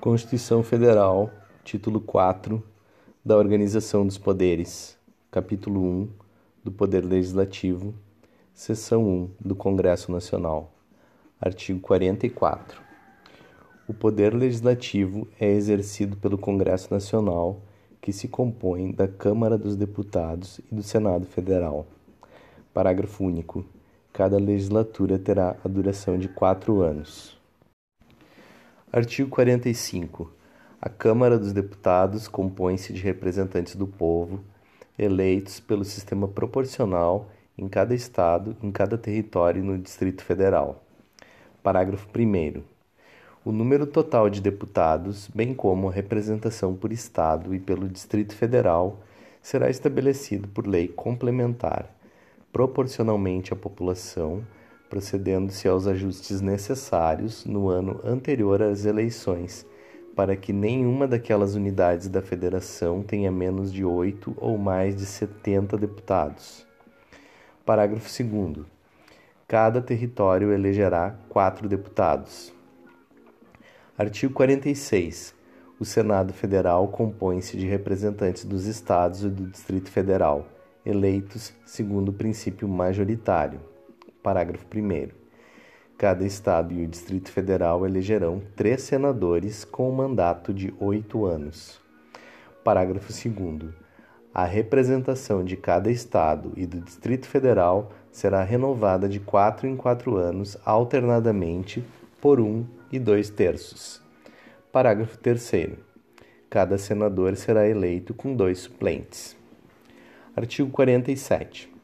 Constituição 0.00 0.62
Federal, 0.62 1.30
Título 1.62 2.00
4 2.00 2.62
da 3.22 3.36
Organização 3.36 4.06
dos 4.06 4.16
Poderes, 4.16 4.96
Capítulo 5.30 5.84
1 5.84 6.08
do 6.64 6.72
Poder 6.72 7.04
Legislativo, 7.04 7.92
Seção 8.54 9.06
1 9.06 9.30
do 9.38 9.54
Congresso 9.54 10.10
Nacional, 10.10 10.72
Artigo 11.38 11.80
44. 11.80 12.80
O 13.86 13.92
Poder 13.92 14.34
Legislativo 14.34 15.28
é 15.38 15.52
exercido 15.52 16.16
pelo 16.16 16.38
Congresso 16.38 16.90
Nacional, 16.90 17.60
que 18.00 18.10
se 18.10 18.26
compõe 18.26 18.92
da 18.92 19.06
Câmara 19.06 19.58
dos 19.58 19.76
Deputados 19.76 20.60
e 20.72 20.74
do 20.74 20.82
Senado 20.82 21.26
Federal. 21.26 21.86
Parágrafo 22.72 23.22
único. 23.22 23.66
Cada 24.14 24.38
legislatura 24.38 25.18
terá 25.18 25.58
a 25.62 25.68
duração 25.68 26.18
de 26.18 26.26
quatro 26.26 26.80
anos. 26.80 27.38
Artigo 28.92 29.30
45. 29.30 30.32
A 30.82 30.88
Câmara 30.88 31.38
dos 31.38 31.52
Deputados 31.52 32.26
compõe-se 32.26 32.92
de 32.92 33.00
representantes 33.00 33.76
do 33.76 33.86
povo, 33.86 34.40
eleitos 34.98 35.60
pelo 35.60 35.84
sistema 35.84 36.26
proporcional 36.26 37.30
em 37.56 37.68
cada 37.68 37.94
estado, 37.94 38.56
em 38.60 38.72
cada 38.72 38.98
território 38.98 39.62
e 39.62 39.64
no 39.64 39.78
Distrito 39.78 40.24
Federal. 40.24 40.82
Parágrafo 41.62 42.08
1. 42.08 42.62
O 43.44 43.52
número 43.52 43.86
total 43.86 44.28
de 44.28 44.40
deputados, 44.40 45.28
bem 45.32 45.54
como 45.54 45.88
a 45.88 45.92
representação 45.92 46.74
por 46.74 46.90
estado 46.90 47.54
e 47.54 47.60
pelo 47.60 47.88
Distrito 47.88 48.34
Federal, 48.34 48.98
será 49.40 49.70
estabelecido 49.70 50.48
por 50.48 50.66
lei 50.66 50.88
complementar, 50.88 51.88
proporcionalmente 52.52 53.52
à 53.52 53.56
população 53.56 54.42
procedendo-se 54.90 55.68
aos 55.68 55.86
ajustes 55.86 56.40
necessários 56.40 57.46
no 57.46 57.68
ano 57.68 58.00
anterior 58.04 58.60
às 58.60 58.84
eleições, 58.84 59.64
para 60.16 60.34
que 60.34 60.52
nenhuma 60.52 61.06
daquelas 61.06 61.54
unidades 61.54 62.08
da 62.08 62.20
federação 62.20 63.00
tenha 63.00 63.30
menos 63.30 63.72
de 63.72 63.84
oito 63.84 64.34
ou 64.36 64.58
mais 64.58 64.96
de 64.96 65.06
70 65.06 65.78
deputados. 65.78 66.66
Parágrafo 67.64 68.10
2. 68.24 68.66
Cada 69.46 69.80
território 69.80 70.52
elegerá 70.52 71.14
quatro 71.28 71.68
deputados. 71.68 72.52
Artigo 73.96 74.34
46. 74.34 75.34
O 75.78 75.84
Senado 75.84 76.32
Federal 76.32 76.88
compõe-se 76.88 77.56
de 77.56 77.66
representantes 77.66 78.44
dos 78.44 78.66
estados 78.66 79.22
e 79.22 79.28
do 79.28 79.46
Distrito 79.46 79.90
Federal, 79.90 80.46
eleitos 80.84 81.54
segundo 81.64 82.08
o 82.08 82.12
princípio 82.12 82.68
majoritário. 82.68 83.60
Parágrafo 84.22 84.66
1. 84.74 85.08
Cada 85.96 86.26
Estado 86.26 86.74
e 86.74 86.84
o 86.84 86.86
Distrito 86.86 87.30
Federal 87.30 87.86
elegerão 87.86 88.42
três 88.54 88.82
senadores 88.82 89.64
com 89.64 89.90
mandato 89.90 90.52
de 90.52 90.74
oito 90.78 91.24
anos. 91.24 91.80
Parágrafo 92.62 93.10
2. 93.10 93.72
A 94.34 94.44
representação 94.44 95.42
de 95.42 95.56
cada 95.56 95.90
Estado 95.90 96.52
e 96.54 96.66
do 96.66 96.82
Distrito 96.82 97.26
Federal 97.26 97.92
será 98.12 98.44
renovada 98.44 99.08
de 99.08 99.18
quatro 99.18 99.66
em 99.66 99.74
quatro 99.74 100.16
anos, 100.16 100.56
alternadamente, 100.66 101.82
por 102.20 102.40
um 102.40 102.66
e 102.92 102.98
dois 102.98 103.30
terços. 103.30 104.02
Parágrafo 104.70 105.16
3. 105.16 105.78
Cada 106.50 106.76
senador 106.76 107.36
será 107.36 107.66
eleito 107.66 108.12
com 108.12 108.36
dois 108.36 108.58
suplentes. 108.58 109.34
Artigo 110.36 110.70
47 110.70 111.79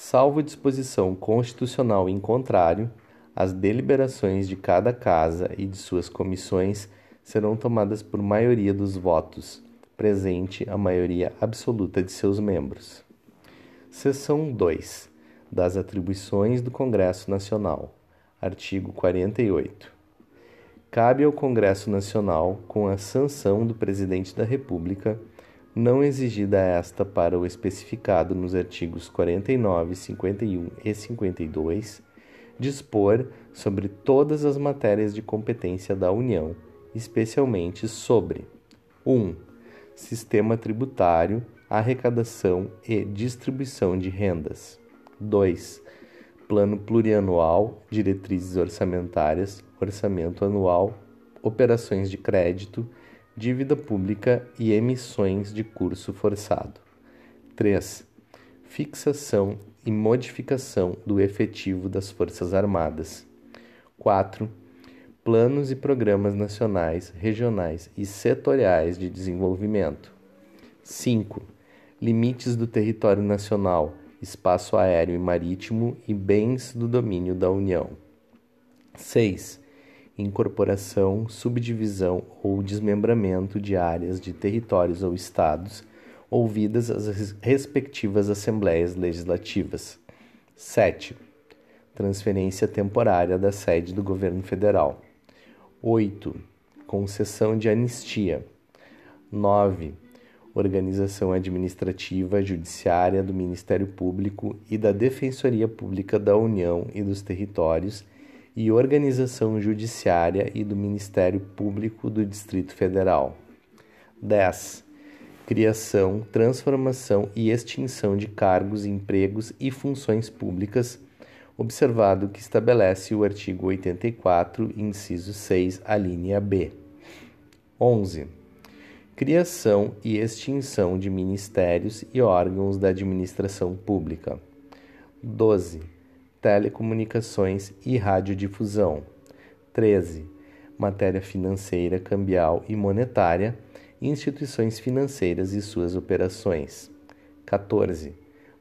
salvo 0.00 0.42
disposição 0.42 1.14
constitucional 1.14 2.08
em 2.08 2.18
contrário, 2.18 2.90
as 3.36 3.52
deliberações 3.52 4.48
de 4.48 4.56
cada 4.56 4.94
casa 4.94 5.50
e 5.58 5.66
de 5.66 5.76
suas 5.76 6.08
comissões 6.08 6.88
serão 7.22 7.54
tomadas 7.54 8.02
por 8.02 8.20
maioria 8.22 8.72
dos 8.72 8.96
votos, 8.96 9.62
presente 9.98 10.68
a 10.70 10.78
maioria 10.78 11.34
absoluta 11.38 12.02
de 12.02 12.10
seus 12.10 12.40
membros. 12.40 13.04
Seção 13.90 14.50
2 14.50 15.10
das 15.52 15.76
atribuições 15.76 16.62
do 16.62 16.70
Congresso 16.70 17.30
Nacional. 17.30 17.94
Artigo 18.40 18.94
48. 18.94 19.92
Cabe 20.90 21.24
ao 21.24 21.32
Congresso 21.32 21.90
Nacional, 21.90 22.58
com 22.66 22.88
a 22.88 22.96
sanção 22.96 23.66
do 23.66 23.74
Presidente 23.74 24.34
da 24.34 24.44
República, 24.44 25.20
não 25.74 26.02
exigida 26.02 26.58
esta 26.58 27.04
para 27.04 27.38
o 27.38 27.46
especificado 27.46 28.34
nos 28.34 28.54
artigos 28.54 29.08
49, 29.08 29.94
51 29.94 30.68
e 30.84 30.94
52, 30.94 32.02
dispor 32.58 33.26
sobre 33.52 33.88
todas 33.88 34.44
as 34.44 34.58
matérias 34.58 35.14
de 35.14 35.22
competência 35.22 35.94
da 35.94 36.10
União, 36.10 36.54
especialmente 36.94 37.86
sobre 37.86 38.46
1. 39.06 39.12
Um, 39.12 39.36
sistema 39.94 40.56
tributário, 40.56 41.44
arrecadação 41.68 42.70
e 42.86 43.04
distribuição 43.04 43.98
de 43.98 44.08
rendas. 44.08 44.80
2. 45.20 45.82
Plano 46.48 46.78
plurianual, 46.78 47.82
diretrizes 47.90 48.56
orçamentárias, 48.56 49.62
orçamento 49.80 50.44
anual, 50.44 50.98
operações 51.42 52.10
de 52.10 52.16
crédito, 52.16 52.88
dívida 53.40 53.74
pública 53.74 54.46
e 54.58 54.70
emissões 54.70 55.50
de 55.50 55.64
curso 55.64 56.12
forçado. 56.12 56.78
3. 57.56 58.06
Fixação 58.64 59.58
e 59.84 59.90
modificação 59.90 60.94
do 61.06 61.18
efetivo 61.18 61.88
das 61.88 62.10
Forças 62.10 62.52
Armadas. 62.52 63.26
4. 63.98 64.46
Planos 65.24 65.70
e 65.70 65.74
programas 65.74 66.34
nacionais, 66.34 67.14
regionais 67.16 67.88
e 67.96 68.04
setoriais 68.04 68.98
de 68.98 69.08
desenvolvimento. 69.08 70.12
5. 70.82 71.42
Limites 71.98 72.54
do 72.54 72.66
território 72.66 73.22
nacional, 73.22 73.94
espaço 74.20 74.76
aéreo 74.76 75.14
e 75.14 75.18
marítimo 75.18 75.96
e 76.06 76.12
bens 76.12 76.74
do 76.74 76.86
domínio 76.86 77.34
da 77.34 77.50
União. 77.50 77.88
6 78.96 79.69
incorporação, 80.20 81.28
subdivisão 81.28 82.22
ou 82.42 82.62
desmembramento 82.62 83.60
de 83.60 83.76
áreas 83.76 84.20
de 84.20 84.32
territórios 84.32 85.02
ou 85.02 85.14
estados, 85.14 85.84
ouvidas 86.30 86.90
as 86.90 87.34
respectivas 87.40 88.30
assembleias 88.30 88.94
legislativas. 88.94 89.98
7. 90.54 91.16
Transferência 91.94 92.68
temporária 92.68 93.36
da 93.38 93.50
sede 93.50 93.92
do 93.92 94.02
governo 94.02 94.42
federal. 94.42 95.02
8. 95.82 96.34
Concessão 96.86 97.58
de 97.58 97.68
anistia. 97.68 98.46
9. 99.32 99.94
Organização 100.54 101.32
administrativa, 101.32 102.42
judiciária 102.42 103.22
do 103.22 103.32
Ministério 103.32 103.86
Público 103.86 104.56
e 104.70 104.76
da 104.76 104.92
Defensoria 104.92 105.68
Pública 105.68 106.18
da 106.18 106.36
União 106.36 106.86
e 106.92 107.02
dos 107.02 107.22
Territórios 107.22 108.04
e 108.62 108.70
Organização 108.70 109.58
Judiciária 109.58 110.50
e 110.54 110.62
do 110.62 110.76
Ministério 110.76 111.40
Público 111.40 112.10
do 112.10 112.26
Distrito 112.26 112.74
Federal. 112.74 113.34
10. 114.20 114.84
Criação, 115.46 116.26
transformação 116.30 117.30
e 117.34 117.50
extinção 117.50 118.18
de 118.18 118.26
cargos, 118.26 118.84
empregos 118.84 119.50
e 119.58 119.70
funções 119.70 120.28
públicas, 120.28 121.00
observado 121.56 122.28
que 122.28 122.38
estabelece 122.38 123.14
o 123.14 123.24
artigo 123.24 123.68
84, 123.68 124.70
inciso 124.76 125.32
6, 125.32 125.80
a 125.82 125.96
linha 125.96 126.38
B. 126.38 126.70
11. 127.80 128.26
Criação 129.16 129.94
e 130.04 130.18
extinção 130.18 130.98
de 130.98 131.08
ministérios 131.08 132.04
e 132.12 132.20
órgãos 132.20 132.76
da 132.76 132.88
administração 132.88 133.74
pública. 133.74 134.38
12 135.22 135.89
telecomunicações 136.40 137.72
e 137.84 137.96
radiodifusão. 137.96 139.02
13. 139.72 140.24
Matéria 140.78 141.20
financeira, 141.20 142.00
cambial 142.00 142.64
e 142.68 142.74
monetária, 142.74 143.56
instituições 144.00 144.78
financeiras 144.78 145.52
e 145.52 145.60
suas 145.60 145.94
operações. 145.94 146.90
14. 147.44 148.14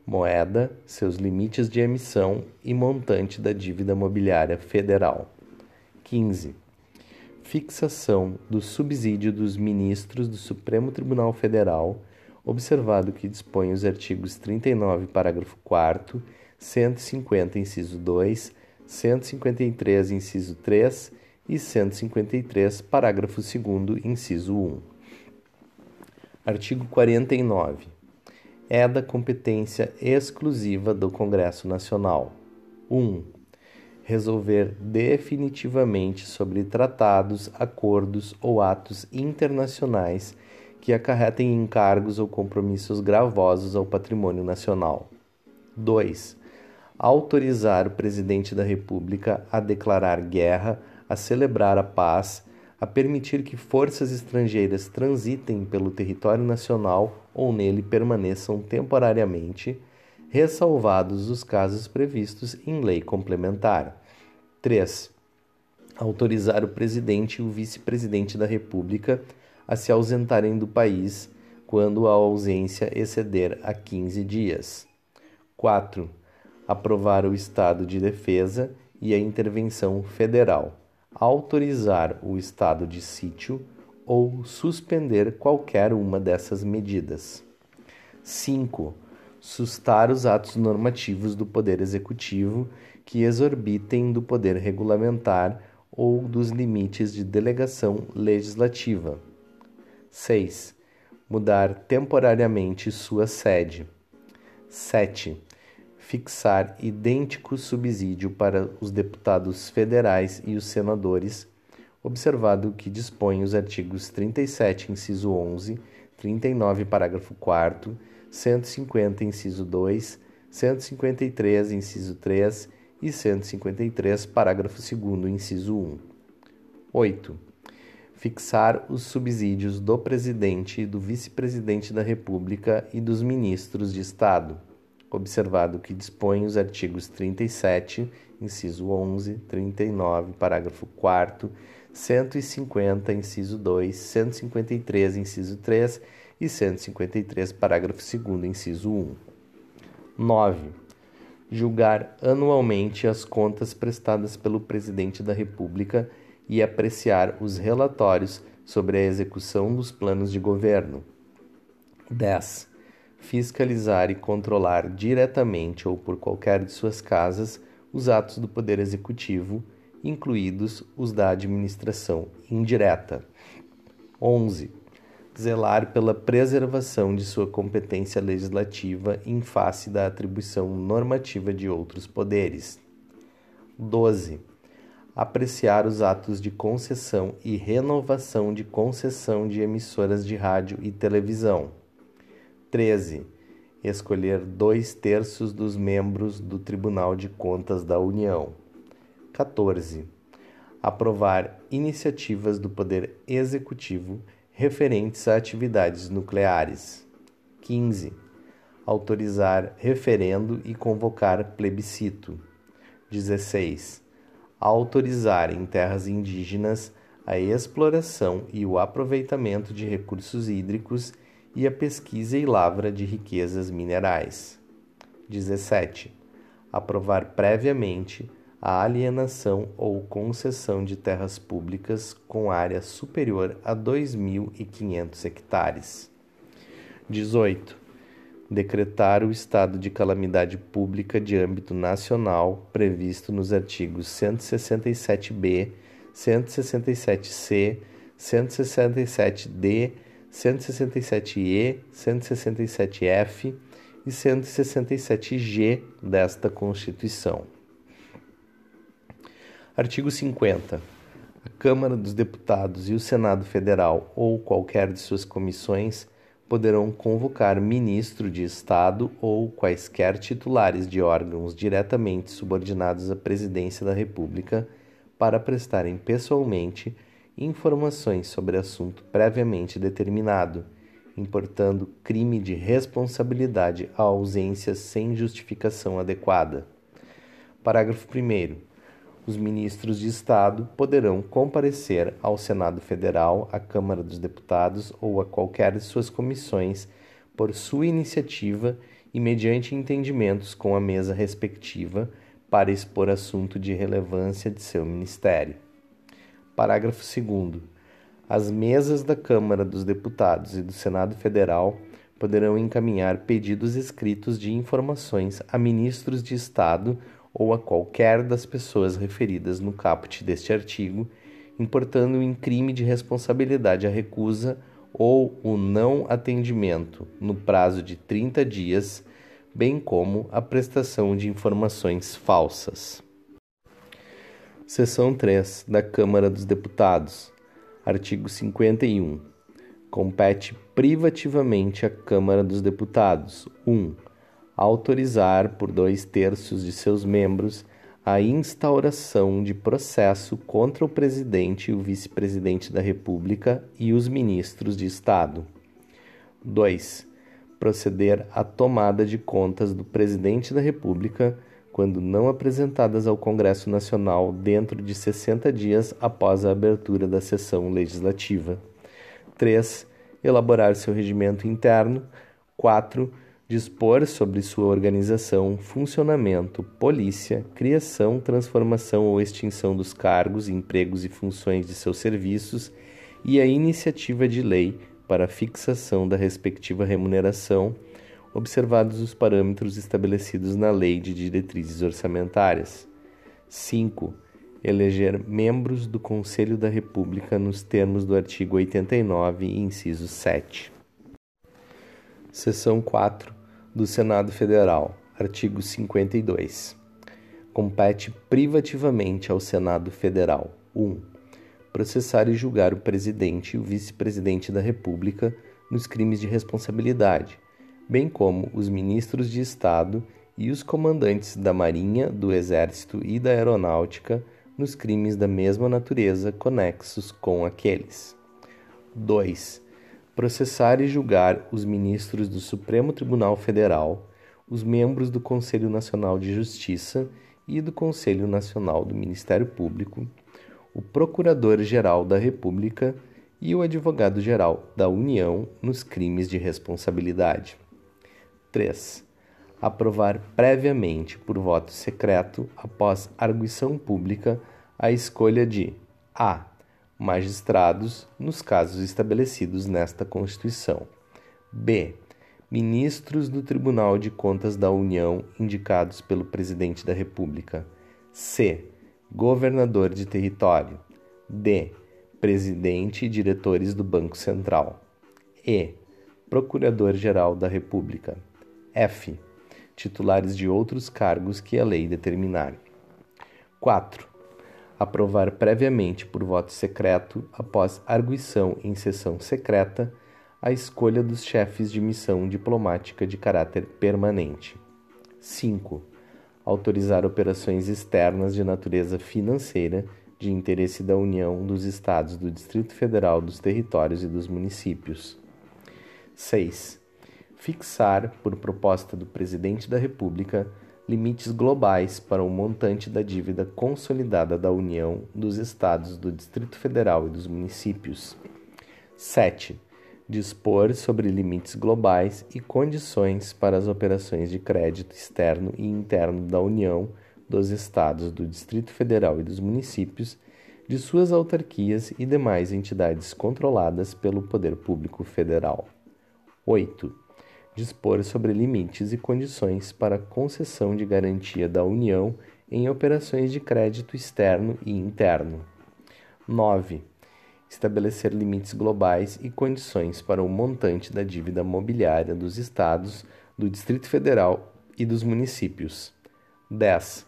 Moeda, 0.06 0.72
seus 0.86 1.16
limites 1.16 1.70
de 1.70 1.80
emissão 1.80 2.44
e 2.64 2.74
montante 2.74 3.40
da 3.40 3.54
dívida 3.54 3.96
mobiliária 3.96 4.58
federal. 4.58 5.32
15. 6.04 6.56
Fixação 7.44 8.36
do 8.50 8.62
subsídio 8.62 9.32
dos 9.32 9.56
ministros 9.56 10.28
do 10.28 10.36
Supremo 10.36 10.92
Tribunal 10.92 11.32
Federal, 11.32 12.02
observado 12.44 13.12
que 13.12 13.28
dispõe 13.28 13.72
os 13.72 13.86
artigos 13.86 14.36
39, 14.36 15.08
parágrafo 15.08 15.58
4 15.64 16.22
150, 16.60 17.58
inciso 17.58 17.98
2, 17.98 18.54
153, 18.86 20.12
inciso 20.12 20.56
3 20.56 21.12
e 21.48 21.58
153, 21.58 22.82
parágrafo 22.82 23.42
2, 23.42 24.06
inciso 24.06 24.56
1. 24.56 24.80
Artigo 26.46 26.86
49. 26.86 27.88
É 28.70 28.88
da 28.88 29.02
competência 29.02 29.94
exclusiva 30.02 30.94
do 30.94 31.10
Congresso 31.10 31.68
Nacional. 31.68 32.34
1. 32.92 33.24
resolver 34.04 34.76
definitivamente 34.80 36.26
sobre 36.26 36.64
tratados, 36.64 37.50
acordos 37.54 38.36
ou 38.42 38.62
atos 38.62 39.06
internacionais 39.14 40.36
que 40.82 40.92
acarretem 40.92 41.54
encargos 41.54 42.18
ou 42.18 42.28
compromissos 42.28 43.00
gravosos 43.00 43.76
ao 43.76 43.86
patrimônio 43.86 44.44
nacional. 44.44 45.10
2. 45.78 46.39
Autorizar 47.02 47.88
o 47.88 47.92
presidente 47.92 48.54
da 48.54 48.62
República 48.62 49.48
a 49.50 49.62
declarar 49.62 50.20
guerra, 50.20 50.82
a 51.08 51.16
celebrar 51.16 51.78
a 51.78 51.84
paz, 51.84 52.44
a 52.80 52.86
permitir 52.86 53.42
que 53.42 53.56
forças 53.56 54.12
estrangeiras 54.12 54.90
transitem 54.90 55.64
pelo 55.64 55.92
território 55.92 56.44
nacional 56.44 57.26
ou 57.34 57.54
nele 57.54 57.82
permaneçam 57.82 58.62
temporariamente 58.62 59.80
ressalvados 60.28 61.30
os 61.30 61.42
casos 61.42 61.88
previstos 61.88 62.58
em 62.68 62.82
lei 62.82 63.02
complementar. 63.02 64.04
3. 64.62 65.10
Autorizar 65.96 66.66
o 66.66 66.68
presidente 66.68 67.38
e 67.38 67.42
o 67.42 67.50
vice-presidente 67.50 68.38
da 68.38 68.46
República 68.46 69.22
a 69.66 69.78
se 69.78 69.90
ausentarem 69.90 70.58
do 70.58 70.68
país 70.68 71.30
quando 71.66 72.08
a 72.08 72.12
ausência 72.12 72.92
exceder 72.94 73.58
a 73.64 73.74
15 73.74 74.22
dias. 74.26 74.86
4. 75.56 76.19
Aprovar 76.70 77.26
o 77.26 77.34
estado 77.34 77.84
de 77.84 78.00
defesa 78.00 78.70
e 79.02 79.12
a 79.12 79.18
intervenção 79.18 80.04
federal. 80.04 80.78
Autorizar 81.16 82.20
o 82.22 82.38
estado 82.38 82.86
de 82.86 83.02
sítio 83.02 83.66
ou 84.06 84.46
suspender 84.46 85.40
qualquer 85.40 85.94
uma 85.94 86.20
dessas 86.20 86.64
medidas. 86.64 87.44
5 88.22 88.94
sustar 89.40 90.12
os 90.12 90.26
atos 90.26 90.56
normativos 90.56 91.36
do 91.36 91.46
Poder 91.46 91.82
Executivo 91.82 92.70
que 93.06 93.24
exorbitem 93.24 94.12
do 94.12 94.22
poder 94.22 94.58
regulamentar 94.58 95.62
ou 95.92 96.22
dos 96.22 96.50
limites 96.50 97.14
de 97.14 97.24
delegação 97.24 98.04
legislativa. 98.14 99.18
6. 100.12 100.76
Mudar 101.30 101.74
temporariamente 101.88 102.92
sua 102.92 103.28
sede. 103.28 103.88
7. 104.68 105.42
Fixar 106.10 106.76
idêntico 106.80 107.56
subsídio 107.56 108.32
para 108.32 108.68
os 108.82 108.90
deputados 108.90 109.70
federais 109.70 110.42
e 110.44 110.56
os 110.56 110.66
senadores, 110.66 111.48
observado 112.02 112.74
que 112.76 112.90
dispõe 112.90 113.44
os 113.44 113.54
artigos 113.54 114.10
37, 114.10 114.92
inciso 114.92 115.32
11, 115.32 115.80
39, 116.18 116.86
parágrafo 116.86 117.36
4 117.36 117.96
150, 118.32 119.24
inciso 119.24 119.64
2, 119.64 120.20
153, 120.50 121.74
inciso 121.74 122.16
3 122.16 122.70
e 123.04 123.12
153, 123.12 124.26
parágrafo 124.26 124.82
2, 124.96 125.32
inciso 125.32 125.78
1. 125.78 126.00
8. 126.92 127.40
Fixar 128.16 128.84
os 128.90 129.04
subsídios 129.04 129.80
do 129.80 129.96
presidente 129.96 130.82
e 130.82 130.88
do 130.88 131.00
vice-presidente 131.00 131.94
da 131.94 132.02
República 132.02 132.88
e 132.92 133.00
dos 133.00 133.22
ministros 133.22 133.94
de 133.94 134.02
Estado, 134.02 134.60
observado 135.12 135.80
que 135.80 135.94
dispõe 135.94 136.46
os 136.46 136.58
artigos 136.58 137.08
37, 137.08 138.12
inciso 138.42 138.90
11, 138.90 139.36
39, 139.48 140.34
parágrafo 140.34 140.86
4, 140.96 141.52
150, 141.92 143.12
inciso 143.14 143.58
2, 143.58 143.96
153, 143.96 145.18
inciso 145.18 145.58
3 145.58 146.02
e 146.40 146.48
153, 146.48 147.52
parágrafo 147.52 148.02
2, 148.18 148.44
inciso 148.46 148.92
1. 148.92 149.16
9. 150.18 150.70
Julgar 151.52 152.16
anualmente 152.22 153.08
as 153.08 153.26
contas 153.26 153.74
prestadas 153.74 154.38
pelo 154.38 154.60
Presidente 154.60 155.24
da 155.24 155.34
República 155.34 156.10
e 156.48 156.62
apreciar 156.62 157.38
os 157.40 157.58
relatórios 157.58 158.42
sobre 158.66 158.98
a 158.98 159.02
execução 159.02 159.74
dos 159.74 159.92
planos 159.92 160.32
de 160.32 160.40
governo. 160.40 161.04
10. 162.10 162.69
Fiscalizar 163.20 164.10
e 164.10 164.16
controlar 164.16 164.90
diretamente 164.90 165.88
ou 165.88 165.98
por 165.98 166.18
qualquer 166.18 166.64
de 166.64 166.72
suas 166.72 167.02
casas 167.02 167.62
os 167.92 168.10
atos 168.10 168.38
do 168.38 168.48
Poder 168.48 168.80
Executivo, 168.80 169.64
incluídos 170.04 170.84
os 170.96 171.12
da 171.12 171.30
administração 171.30 172.28
indireta. 172.50 173.24
11 174.22 174.80
zelar 175.40 175.94
pela 175.94 176.14
preservação 176.14 177.16
de 177.16 177.24
sua 177.24 177.48
competência 177.48 178.22
legislativa 178.22 179.22
em 179.26 179.40
face 179.40 179.90
da 179.90 180.06
atribuição 180.06 180.76
normativa 180.76 181.54
de 181.54 181.70
outros 181.70 182.06
poderes. 182.06 182.78
12. 183.78 184.42
Apreciar 185.16 185.88
os 185.88 186.02
atos 186.02 186.42
de 186.42 186.52
concessão 186.52 187.36
e 187.44 187.56
renovação 187.56 188.54
de 188.54 188.66
concessão 188.66 189.48
de 189.48 189.62
emissoras 189.62 190.28
de 190.28 190.36
rádio 190.36 190.78
e 190.82 190.92
televisão. 190.92 191.79
13. 192.72 193.26
Escolher 193.84 194.40
dois 194.40 194.94
terços 194.94 195.52
dos 195.52 195.76
membros 195.76 196.40
do 196.40 196.60
Tribunal 196.60 197.16
de 197.16 197.28
Contas 197.28 197.84
da 197.84 198.00
União. 198.00 198.54
14. 199.34 200.06
Aprovar 200.82 201.60
iniciativas 201.72 202.60
do 202.60 202.70
Poder 202.70 203.16
Executivo 203.28 204.22
referentes 204.52 205.28
a 205.28 205.36
atividades 205.36 206.10
nucleares. 206.10 207.08
15. 207.62 208.14
Autorizar 208.86 209.74
referendo 209.78 210.62
e 210.64 210.76
convocar 210.76 211.56
plebiscito. 211.56 212.40
16. 213.10 214.04
Autorizar 214.60 215.52
em 215.52 215.66
terras 215.66 216.08
indígenas 216.08 216.94
a 217.26 217.40
exploração 217.40 218.44
e 218.54 218.64
o 218.66 218.78
aproveitamento 218.78 219.74
de 219.74 219.88
recursos 219.88 220.50
hídricos 220.50 221.14
e 221.60 221.68
a 221.68 221.72
pesquisa 221.72 222.38
e 222.38 222.46
lavra 222.46 222.90
de 222.90 223.04
riquezas 223.04 223.70
minerais. 223.70 224.58
17. 225.28 226.10
Aprovar 226.72 227.34
previamente 227.36 228.32
a 228.62 228.82
alienação 228.82 229.68
ou 229.76 230.00
concessão 230.04 230.86
de 230.86 230.96
terras 230.96 231.38
públicas 231.38 232.16
com 232.30 232.50
área 232.50 232.82
superior 232.82 233.58
a 233.62 233.76
2.500 233.76 235.26
hectares. 235.26 236.10
18. 237.10 237.76
Decretar 238.50 239.22
o 239.22 239.30
estado 239.30 239.78
de 239.78 239.90
calamidade 239.90 240.58
pública 240.58 241.20
de 241.20 241.36
âmbito 241.36 241.74
nacional 241.74 242.70
previsto 242.72 243.34
nos 243.34 243.52
artigos 243.52 244.08
167b, 244.08 245.72
167c, 246.16 247.80
167d, 248.18 249.92
167e, 250.32 251.80
167f 251.94 253.54
e 254.06 254.10
167g 254.10 255.82
desta 256.02 256.50
Constituição. 256.50 257.44
Artigo 259.76 260.12
50. 260.12 260.82
A 261.46 261.50
Câmara 261.58 261.96
dos 261.96 262.14
Deputados 262.14 262.90
e 262.90 262.94
o 262.94 263.00
Senado 263.00 263.46
Federal 263.46 264.12
ou 264.16 264.38
qualquer 264.40 264.92
de 264.92 265.00
suas 265.00 265.24
comissões 265.24 266.08
poderão 266.50 266.92
convocar 266.92 267.62
ministro 267.62 268.30
de 268.30 268.44
Estado 268.44 269.12
ou 269.22 269.50
quaisquer 269.52 270.18
titulares 270.18 270.88
de 270.88 271.02
órgãos 271.02 271.56
diretamente 271.56 272.32
subordinados 272.32 273.12
à 273.12 273.16
Presidência 273.16 273.86
da 273.86 273.94
República 273.94 274.68
para 275.18 275.40
prestarem 275.40 275.96
pessoalmente 275.96 276.96
informações 277.46 278.28
sobre 278.28 278.58
assunto 278.58 279.04
previamente 279.06 279.80
determinado, 279.80 280.66
importando 281.16 281.90
crime 282.04 282.40
de 282.40 282.54
responsabilidade 282.54 283.90
à 283.98 284.04
ausência 284.04 284.76
sem 284.76 285.16
justificação 285.16 286.00
adequada. 286.00 286.68
Parágrafo 287.64 288.08
1 288.14 288.70
os 289.28 289.38
ministros 289.38 290.00
de 290.00 290.08
Estado 290.08 290.68
poderão 290.76 291.22
comparecer 291.22 292.16
ao 292.20 292.36
Senado 292.36 292.82
Federal, 292.82 293.48
à 293.52 293.60
Câmara 293.60 294.02
dos 294.02 294.18
Deputados 294.18 294.92
ou 295.00 295.22
a 295.22 295.26
qualquer 295.26 295.74
de 295.74 295.82
suas 295.82 296.10
comissões 296.10 296.88
por 297.38 297.54
sua 297.54 297.86
iniciativa 297.86 298.78
e 299.14 299.20
mediante 299.20 299.76
entendimentos 299.76 300.56
com 300.56 300.76
a 300.76 300.82
mesa 300.82 301.14
respectiva 301.14 302.10
para 302.50 302.72
expor 302.72 303.08
assunto 303.08 303.60
de 303.60 303.74
relevância 303.74 304.50
de 304.50 304.64
seu 304.64 304.84
ministério. 304.84 305.69
Parágrafo 306.60 307.02
2. 307.22 307.62
As 308.28 308.52
mesas 308.52 309.02
da 309.02 309.16
Câmara 309.16 309.64
dos 309.64 309.86
Deputados 309.86 310.58
e 310.58 310.62
do 310.62 310.74
Senado 310.74 311.16
Federal 311.16 311.78
poderão 312.20 312.58
encaminhar 312.58 313.20
pedidos 313.20 313.78
escritos 313.78 314.38
de 314.38 314.52
informações 314.52 315.42
a 315.48 315.58
ministros 315.58 316.22
de 316.22 316.36
Estado 316.36 316.98
ou 317.34 317.54
a 317.54 317.58
qualquer 317.58 318.24
das 318.24 318.46
pessoas 318.46 318.98
referidas 318.98 319.62
no 319.62 319.72
caput 319.72 320.22
deste 320.22 320.52
artigo, 320.52 321.10
importando 321.58 322.22
em 322.22 322.34
crime 322.34 322.74
de 322.74 322.84
responsabilidade 322.84 323.88
a 323.88 323.90
recusa 323.90 324.58
ou 324.92 325.40
o 325.42 325.56
não 325.56 326.08
atendimento 326.10 327.08
no 327.22 327.36
prazo 327.36 327.82
de 327.82 327.96
30 327.96 328.44
dias, 328.44 329.02
bem 329.56 329.80
como 329.80 330.28
a 330.30 330.42
prestação 330.42 331.16
de 331.16 331.30
informações 331.30 332.18
falsas. 332.18 333.02
Seção 334.70 335.16
3 335.16 335.66
da 335.68 335.82
Câmara 335.82 336.30
dos 336.30 336.46
Deputados. 336.46 337.34
Artigo 337.84 338.30
51. 338.30 339.20
Compete 339.90 340.56
privativamente 340.76 341.88
à 341.88 341.90
Câmara 341.90 342.44
dos 342.44 342.62
Deputados: 342.62 343.48
1. 343.66 343.96
autorizar 344.56 345.58
por 345.58 345.72
dois 345.72 346.06
terços 346.06 346.64
de 346.64 346.72
seus 346.72 347.04
membros 347.04 347.66
a 348.06 348.22
instauração 348.22 349.44
de 349.44 349.56
processo 349.56 350.38
contra 350.38 350.86
o 350.86 350.90
presidente 350.90 351.72
e 351.72 351.74
o 351.74 351.82
vice-presidente 351.82 352.72
da 352.72 352.80
República 352.80 353.64
e 353.80 353.92
os 353.92 354.08
ministros 354.08 354.78
de 354.78 354.86
Estado. 354.86 355.48
2. 356.46 357.08
Proceder 357.60 358.28
à 358.32 358.44
tomada 358.44 359.04
de 359.04 359.18
contas 359.18 359.74
do 359.74 359.84
presidente 359.84 360.54
da 360.54 360.62
República 360.62 361.40
quando 361.80 362.02
não 362.02 362.28
apresentadas 362.28 363.08
ao 363.08 363.16
Congresso 363.16 363.70
Nacional 363.70 364.34
dentro 364.34 364.82
de 364.82 364.94
60 364.94 365.50
dias 365.54 365.96
após 366.02 366.44
a 366.44 366.52
abertura 366.52 367.08
da 367.08 367.22
sessão 367.22 367.72
legislativa. 367.72 368.60
3. 369.38 369.88
Elaborar 370.22 370.76
seu 370.76 370.94
regimento 370.94 371.48
interno. 371.48 372.04
4. 372.58 373.10
Dispor 373.48 374.06
sobre 374.06 374.42
sua 374.42 374.66
organização, 374.66 375.58
funcionamento, 375.58 376.64
polícia, 376.64 377.46
criação, 377.56 378.20
transformação 378.20 379.06
ou 379.06 379.22
extinção 379.22 379.74
dos 379.74 379.94
cargos, 379.94 380.50
empregos 380.50 381.06
e 381.06 381.08
funções 381.08 381.66
de 381.66 381.74
seus 381.74 381.98
serviços 381.98 382.74
e 383.24 383.40
a 383.40 383.46
iniciativa 383.46 384.28
de 384.28 384.42
lei 384.42 384.78
para 385.08 385.30
fixação 385.30 386.06
da 386.10 386.18
respectiva 386.18 386.84
remuneração 386.84 387.74
observados 388.34 389.00
os 389.02 389.14
parâmetros 389.14 389.78
estabelecidos 389.78 390.56
na 390.56 390.72
Lei 390.72 391.00
de 391.00 391.14
Diretrizes 391.14 391.82
Orçamentárias. 391.82 392.88
5. 393.48 394.14
Eleger 394.64 395.20
membros 395.28 395.88
do 395.88 396.00
Conselho 396.00 396.58
da 396.58 396.70
República 396.70 397.40
nos 397.40 397.64
termos 397.64 398.06
do 398.06 398.16
artigo 398.16 398.58
89, 398.58 399.46
inciso 399.46 400.08
7. 400.08 400.72
Seção 402.32 402.82
4 402.82 403.34
do 403.74 403.88
Senado 403.88 404.32
Federal, 404.32 404.96
artigo 405.18 405.62
52. 405.62 406.78
Compete 407.54 408.12
privativamente 408.30 409.32
ao 409.32 409.40
Senado 409.40 409.90
Federal: 409.90 410.54
1. 410.76 411.02
Processar 411.74 412.28
e 412.28 412.34
julgar 412.34 412.74
o 412.74 412.78
presidente 412.78 413.56
e 413.56 413.60
o 413.60 413.64
vice-presidente 413.64 414.52
da 414.52 414.62
República 414.62 415.36
nos 415.72 415.88
crimes 415.88 416.20
de 416.20 416.28
responsabilidade 416.28 417.40
bem 417.90 418.08
como 418.08 418.52
os 418.54 418.70
ministros 418.70 419.32
de 419.32 419.42
Estado 419.42 420.04
e 420.38 420.52
os 420.52 420.62
comandantes 420.62 421.36
da 421.36 421.52
Marinha, 421.52 422.08
do 422.08 422.32
Exército 422.32 423.02
e 423.04 423.20
da 423.20 423.32
Aeronáutica 423.32 424.24
nos 424.56 424.76
crimes 424.76 425.16
da 425.16 425.28
mesma 425.28 425.68
natureza 425.68 426.32
conexos 426.32 427.12
com 427.12 427.44
aqueles. 427.44 428.16
2. 428.94 429.62
Processar 430.16 430.80
e 430.82 430.88
julgar 430.88 431.48
os 431.52 431.66
ministros 431.66 432.30
do 432.30 432.40
Supremo 432.40 432.94
Tribunal 432.94 433.36
Federal, 433.36 434.08
os 434.48 434.64
membros 434.64 435.10
do 435.10 435.20
Conselho 435.20 435.70
Nacional 435.70 436.20
de 436.20 436.32
Justiça 436.32 437.08
e 437.48 437.60
do 437.60 437.72
Conselho 437.72 438.28
Nacional 438.28 438.86
do 438.86 438.94
Ministério 438.94 439.48
Público, 439.48 440.06
o 440.76 440.82
Procurador-Geral 440.82 442.06
da 442.06 442.20
República 442.20 442.96
e 443.42 443.56
o 443.56 443.62
Advogado-Geral 443.62 444.72
da 444.76 444.88
União 444.88 445.48
nos 445.62 445.82
crimes 445.82 446.30
de 446.30 446.38
responsabilidade. 446.38 447.58
3. 448.52 449.06
Aprovar 449.62 450.22
previamente, 450.36 451.18
por 451.18 451.38
voto 451.38 451.72
secreto, 451.72 452.50
após 452.56 453.10
arguição 453.18 453.78
pública, 453.78 454.40
a 454.78 454.92
escolha 454.92 455.46
de 455.46 455.74
a. 456.16 456.46
Magistrados, 456.98 458.08
nos 458.18 458.42
casos 458.42 458.82
estabelecidos 458.82 459.66
nesta 459.66 460.04
Constituição. 460.04 460.88
b. 461.52 461.96
Ministros 462.52 463.30
do 463.30 463.44
Tribunal 463.44 463.98
de 463.98 464.10
Contas 464.10 464.58
da 464.58 464.72
União 464.72 465.24
indicados 465.40 466.02
pelo 466.02 466.26
Presidente 466.26 466.86
da 466.86 466.94
República. 466.94 467.66
c. 468.12 468.66
Governador 469.12 469.94
de 469.94 470.06
território. 470.06 470.80
d. 471.30 471.72
Presidente 472.20 473.06
e 473.06 473.10
diretores 473.10 473.74
do 473.74 473.84
Banco 473.84 474.18
Central. 474.18 474.82
e. 475.46 475.76
Procurador-Geral 476.30 477.36
da 477.36 477.48
República. 477.48 478.18
F. 478.74 479.20
Titulares 479.76 480.36
de 480.36 480.48
outros 480.48 480.90
cargos 480.90 481.40
que 481.40 481.58
a 481.58 481.66
lei 481.66 481.88
determinar. 481.88 482.54
4. 483.60 484.08
Aprovar 484.80 485.32
previamente 485.32 486.06
por 486.06 486.24
voto 486.24 486.52
secreto, 486.52 487.28
após 487.34 487.82
arguição 487.86 488.58
em 488.64 488.76
sessão 488.76 489.20
secreta, 489.20 489.94
a 490.42 490.52
escolha 490.52 491.04
dos 491.04 491.24
chefes 491.24 491.72
de 491.72 491.82
missão 491.82 492.28
diplomática 492.28 493.06
de 493.06 493.18
caráter 493.18 493.66
permanente. 493.66 494.58
5. 495.20 495.82
Autorizar 496.46 497.06
operações 497.06 497.68
externas 497.68 498.34
de 498.34 498.44
natureza 498.44 498.98
financeira 498.98 499.86
de 500.18 500.32
interesse 500.32 500.84
da 500.84 500.96
União, 500.98 501.46
dos 501.46 501.66
Estados, 501.66 502.18
do 502.18 502.32
Distrito 502.32 502.74
Federal, 502.74 503.22
dos 503.22 503.40
territórios 503.40 504.04
e 504.04 504.08
dos 504.08 504.28
municípios. 504.28 505.18
6 506.16 506.79
fixar, 507.40 508.12
por 508.22 508.36
proposta 508.36 508.96
do 508.96 509.06
Presidente 509.06 509.70
da 509.70 509.78
República, 509.78 510.46
limites 510.88 511.32
globais 511.32 512.00
para 512.00 512.22
o 512.22 512.30
montante 512.30 512.90
da 512.90 513.02
dívida 513.02 513.46
consolidada 513.46 514.38
da 514.38 514.52
União, 514.52 515.04
dos 515.16 515.38
Estados, 515.38 515.98
do 515.98 516.12
Distrito 516.12 516.58
Federal 516.58 517.08
e 517.08 517.10
dos 517.10 517.26
municípios. 517.28 518.18
7. 518.98 519.60
Dispor 520.08 520.74
sobre 520.74 521.10
limites 521.10 521.56
globais 521.56 522.26
e 522.36 522.42
condições 522.42 523.32
para 523.32 523.56
as 523.56 523.68
operações 523.68 524.30
de 524.30 524.38
crédito 524.38 524.94
externo 524.94 525.54
e 525.58 525.66
interno 525.66 526.28
da 526.28 526.42
União, 526.42 526.90
dos 527.30 527.52
Estados, 527.52 528.12
do 528.12 528.28
Distrito 528.28 528.72
Federal 528.72 529.20
e 529.20 529.24
dos 529.24 529.40
municípios, 529.40 530.18
de 530.68 530.78
suas 530.78 531.12
autarquias 531.12 531.94
e 531.98 532.06
demais 532.06 532.52
entidades 532.52 533.14
controladas 533.14 533.94
pelo 533.94 534.24
Poder 534.24 534.58
Público 534.58 535.04
Federal. 535.04 535.70
8 536.46 536.99
dispor 537.60 538.02
sobre 538.06 538.32
limites 538.32 538.94
e 538.94 538.98
condições 538.98 539.74
para 539.74 540.00
concessão 540.00 540.78
de 540.78 540.86
garantia 540.86 541.50
da 541.50 541.62
União 541.62 542.16
em 542.50 542.70
operações 542.70 543.34
de 543.34 543.40
crédito 543.42 543.98
externo 543.98 544.58
e 544.66 544.72
interno. 544.72 545.46
9. 546.26 546.82
Estabelecer 547.50 548.14
limites 548.14 548.54
globais 548.54 549.20
e 549.22 549.30
condições 549.30 550.02
para 550.02 550.24
o 550.24 550.30
montante 550.30 550.94
da 550.94 551.04
dívida 551.04 551.44
mobiliária 551.44 552.16
dos 552.16 552.38
Estados, 552.38 553.04
do 553.38 553.50
Distrito 553.50 553.90
Federal 553.90 554.54
e 554.78 554.86
dos 554.86 555.04
municípios. 555.04 555.94
10. 556.50 557.06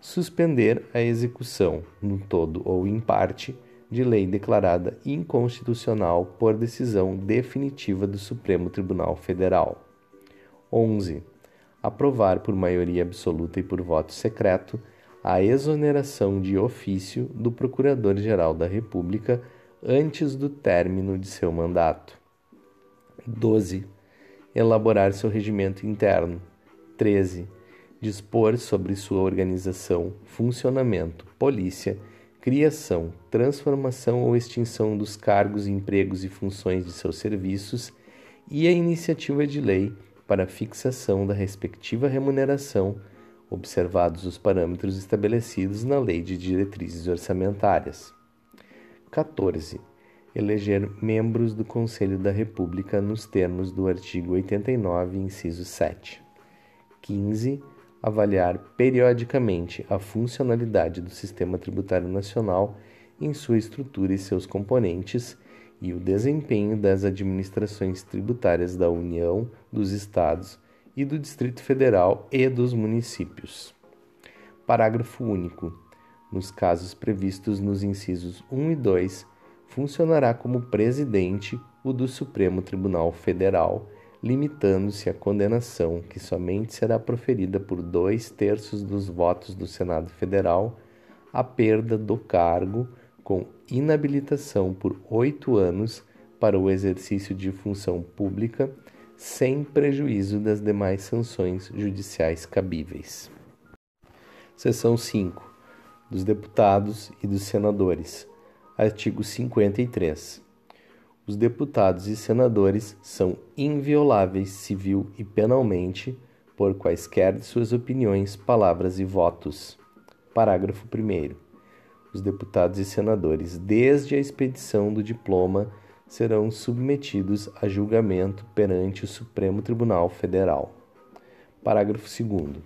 Suspender 0.00 0.84
a 0.94 1.00
execução, 1.00 1.82
no 2.00 2.18
todo 2.18 2.62
ou 2.64 2.86
em 2.86 3.00
parte, 3.00 3.58
de 3.90 4.04
lei 4.04 4.28
declarada 4.28 4.96
inconstitucional 5.04 6.24
por 6.24 6.54
decisão 6.54 7.16
definitiva 7.16 8.06
do 8.06 8.18
Supremo 8.18 8.70
Tribunal 8.70 9.16
Federal. 9.16 9.87
11. 10.72 11.22
Aprovar 11.82 12.40
por 12.40 12.54
maioria 12.54 13.02
absoluta 13.02 13.60
e 13.60 13.62
por 13.62 13.80
voto 13.80 14.12
secreto 14.12 14.80
a 15.22 15.42
exoneração 15.42 16.40
de 16.40 16.56
ofício 16.56 17.24
do 17.34 17.50
Procurador-Geral 17.50 18.54
da 18.54 18.66
República 18.66 19.42
antes 19.82 20.34
do 20.34 20.48
término 20.48 21.18
de 21.18 21.26
seu 21.26 21.52
mandato. 21.52 22.18
12. 23.26 23.86
Elaborar 24.54 25.12
seu 25.12 25.28
regimento 25.28 25.86
interno. 25.86 26.40
13. 26.96 27.48
Dispor 28.00 28.56
sobre 28.58 28.94
sua 28.94 29.20
organização, 29.20 30.14
funcionamento, 30.24 31.26
polícia, 31.38 31.98
criação, 32.40 33.12
transformação 33.30 34.22
ou 34.22 34.36
extinção 34.36 34.96
dos 34.96 35.16
cargos, 35.16 35.66
empregos 35.66 36.24
e 36.24 36.28
funções 36.28 36.84
de 36.84 36.92
seus 36.92 37.18
serviços 37.18 37.92
e 38.50 38.66
a 38.66 38.70
iniciativa 38.70 39.46
de 39.46 39.60
lei 39.60 39.92
para 40.28 40.46
fixação 40.46 41.26
da 41.26 41.32
respectiva 41.32 42.06
remuneração, 42.06 43.00
observados 43.48 44.26
os 44.26 44.36
parâmetros 44.36 44.98
estabelecidos 44.98 45.84
na 45.84 45.98
Lei 45.98 46.20
de 46.20 46.36
Diretrizes 46.36 47.08
Orçamentárias. 47.08 48.12
14. 49.10 49.80
Eleger 50.34 50.86
membros 51.02 51.54
do 51.54 51.64
Conselho 51.64 52.18
da 52.18 52.30
República 52.30 53.00
nos 53.00 53.26
termos 53.26 53.72
do 53.72 53.88
artigo 53.88 54.34
89, 54.34 55.16
inciso 55.16 55.64
7. 55.64 56.22
15. 57.00 57.62
Avaliar 58.02 58.58
periodicamente 58.76 59.86
a 59.88 59.98
funcionalidade 59.98 61.00
do 61.00 61.10
Sistema 61.10 61.56
Tributário 61.56 62.06
Nacional 62.06 62.76
em 63.18 63.32
sua 63.32 63.56
estrutura 63.56 64.12
e 64.12 64.18
seus 64.18 64.44
componentes 64.44 65.38
e 65.80 65.92
o 65.92 66.00
desempenho 66.00 66.76
das 66.76 67.04
administrações 67.04 68.02
tributárias 68.02 68.76
da 68.76 68.90
União, 68.90 69.48
dos 69.72 69.92
Estados 69.92 70.58
e 70.96 71.04
do 71.04 71.18
Distrito 71.18 71.62
Federal 71.62 72.26
e 72.32 72.48
dos 72.48 72.74
municípios. 72.74 73.74
Parágrafo 74.66 75.24
único. 75.24 75.72
nos 76.30 76.50
casos 76.50 76.92
previstos 76.92 77.58
nos 77.58 77.82
incisos 77.82 78.44
1 78.52 78.72
e 78.72 78.76
2, 78.76 79.26
funcionará 79.68 80.34
como 80.34 80.60
presidente 80.60 81.58
o 81.82 81.90
do 81.90 82.06
Supremo 82.06 82.60
Tribunal 82.60 83.10
Federal, 83.12 83.88
limitando-se 84.22 85.08
a 85.08 85.14
condenação, 85.14 86.02
que 86.02 86.20
somente 86.20 86.74
será 86.74 86.98
proferida 86.98 87.58
por 87.58 87.80
dois 87.80 88.30
terços 88.30 88.82
dos 88.82 89.08
votos 89.08 89.54
do 89.54 89.66
Senado 89.66 90.10
Federal, 90.10 90.78
à 91.32 91.42
perda 91.42 91.96
do 91.96 92.18
cargo 92.18 92.88
com 93.28 93.44
inabilitação 93.70 94.72
por 94.72 94.98
oito 95.10 95.58
anos 95.58 96.02
para 96.40 96.58
o 96.58 96.70
exercício 96.70 97.34
de 97.34 97.52
função 97.52 98.02
pública, 98.02 98.70
sem 99.18 99.62
prejuízo 99.62 100.40
das 100.40 100.62
demais 100.62 101.02
sanções 101.02 101.70
judiciais 101.74 102.46
cabíveis. 102.46 103.30
Seção 104.56 104.96
5. 104.96 105.46
Dos 106.10 106.24
deputados 106.24 107.12
e 107.22 107.26
dos 107.26 107.42
senadores. 107.42 108.26
Artigo 108.78 109.22
53. 109.22 110.40
Os 111.26 111.36
deputados 111.36 112.06
e 112.06 112.16
senadores 112.16 112.96
são 113.02 113.36
invioláveis 113.58 114.48
civil 114.52 115.10
e 115.18 115.22
penalmente 115.22 116.18
por 116.56 116.74
quaisquer 116.76 117.34
de 117.34 117.44
suas 117.44 117.74
opiniões, 117.74 118.36
palavras 118.36 118.98
e 118.98 119.04
votos. 119.04 119.78
Parágrafo 120.32 120.86
1. 120.86 121.47
Os 122.12 122.20
deputados 122.20 122.78
e 122.78 122.84
senadores, 122.84 123.58
desde 123.58 124.14
a 124.14 124.18
expedição 124.18 124.92
do 124.92 125.02
diploma, 125.02 125.70
serão 126.06 126.50
submetidos 126.50 127.50
a 127.60 127.68
julgamento 127.68 128.46
perante 128.54 129.04
o 129.04 129.08
Supremo 129.08 129.60
Tribunal 129.60 130.08
Federal. 130.08 130.74
Parágrafo 131.62 132.08
2. 132.24 132.56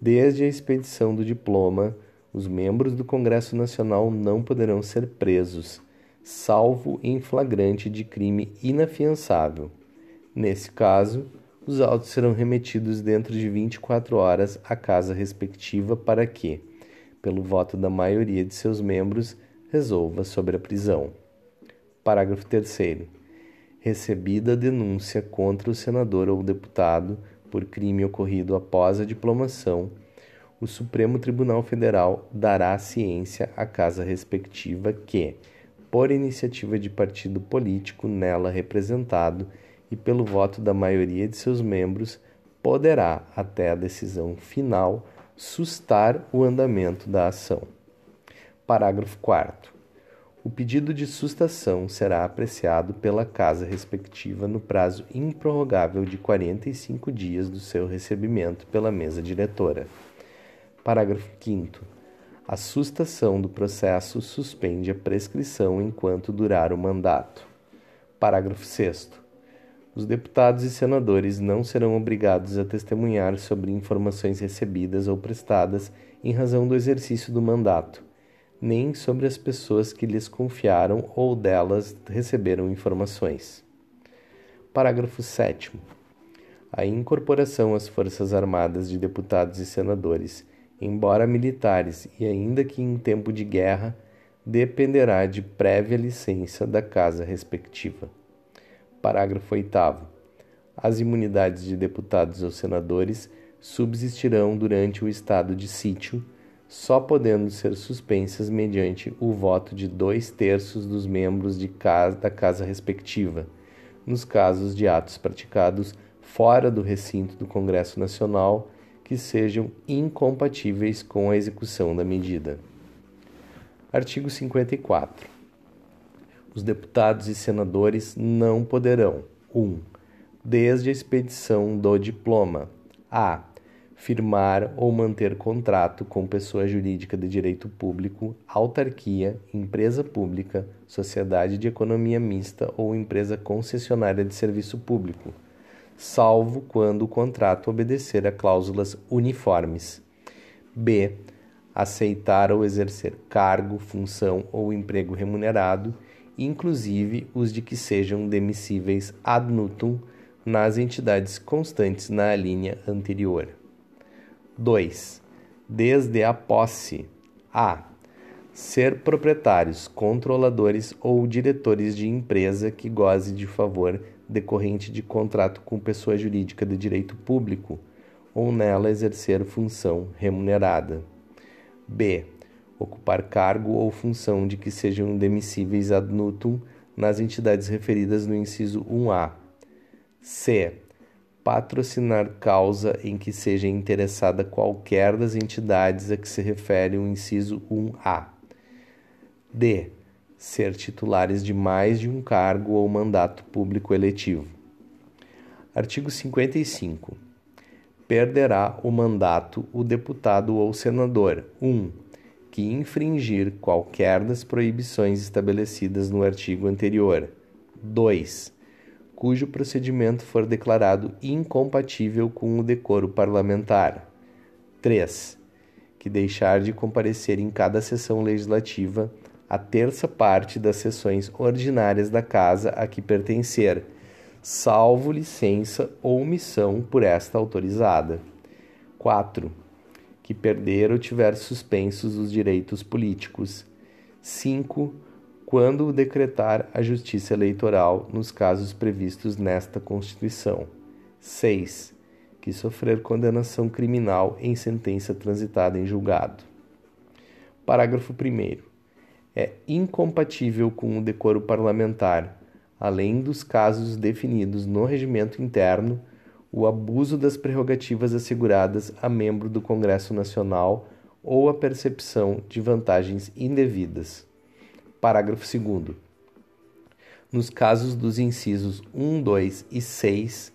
Desde 0.00 0.44
a 0.44 0.48
expedição 0.48 1.14
do 1.14 1.24
diploma, 1.24 1.96
os 2.32 2.48
membros 2.48 2.94
do 2.94 3.04
Congresso 3.04 3.54
Nacional 3.54 4.10
não 4.10 4.42
poderão 4.42 4.82
ser 4.82 5.06
presos, 5.06 5.80
salvo 6.24 6.98
em 7.00 7.20
flagrante 7.20 7.88
de 7.88 8.02
crime 8.02 8.52
inafiançável. 8.60 9.70
Nesse 10.34 10.70
caso, 10.72 11.26
os 11.64 11.80
autos 11.80 12.08
serão 12.08 12.32
remetidos 12.32 13.00
dentro 13.00 13.32
de 13.32 13.48
24 13.48 14.16
horas 14.16 14.58
à 14.64 14.74
casa 14.74 15.14
respectiva 15.14 15.96
para 15.96 16.26
que, 16.26 16.60
pelo 17.24 17.42
voto 17.42 17.74
da 17.74 17.88
maioria 17.88 18.44
de 18.44 18.54
seus 18.54 18.82
membros, 18.82 19.34
resolva 19.72 20.24
sobre 20.24 20.58
a 20.58 20.60
prisão. 20.60 21.10
Parágrafo 22.04 22.44
3. 22.44 23.08
Recebida 23.80 24.52
a 24.52 24.56
denúncia 24.56 25.22
contra 25.22 25.70
o 25.70 25.74
senador 25.74 26.28
ou 26.28 26.42
deputado 26.42 27.16
por 27.50 27.64
crime 27.64 28.04
ocorrido 28.04 28.54
após 28.54 29.00
a 29.00 29.06
diplomação, 29.06 29.90
o 30.60 30.66
Supremo 30.66 31.18
Tribunal 31.18 31.62
Federal 31.62 32.28
dará 32.30 32.76
ciência 32.76 33.50
à 33.56 33.64
casa 33.64 34.04
respectiva 34.04 34.92
que, 34.92 35.36
por 35.90 36.10
iniciativa 36.10 36.78
de 36.78 36.90
partido 36.90 37.40
político 37.40 38.06
nela 38.06 38.50
representado 38.50 39.48
e 39.90 39.96
pelo 39.96 40.26
voto 40.26 40.60
da 40.60 40.74
maioria 40.74 41.26
de 41.26 41.38
seus 41.38 41.62
membros, 41.62 42.20
poderá, 42.62 43.24
até 43.34 43.70
a 43.70 43.74
decisão 43.74 44.36
final, 44.36 45.06
sustar 45.36 46.24
o 46.32 46.44
andamento 46.44 47.08
da 47.08 47.28
ação. 47.28 47.62
Parágrafo 48.66 49.18
4. 49.18 49.72
O 50.44 50.50
pedido 50.50 50.92
de 50.92 51.06
sustação 51.06 51.88
será 51.88 52.24
apreciado 52.24 52.94
pela 52.94 53.24
casa 53.24 53.64
respectiva 53.64 54.46
no 54.46 54.60
prazo 54.60 55.04
improrrogável 55.12 56.04
de 56.04 56.18
45 56.18 57.10
dias 57.10 57.48
do 57.48 57.58
seu 57.58 57.86
recebimento 57.86 58.66
pela 58.66 58.92
mesa 58.92 59.22
diretora. 59.22 59.86
Parágrafo 60.84 61.28
5. 61.40 61.80
A 62.46 62.56
sustação 62.58 63.40
do 63.40 63.48
processo 63.48 64.20
suspende 64.20 64.90
a 64.90 64.94
prescrição 64.94 65.80
enquanto 65.80 66.30
durar 66.30 66.74
o 66.74 66.78
mandato. 66.78 67.46
Parágrafo 68.20 68.64
6. 68.64 69.23
Os 69.94 70.06
deputados 70.06 70.64
e 70.64 70.70
senadores 70.70 71.38
não 71.38 71.62
serão 71.62 71.96
obrigados 71.96 72.58
a 72.58 72.64
testemunhar 72.64 73.38
sobre 73.38 73.70
informações 73.70 74.40
recebidas 74.40 75.06
ou 75.06 75.16
prestadas 75.16 75.92
em 76.22 76.32
razão 76.32 76.66
do 76.66 76.74
exercício 76.74 77.32
do 77.32 77.40
mandato, 77.40 78.02
nem 78.60 78.92
sobre 78.92 79.26
as 79.26 79.38
pessoas 79.38 79.92
que 79.92 80.06
lhes 80.06 80.26
confiaram 80.26 81.10
ou 81.14 81.36
delas 81.36 81.96
receberam 82.08 82.70
informações. 82.70 83.64
Parágrafo 84.72 85.22
7. 85.22 85.72
A 86.72 86.84
incorporação 86.84 87.74
às 87.74 87.86
Forças 87.86 88.34
Armadas 88.34 88.90
de 88.90 88.98
deputados 88.98 89.60
e 89.60 89.66
senadores 89.66 90.44
embora 90.80 91.26
militares 91.26 92.08
e 92.18 92.26
ainda 92.26 92.64
que 92.64 92.82
em 92.82 92.96
tempo 92.98 93.32
de 93.32 93.44
guerra, 93.44 93.96
dependerá 94.44 95.26
de 95.26 95.40
prévia 95.40 95.96
licença 95.96 96.66
da 96.66 96.82
casa 96.82 97.24
respectiva. 97.24 98.08
Parágrafo 99.04 99.54
8. 99.54 99.68
As 100.74 100.98
imunidades 100.98 101.62
de 101.62 101.76
deputados 101.76 102.42
ou 102.42 102.50
senadores 102.50 103.28
subsistirão 103.60 104.56
durante 104.56 105.04
o 105.04 105.08
estado 105.10 105.54
de 105.54 105.68
sítio, 105.68 106.24
só 106.66 106.98
podendo 106.98 107.50
ser 107.50 107.76
suspensas 107.76 108.48
mediante 108.48 109.14
o 109.20 109.30
voto 109.30 109.74
de 109.74 109.88
dois 109.88 110.30
terços 110.30 110.86
dos 110.86 111.06
membros 111.06 111.58
casa, 111.78 112.16
da 112.16 112.30
casa 112.30 112.64
respectiva, 112.64 113.46
nos 114.06 114.24
casos 114.24 114.74
de 114.74 114.88
atos 114.88 115.18
praticados 115.18 115.94
fora 116.22 116.70
do 116.70 116.80
recinto 116.80 117.36
do 117.36 117.46
Congresso 117.46 118.00
Nacional 118.00 118.70
que 119.04 119.18
sejam 119.18 119.70
incompatíveis 119.86 121.02
com 121.02 121.30
a 121.30 121.36
execução 121.36 121.94
da 121.94 122.04
medida. 122.04 122.58
Artigo 123.92 124.30
54. 124.30 125.33
Os 126.54 126.62
deputados 126.62 127.28
e 127.28 127.34
senadores 127.34 128.16
não 128.16 128.64
poderão: 128.64 129.24
1. 129.54 129.60
Um, 129.60 129.78
desde 130.44 130.88
a 130.88 130.92
expedição 130.92 131.76
do 131.76 131.98
diploma, 131.98 132.70
a. 133.10 133.42
firmar 133.96 134.72
ou 134.76 134.92
manter 134.92 135.36
contrato 135.36 136.04
com 136.04 136.26
pessoa 136.26 136.66
jurídica 136.66 137.16
de 137.16 137.28
direito 137.28 137.68
público, 137.68 138.36
autarquia, 138.46 139.38
empresa 139.52 140.04
pública, 140.04 140.66
sociedade 140.86 141.56
de 141.56 141.68
economia 141.68 142.20
mista 142.20 142.72
ou 142.76 142.94
empresa 142.94 143.36
concessionária 143.36 144.24
de 144.24 144.34
serviço 144.34 144.78
público 144.78 145.32
salvo 145.96 146.60
quando 146.62 147.02
o 147.02 147.08
contrato 147.08 147.70
obedecer 147.70 148.26
a 148.26 148.32
cláusulas 148.32 148.96
uniformes. 149.10 150.02
B. 150.74 151.12
Aceitar 151.74 152.52
ou 152.52 152.64
exercer 152.64 153.14
cargo, 153.28 153.78
função 153.78 154.44
ou 154.52 154.72
emprego 154.72 155.14
remunerado, 155.14 155.94
inclusive 156.36 157.26
os 157.34 157.52
de 157.52 157.62
que 157.62 157.76
sejam 157.76 158.28
demissíveis 158.28 159.14
ad 159.22 159.52
nutum 159.52 159.98
nas 160.44 160.76
entidades 160.76 161.38
constantes 161.38 162.10
na 162.10 162.34
linha 162.36 162.78
anterior. 162.86 163.48
2. 164.58 165.22
Desde 165.68 166.22
a 166.22 166.34
posse. 166.34 167.06
A. 167.52 167.84
Ser 168.52 169.00
proprietários, 169.00 169.88
controladores 169.88 170.94
ou 171.00 171.26
diretores 171.26 171.96
de 171.96 172.06
empresa 172.06 172.70
que 172.70 172.88
goze 172.88 173.32
de 173.32 173.46
favor 173.46 174.00
decorrente 174.28 174.92
de 174.92 175.02
contrato 175.02 175.60
com 175.60 175.78
pessoa 175.78 176.16
jurídica 176.16 176.64
de 176.64 176.76
direito 176.76 177.16
público 177.16 177.78
ou 178.34 178.52
nela 178.52 178.90
exercer 178.90 179.44
função 179.44 180.08
remunerada. 180.16 181.02
B. 181.86 182.24
Ocupar 182.84 183.22
cargo 183.22 183.72
ou 183.72 183.90
função 183.90 184.46
de 184.46 184.58
que 184.58 184.70
sejam 184.70 185.08
indemissíveis 185.08 185.90
ad 185.90 186.12
nutum 186.12 186.60
nas 186.94 187.18
entidades 187.18 187.66
referidas 187.66 188.26
no 188.26 188.34
inciso 188.34 188.84
1A. 188.84 189.32
C. 190.20 190.74
Patrocinar 191.42 192.32
causa 192.38 192.98
em 193.02 193.16
que 193.16 193.32
seja 193.32 193.66
interessada 193.66 194.44
qualquer 194.44 195.16
das 195.16 195.34
entidades 195.34 196.10
a 196.10 196.16
que 196.16 196.28
se 196.28 196.42
refere 196.42 196.98
o 196.98 197.06
inciso 197.06 197.62
1A. 197.70 198.26
D 199.52 199.90
ser 200.36 200.74
titulares 200.74 201.42
de 201.42 201.54
mais 201.54 201.98
de 201.98 202.10
um 202.10 202.20
cargo 202.20 202.72
ou 202.72 202.86
mandato 202.86 203.44
público 203.44 203.94
eletivo. 203.94 204.44
Artigo 205.74 206.10
55. 206.10 207.16
Perderá 208.06 208.78
o 208.82 208.90
mandato 208.90 209.64
o 209.72 209.82
deputado 209.82 210.54
ou 210.56 210.74
senador 210.74 211.44
1. 211.62 211.66
Um, 211.66 211.90
que 212.54 212.62
infringir 212.62 213.54
qualquer 213.60 214.22
das 214.22 214.44
proibições 214.44 215.20
estabelecidas 215.20 216.08
no 216.08 216.22
artigo 216.22 216.68
anterior. 216.68 217.28
2. 217.82 218.52
Cujo 219.16 219.48
procedimento 219.48 220.22
for 220.22 220.46
declarado 220.46 221.16
incompatível 221.20 222.30
com 222.30 222.56
o 222.56 222.62
decoro 222.62 223.08
parlamentar. 223.08 224.08
3. 224.80 225.36
Que 225.98 226.08
deixar 226.08 226.60
de 226.60 226.72
comparecer 226.72 227.40
em 227.40 227.50
cada 227.50 227.80
sessão 227.80 228.22
legislativa 228.22 229.12
a 229.50 229.58
terça 229.58 230.06
parte 230.06 230.56
das 230.60 230.76
sessões 230.76 231.32
ordinárias 231.36 232.08
da 232.08 232.22
casa 232.22 232.70
a 232.70 232.86
que 232.86 233.02
pertencer, 233.02 233.84
salvo 234.40 235.10
licença 235.10 235.90
ou 236.00 236.24
missão 236.24 236.80
por 236.80 237.02
esta 237.02 237.36
autorizada. 237.36 238.20
4. 238.96 239.63
Que 240.24 240.32
perder 240.32 240.90
ou 240.90 240.98
tiver 240.98 241.36
suspensos 241.36 242.16
os 242.16 242.32
direitos 242.32 242.82
políticos. 242.82 243.66
5. 244.22 244.94
Quando 245.44 245.92
decretar 245.92 246.66
a 246.72 246.80
justiça 246.80 247.34
eleitoral 247.34 248.08
nos 248.10 248.32
casos 248.32 248.72
previstos 248.72 249.36
nesta 249.36 249.78
Constituição. 249.78 250.66
6. 251.20 251.94
Que 252.40 252.54
sofrer 252.54 253.02
condenação 253.02 253.68
criminal 253.68 254.38
em 254.40 254.56
sentença 254.56 255.14
transitada 255.14 255.78
em 255.78 255.84
julgado. 255.84 256.42
Parágrafo 257.66 258.14
1. 258.14 258.62
É 259.36 259.50
incompatível 259.68 260.70
com 260.70 260.98
o 260.98 261.02
decoro 261.02 261.42
parlamentar, 261.42 262.40
além 262.80 263.20
dos 263.20 263.42
casos 263.42 263.94
definidos 263.98 264.64
no 264.64 264.86
regimento 264.86 265.42
interno 265.42 266.00
o 266.56 266.68
abuso 266.68 267.18
das 267.18 267.36
prerrogativas 267.36 268.14
asseguradas 268.14 268.92
a 269.02 269.08
membro 269.08 269.48
do 269.48 269.60
Congresso 269.60 270.14
Nacional 270.14 270.86
ou 271.20 271.48
a 271.48 271.54
percepção 271.54 272.40
de 272.48 272.60
vantagens 272.60 273.32
indevidas. 273.36 274.24
Parágrafo 275.00 275.44
2. 275.58 275.96
Nos 277.32 277.50
casos 277.50 277.96
dos 277.96 278.20
incisos 278.20 278.80
1, 278.94 279.20
2 279.20 279.66
e 279.68 279.80
6, 279.80 280.52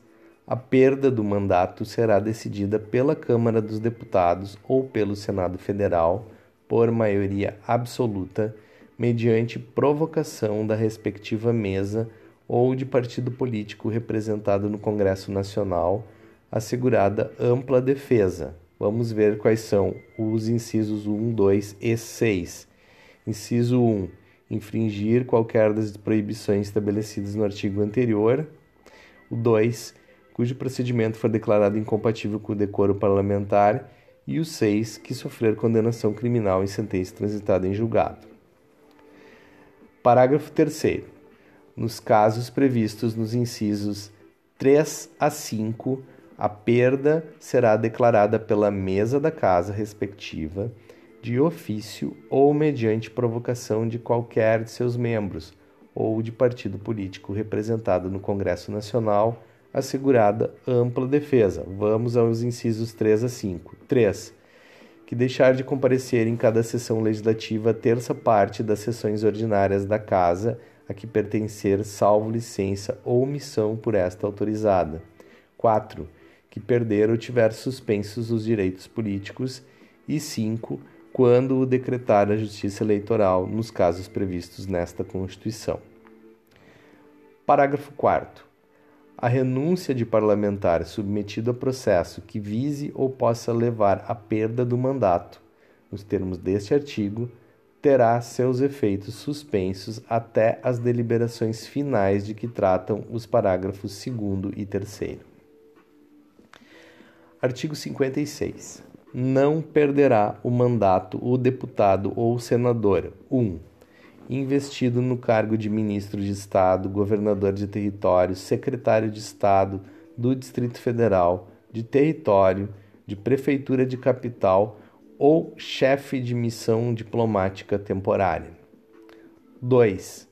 a 0.48 0.56
perda 0.56 1.12
do 1.12 1.22
mandato 1.22 1.84
será 1.84 2.18
decidida 2.18 2.80
pela 2.80 3.14
Câmara 3.14 3.62
dos 3.62 3.78
Deputados 3.78 4.58
ou 4.66 4.86
pelo 4.86 5.18
Senado 5.18 5.58
Federal 5.58 6.28
por 6.66 6.90
maioria 6.92 7.58
absoluta, 7.68 8.56
mediante 8.98 9.60
provocação 9.60 10.66
da 10.66 10.76
respectiva 10.76 11.52
mesa 11.52 12.10
ou 12.50 12.74
de 12.74 12.84
partido 12.84 13.30
político 13.30 13.90
representado 13.90 14.68
no 14.68 14.80
Congresso 14.80 15.32
Nacional, 15.32 16.08
assegurada 16.52 17.32
ampla 17.40 17.80
defesa. 17.80 18.56
Vamos 18.80 19.12
ver 19.12 19.38
quais 19.38 19.60
são 19.60 19.94
os 20.18 20.50
incisos 20.50 21.06
1, 21.06 21.32
2 21.32 21.76
e 21.80 21.96
6. 21.96 22.68
Inciso 23.28 23.80
1. 23.80 24.10
Infringir 24.50 25.26
qualquer 25.26 25.72
das 25.74 25.96
proibições 25.96 26.66
estabelecidas 26.66 27.36
no 27.36 27.44
artigo 27.44 27.84
anterior. 27.84 28.48
O 29.30 29.36
2. 29.36 29.94
Cujo 30.34 30.56
procedimento 30.56 31.20
for 31.20 31.30
declarado 31.30 31.78
incompatível 31.78 32.40
com 32.40 32.54
o 32.54 32.56
decoro 32.56 32.96
parlamentar. 32.96 33.92
E 34.26 34.40
o 34.40 34.46
6. 34.46 34.98
Que 34.98 35.14
sofrer 35.14 35.56
condenação 35.56 36.14
criminal 36.14 36.64
em 36.64 36.68
sentença 36.68 37.14
transitada 37.14 37.68
em 37.68 37.76
julgado. 37.76 38.28
Parágrafo 40.02 40.52
3 40.52 41.19
nos 41.80 41.98
casos 41.98 42.50
previstos 42.50 43.16
nos 43.16 43.34
incisos 43.34 44.12
3 44.58 45.12
a 45.18 45.30
5, 45.30 46.04
a 46.38 46.50
perda 46.50 47.26
será 47.40 47.78
declarada 47.78 48.38
pela 48.38 48.70
mesa 48.70 49.18
da 49.18 49.32
casa 49.32 49.72
respectiva, 49.72 50.70
de 51.22 51.40
ofício 51.40 52.18
ou 52.30 52.54
mediante 52.54 53.10
provocação 53.10 53.88
de 53.88 53.98
qualquer 53.98 54.64
de 54.64 54.72
seus 54.72 54.98
membros 54.98 55.54
ou 55.96 56.22
de 56.22 56.34
partido 56.34 56.78
político 56.78 57.32
representado 57.32 58.12
no 58.12 58.20
Congresso 58.20 58.72
Nacional, 58.72 59.42
assegurada 59.74 60.54
ampla 60.68 61.08
defesa. 61.08 61.64
Vamos 61.66 62.18
aos 62.18 62.42
incisos 62.42 62.94
3 62.94 63.24
a 63.24 63.30
5. 63.30 63.78
3. 63.88 64.34
Que 65.06 65.16
deixar 65.16 65.54
de 65.54 65.64
comparecer 65.64 66.28
em 66.28 66.36
cada 66.36 66.62
sessão 66.62 67.02
legislativa 67.02 67.74
terça 67.74 68.14
parte 68.14 68.62
das 68.62 68.80
sessões 68.80 69.24
ordinárias 69.24 69.86
da 69.86 69.98
Casa 69.98 70.60
a 70.90 70.94
que 70.94 71.06
pertencer, 71.06 71.86
salvo 71.86 72.32
licença 72.32 73.00
ou 73.06 73.22
omissão 73.22 73.78
por 73.78 73.94
esta 73.94 74.26
autorizada. 74.26 75.04
4. 75.56 76.10
Que 76.50 76.60
perder 76.60 77.12
ou 77.12 77.18
tiver 77.18 77.54
suspensos 77.54 78.32
os 78.32 78.44
direitos 78.44 78.88
políticos. 78.88 79.62
E 80.08 80.20
5. 80.20 80.82
Quando 81.14 81.60
o 81.60 81.66
decretar 81.66 82.32
a 82.32 82.36
Justiça 82.36 82.84
Eleitoral 82.84 83.46
nos 83.46 83.70
casos 83.70 84.08
previstos 84.08 84.66
nesta 84.66 85.04
Constituição. 85.04 85.80
Parágrafo 87.46 87.92
4. 87.94 88.44
A 89.16 89.28
renúncia 89.28 89.94
de 89.94 90.06
parlamentar 90.06 90.86
submetido 90.86 91.52
a 91.52 91.54
processo 91.54 92.22
que 92.22 92.40
vise 92.40 92.92
ou 92.96 93.10
possa 93.10 93.54
levar 93.54 94.06
à 94.08 94.16
perda 94.16 94.66
do 94.66 94.78
mandato, 94.78 95.42
nos 95.92 96.04
termos 96.04 96.38
deste 96.38 96.74
artigo, 96.74 97.30
terá 97.82 98.20
seus 98.20 98.60
efeitos 98.60 99.16
suspensos 99.16 100.02
até 100.10 100.60
as 100.62 100.80
deliberações 100.80 101.66
finais 101.66 102.26
de 102.26 102.34
que 102.34 102.48
tratam 102.48 103.06
os 103.10 103.26
parágrafos 103.26 104.04
2 104.06 104.54
e 104.58 104.66
3. 104.66 105.18
Artigo 107.42 107.76
56. 107.76 108.84
Não 109.14 109.62
perderá 109.62 110.38
o 110.44 110.52
mandato 110.52 111.18
o 111.22 111.38
deputado 111.38 112.12
ou 112.16 112.38
senador 112.38 113.14
1. 113.32 113.38
Um, 113.38 113.60
investido 114.30 115.02
no 115.02 115.18
cargo 115.18 115.58
de 115.58 115.70
ministro 115.70 116.22
de 116.22 116.32
Estado, 116.32 116.90
governador 116.90 117.54
de 117.54 117.66
território, 117.66 118.36
secretário 118.36 119.10
de 119.10 119.20
Estado 119.20 119.82
do 120.16 120.36
Distrito 120.36 120.80
Federal, 120.80 121.50
de 121.72 121.82
território, 121.82 122.70
de 123.08 123.16
prefeitura 123.16 123.86
de 123.86 123.98
capital 123.98 124.79
ou 125.20 125.54
chefe 125.58 126.22
de 126.22 126.34
missão 126.34 126.94
diplomática 126.94 127.78
temporária. 127.78 128.52
2. 129.62 130.30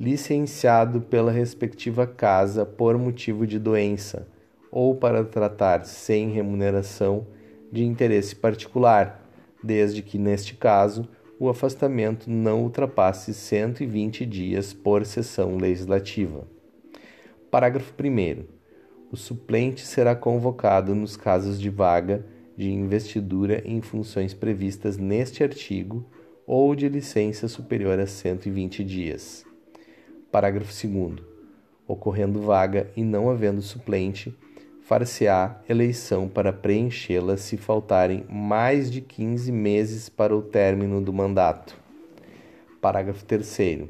Licenciado 0.00 1.00
pela 1.00 1.30
respectiva 1.30 2.08
casa 2.08 2.66
por 2.66 2.98
motivo 2.98 3.46
de 3.46 3.56
doença 3.56 4.26
ou 4.68 4.96
para 4.96 5.24
tratar 5.24 5.86
sem 5.86 6.30
remuneração 6.30 7.28
de 7.70 7.84
interesse 7.84 8.34
particular, 8.34 9.30
desde 9.62 10.02
que, 10.02 10.18
neste 10.18 10.56
caso, 10.56 11.08
o 11.38 11.48
afastamento 11.48 12.28
não 12.28 12.64
ultrapasse 12.64 13.32
120 13.32 14.26
dias 14.26 14.72
por 14.72 15.06
sessão 15.06 15.56
legislativa. 15.56 16.48
Parágrafo 17.48 17.94
1. 18.02 18.44
O 19.12 19.16
suplente 19.16 19.86
será 19.86 20.16
convocado 20.16 20.96
nos 20.96 21.16
casos 21.16 21.60
de 21.60 21.70
vaga 21.70 22.26
de 22.56 22.70
investidura 22.70 23.62
em 23.64 23.80
funções 23.80 24.32
previstas 24.32 24.96
neste 24.96 25.42
artigo 25.42 26.04
ou 26.46 26.74
de 26.74 26.88
licença 26.88 27.48
superior 27.48 27.98
a 27.98 28.06
120 28.06 28.82
dias. 28.84 29.44
Parágrafo 30.30 30.72
2. 30.86 31.14
Ocorrendo 31.86 32.40
vaga 32.40 32.90
e 32.96 33.02
não 33.02 33.28
havendo 33.28 33.60
suplente, 33.62 34.36
far-se-á 34.82 35.60
eleição 35.68 36.28
para 36.28 36.52
preenchê-la 36.52 37.36
se 37.36 37.56
faltarem 37.56 38.24
mais 38.28 38.90
de 38.90 39.00
15 39.00 39.50
meses 39.52 40.08
para 40.08 40.34
o 40.34 40.42
término 40.42 41.00
do 41.00 41.12
mandato. 41.12 41.76
Parágrafo 42.80 43.24
3. 43.24 43.88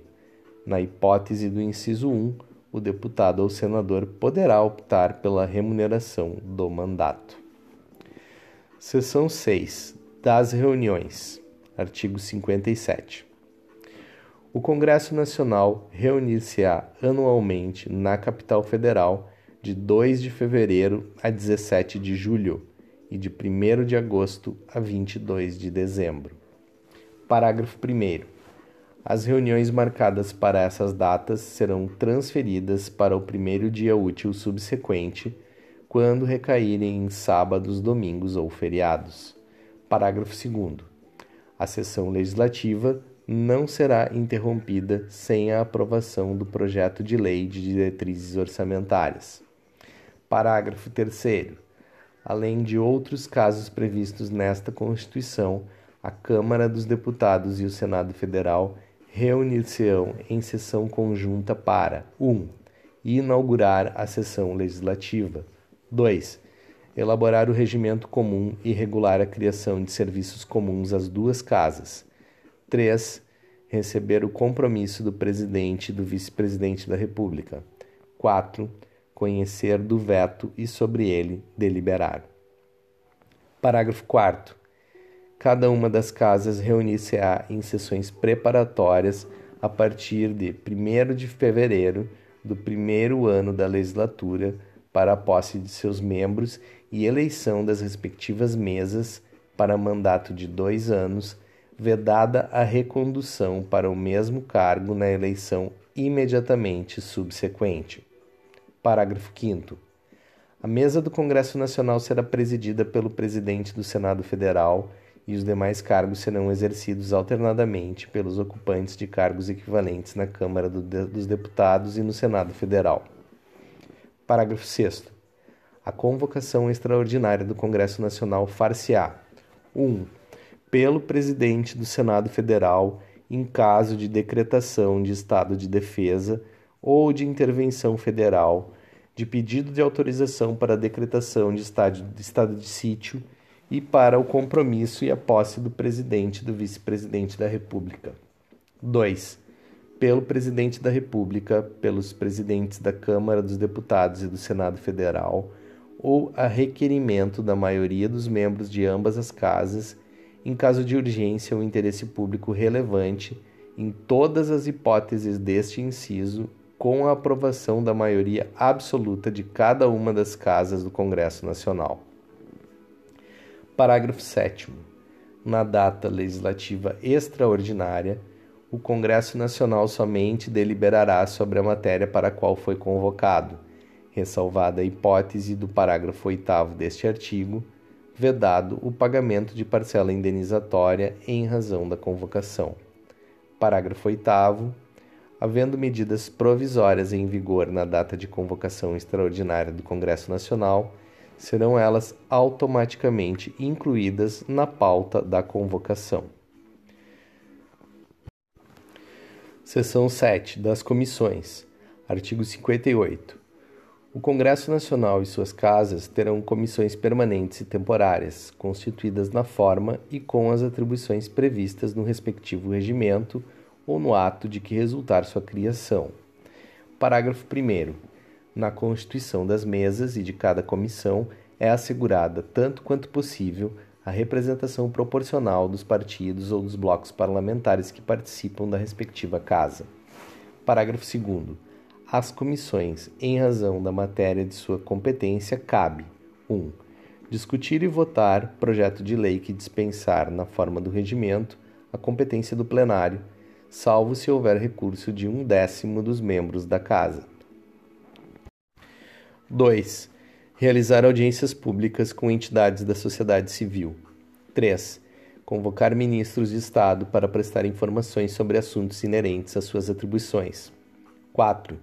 Na 0.66 0.80
hipótese 0.80 1.48
do 1.48 1.60
inciso 1.60 2.10
1, 2.10 2.34
o 2.72 2.80
deputado 2.80 3.40
ou 3.40 3.48
senador 3.48 4.06
poderá 4.06 4.62
optar 4.62 5.20
pela 5.20 5.46
remuneração 5.46 6.36
do 6.42 6.68
mandato. 6.68 7.45
Seção 8.88 9.28
6 9.28 9.98
das 10.22 10.52
reuniões. 10.52 11.42
Artigo 11.76 12.20
57. 12.20 13.26
O 14.52 14.60
Congresso 14.60 15.12
Nacional 15.12 15.90
reunir-se-á 15.90 16.84
anualmente 17.02 17.92
na 17.92 18.16
capital 18.16 18.62
federal 18.62 19.28
de 19.60 19.74
2 19.74 20.22
de 20.22 20.30
fevereiro 20.30 21.10
a 21.20 21.30
17 21.30 21.98
de 21.98 22.14
julho 22.14 22.64
e 23.10 23.18
de 23.18 23.28
1 23.28 23.84
de 23.84 23.96
agosto 23.96 24.56
a 24.68 24.78
22 24.78 25.58
de 25.58 25.68
dezembro. 25.68 26.36
Parágrafo 27.26 27.76
1. 27.84 28.24
As 29.04 29.24
reuniões 29.24 29.68
marcadas 29.68 30.32
para 30.32 30.60
essas 30.60 30.92
datas 30.92 31.40
serão 31.40 31.88
transferidas 31.88 32.88
para 32.88 33.16
o 33.16 33.20
primeiro 33.20 33.68
dia 33.68 33.96
útil 33.96 34.32
subsequente 34.32 35.36
quando 35.96 36.26
recaírem 36.26 37.06
em 37.06 37.08
sábados, 37.08 37.80
domingos 37.80 38.36
ou 38.36 38.50
feriados. 38.50 39.34
Parágrafo 39.88 40.34
2. 40.46 40.80
A 41.58 41.66
sessão 41.66 42.10
legislativa 42.10 43.00
não 43.26 43.66
será 43.66 44.10
interrompida 44.12 45.06
sem 45.08 45.52
a 45.52 45.62
aprovação 45.62 46.36
do 46.36 46.44
projeto 46.44 47.02
de 47.02 47.16
lei 47.16 47.46
de 47.46 47.62
diretrizes 47.62 48.36
orçamentárias. 48.36 49.42
Parágrafo 50.28 50.90
3. 50.90 51.54
Além 52.22 52.62
de 52.62 52.78
outros 52.78 53.26
casos 53.26 53.70
previstos 53.70 54.28
nesta 54.28 54.70
Constituição, 54.70 55.62
a 56.02 56.10
Câmara 56.10 56.68
dos 56.68 56.84
Deputados 56.84 57.58
e 57.58 57.64
o 57.64 57.70
Senado 57.70 58.12
Federal 58.12 58.76
reunir-se-ão 59.08 60.14
em 60.28 60.42
sessão 60.42 60.88
conjunta 60.88 61.54
para 61.54 62.04
1. 62.20 62.28
Um, 62.28 62.48
inaugurar 63.02 63.94
a 63.96 64.06
sessão 64.06 64.52
legislativa 64.52 65.55
2. 65.90 66.40
Elaborar 66.96 67.48
o 67.48 67.52
regimento 67.52 68.08
comum 68.08 68.56
e 68.64 68.72
regular 68.72 69.20
a 69.20 69.26
criação 69.26 69.82
de 69.82 69.92
serviços 69.92 70.44
comuns 70.44 70.92
às 70.92 71.08
duas 71.08 71.42
casas. 71.42 72.04
3. 72.68 73.22
Receber 73.68 74.24
o 74.24 74.28
compromisso 74.28 75.02
do 75.02 75.12
presidente 75.12 75.90
e 75.90 75.92
do 75.92 76.02
vice-presidente 76.02 76.88
da 76.88 76.96
República. 76.96 77.62
4. 78.18 78.70
Conhecer 79.14 79.78
do 79.78 79.98
veto 79.98 80.52
e 80.56 80.66
sobre 80.66 81.08
ele 81.08 81.44
deliberar. 81.56 82.24
Parágrafo 83.60 84.04
4. 84.04 84.56
cada 85.38 85.70
uma 85.70 85.88
das 85.88 86.10
casas 86.10 86.60
reunir-se-á 86.60 87.44
em 87.48 87.60
sessões 87.62 88.10
preparatórias 88.10 89.26
a 89.60 89.68
partir 89.68 90.32
de 90.32 90.54
1 90.68 91.14
de 91.14 91.26
fevereiro 91.26 92.08
do 92.44 92.56
primeiro 92.56 93.26
ano 93.26 93.52
da 93.52 93.66
legislatura 93.66 94.54
para 94.96 95.12
a 95.12 95.16
posse 95.16 95.58
de 95.58 95.68
seus 95.68 96.00
membros 96.00 96.58
e 96.90 97.04
eleição 97.04 97.62
das 97.62 97.82
respectivas 97.82 98.56
mesas 98.56 99.20
para 99.54 99.76
mandato 99.76 100.32
de 100.32 100.46
dois 100.46 100.90
anos, 100.90 101.36
vedada 101.78 102.48
a 102.50 102.62
recondução 102.62 103.62
para 103.62 103.90
o 103.90 103.94
mesmo 103.94 104.40
cargo 104.40 104.94
na 104.94 105.06
eleição 105.10 105.70
imediatamente 105.94 107.02
subsequente. 107.02 108.06
Parágrafo 108.82 109.30
5. 109.38 109.76
A 110.62 110.66
mesa 110.66 111.02
do 111.02 111.10
Congresso 111.10 111.58
Nacional 111.58 112.00
será 112.00 112.22
presidida 112.22 112.82
pelo 112.82 113.10
presidente 113.10 113.74
do 113.74 113.84
Senado 113.84 114.22
Federal 114.22 114.90
e 115.28 115.36
os 115.36 115.44
demais 115.44 115.82
cargos 115.82 116.20
serão 116.20 116.50
exercidos 116.50 117.12
alternadamente 117.12 118.08
pelos 118.08 118.38
ocupantes 118.38 118.96
de 118.96 119.06
cargos 119.06 119.50
equivalentes 119.50 120.14
na 120.14 120.26
Câmara 120.26 120.70
dos 120.70 121.26
Deputados 121.26 121.98
e 121.98 122.02
no 122.02 122.14
Senado 122.14 122.54
Federal. 122.54 123.04
Parágrafo 124.26 124.66
6. 124.66 125.04
A 125.84 125.92
convocação 125.92 126.68
extraordinária 126.68 127.44
do 127.44 127.54
Congresso 127.54 128.02
Nacional 128.02 128.46
far-se-á: 128.46 129.14
1. 129.74 130.04
Pelo 130.68 131.00
presidente 131.00 131.78
do 131.78 131.84
Senado 131.84 132.28
Federal, 132.28 133.00
em 133.30 133.44
caso 133.44 133.96
de 133.96 134.08
decretação 134.08 135.00
de 135.00 135.12
estado 135.12 135.56
de 135.56 135.68
defesa 135.68 136.42
ou 136.82 137.12
de 137.12 137.24
intervenção 137.24 137.96
federal, 137.96 138.72
de 139.14 139.24
pedido 139.24 139.70
de 139.70 139.80
autorização 139.80 140.56
para 140.56 140.74
a 140.74 140.76
decretação 140.76 141.54
de 141.54 141.62
estado 141.62 142.02
de, 142.02 142.20
estado 142.20 142.56
de 142.56 142.66
sítio 142.66 143.22
e 143.70 143.80
para 143.80 144.18
o 144.18 144.24
compromisso 144.24 145.04
e 145.04 145.10
a 145.10 145.16
posse 145.16 145.60
do 145.60 145.70
presidente 145.70 146.42
e 146.42 146.44
do 146.44 146.52
vice-presidente 146.52 147.38
da 147.38 147.46
República. 147.46 148.12
2. 148.82 149.45
Pelo 149.98 150.20
presidente 150.20 150.82
da 150.82 150.90
República, 150.90 151.62
pelos 151.80 152.12
presidentes 152.12 152.78
da 152.78 152.92
Câmara 152.92 153.42
dos 153.42 153.56
Deputados 153.56 154.22
e 154.22 154.28
do 154.28 154.36
Senado 154.36 154.78
Federal, 154.78 155.50
ou 155.98 156.32
a 156.36 156.46
requerimento 156.46 157.42
da 157.42 157.56
maioria 157.56 158.08
dos 158.08 158.28
membros 158.28 158.70
de 158.70 158.84
ambas 158.84 159.16
as 159.16 159.30
casas, 159.30 159.96
em 160.44 160.54
caso 160.54 160.84
de 160.84 160.96
urgência 160.96 161.56
ou 161.56 161.62
interesse 161.62 162.06
público 162.06 162.52
relevante, 162.52 163.42
em 163.76 163.90
todas 163.90 164.50
as 164.50 164.66
hipóteses 164.66 165.38
deste 165.38 165.80
inciso, 165.80 166.48
com 166.78 167.06
a 167.06 167.12
aprovação 167.12 167.82
da 167.82 167.94
maioria 167.94 168.50
absoluta 168.54 169.30
de 169.30 169.42
cada 169.42 169.88
uma 169.88 170.12
das 170.12 170.36
casas 170.36 170.84
do 170.84 170.90
Congresso 170.90 171.46
Nacional. 171.46 172.00
Parágrafo 173.76 174.20
7. 174.20 174.68
Na 175.44 175.64
data 175.64 176.08
legislativa 176.08 176.96
extraordinária, 177.02 178.20
o 178.70 178.78
Congresso 178.78 179.38
Nacional 179.38 179.86
somente 179.86 180.50
deliberará 180.50 181.26
sobre 181.26 181.58
a 181.58 181.62
matéria 181.62 182.06
para 182.06 182.28
a 182.28 182.30
qual 182.32 182.56
foi 182.56 182.74
convocado, 182.74 183.58
ressalvada 184.10 184.80
a 184.80 184.84
hipótese 184.84 185.54
do 185.54 185.68
parágrafo 185.68 186.28
8 186.28 186.74
deste 186.76 187.06
artigo, 187.06 187.62
vedado 188.14 188.78
o 188.82 188.90
pagamento 188.90 189.54
de 189.54 189.64
parcela 189.64 190.12
indenizatória 190.12 191.14
em 191.28 191.46
razão 191.46 191.88
da 191.88 191.96
convocação. 191.96 192.74
Parágrafo 193.60 194.08
8. 194.08 194.74
Havendo 195.38 195.76
medidas 195.76 196.28
provisórias 196.28 197.12
em 197.12 197.26
vigor 197.26 197.66
na 197.68 197.84
data 197.84 198.16
de 198.16 198.26
convocação 198.26 198.96
extraordinária 198.96 199.70
do 199.70 199.82
Congresso 199.82 200.30
Nacional, 200.30 200.94
serão 201.36 201.78
elas 201.78 202.14
automaticamente 202.30 203.54
incluídas 203.58 204.42
na 204.48 204.66
pauta 204.66 205.20
da 205.20 205.42
convocação. 205.42 206.35
Seção 209.66 210.08
7 210.08 210.60
das 210.60 210.80
Comissões. 210.80 211.66
Artigo 212.08 212.44
58. 212.44 213.36
O 214.14 214.20
Congresso 214.20 214.70
Nacional 214.70 215.20
e 215.22 215.26
suas 215.26 215.52
casas 215.52 216.06
terão 216.06 216.40
comissões 216.40 216.94
permanentes 216.94 217.62
e 217.62 217.64
temporárias, 217.64 218.52
constituídas 218.56 219.28
na 219.30 219.42
forma 219.42 219.98
e 220.08 220.20
com 220.20 220.52
as 220.52 220.62
atribuições 220.62 221.26
previstas 221.26 221.96
no 221.96 222.04
respectivo 222.04 222.70
regimento 222.70 223.42
ou 223.84 223.98
no 223.98 224.14
ato 224.14 224.48
de 224.48 224.60
que 224.60 224.76
resultar 224.76 225.24
sua 225.24 225.42
criação. 225.42 226.12
Parágrafo 226.96 227.44
1 227.52 227.92
na 228.54 228.70
constituição 228.70 229.44
das 229.44 229.64
mesas 229.64 230.16
e 230.16 230.22
de 230.22 230.32
cada 230.32 230.62
comissão 230.62 231.26
é 231.58 231.68
assegurada, 231.68 232.40
tanto 232.40 232.82
quanto 232.82 233.08
possível, 233.08 233.72
a 234.06 234.10
representação 234.12 234.88
proporcional 234.88 235.68
dos 235.68 235.82
partidos 235.82 236.52
ou 236.52 236.62
dos 236.62 236.76
blocos 236.76 237.10
parlamentares 237.10 237.90
que 237.90 238.00
participam 238.00 238.68
da 238.68 238.78
respectiva 238.78 239.40
casa. 239.40 239.84
Parágrafo 240.64 241.04
2. 241.18 241.56
As 242.10 242.30
comissões, 242.30 243.10
em 243.20 243.40
razão 243.40 243.82
da 243.82 243.90
matéria 243.90 244.44
de 244.44 244.54
sua 244.54 244.78
competência, 244.78 245.58
cabe 245.58 246.04
1. 246.48 246.54
Um, 246.54 246.72
discutir 247.28 247.82
e 247.82 247.88
votar 247.88 248.54
projeto 248.60 249.02
de 249.02 249.16
lei 249.16 249.40
que 249.40 249.52
dispensar, 249.52 250.30
na 250.30 250.46
forma 250.46 250.80
do 250.80 250.88
regimento, 250.88 251.58
a 251.92 251.98
competência 251.98 252.56
do 252.56 252.64
plenário, 252.64 253.20
salvo 253.68 254.14
se 254.14 254.30
houver 254.30 254.56
recurso 254.56 255.12
de 255.12 255.26
um 255.26 255.42
décimo 255.42 256.00
dos 256.00 256.20
membros 256.20 256.64
da 256.64 256.78
Casa. 256.78 257.26
2. 259.50 260.15
Realizar 260.58 261.04
audiências 261.04 261.52
públicas 261.52 262.14
com 262.14 262.30
entidades 262.30 262.82
da 262.82 262.94
sociedade 262.94 263.50
civil. 263.50 263.94
3. 264.54 265.02
Convocar 265.44 265.94
ministros 265.94 266.48
de 266.48 266.56
Estado 266.56 267.04
para 267.04 267.28
prestar 267.28 267.66
informações 267.66 268.32
sobre 268.32 268.56
assuntos 268.56 269.04
inerentes 269.04 269.54
às 269.54 269.64
suas 269.64 269.90
atribuições. 269.90 270.72
4. 271.34 271.78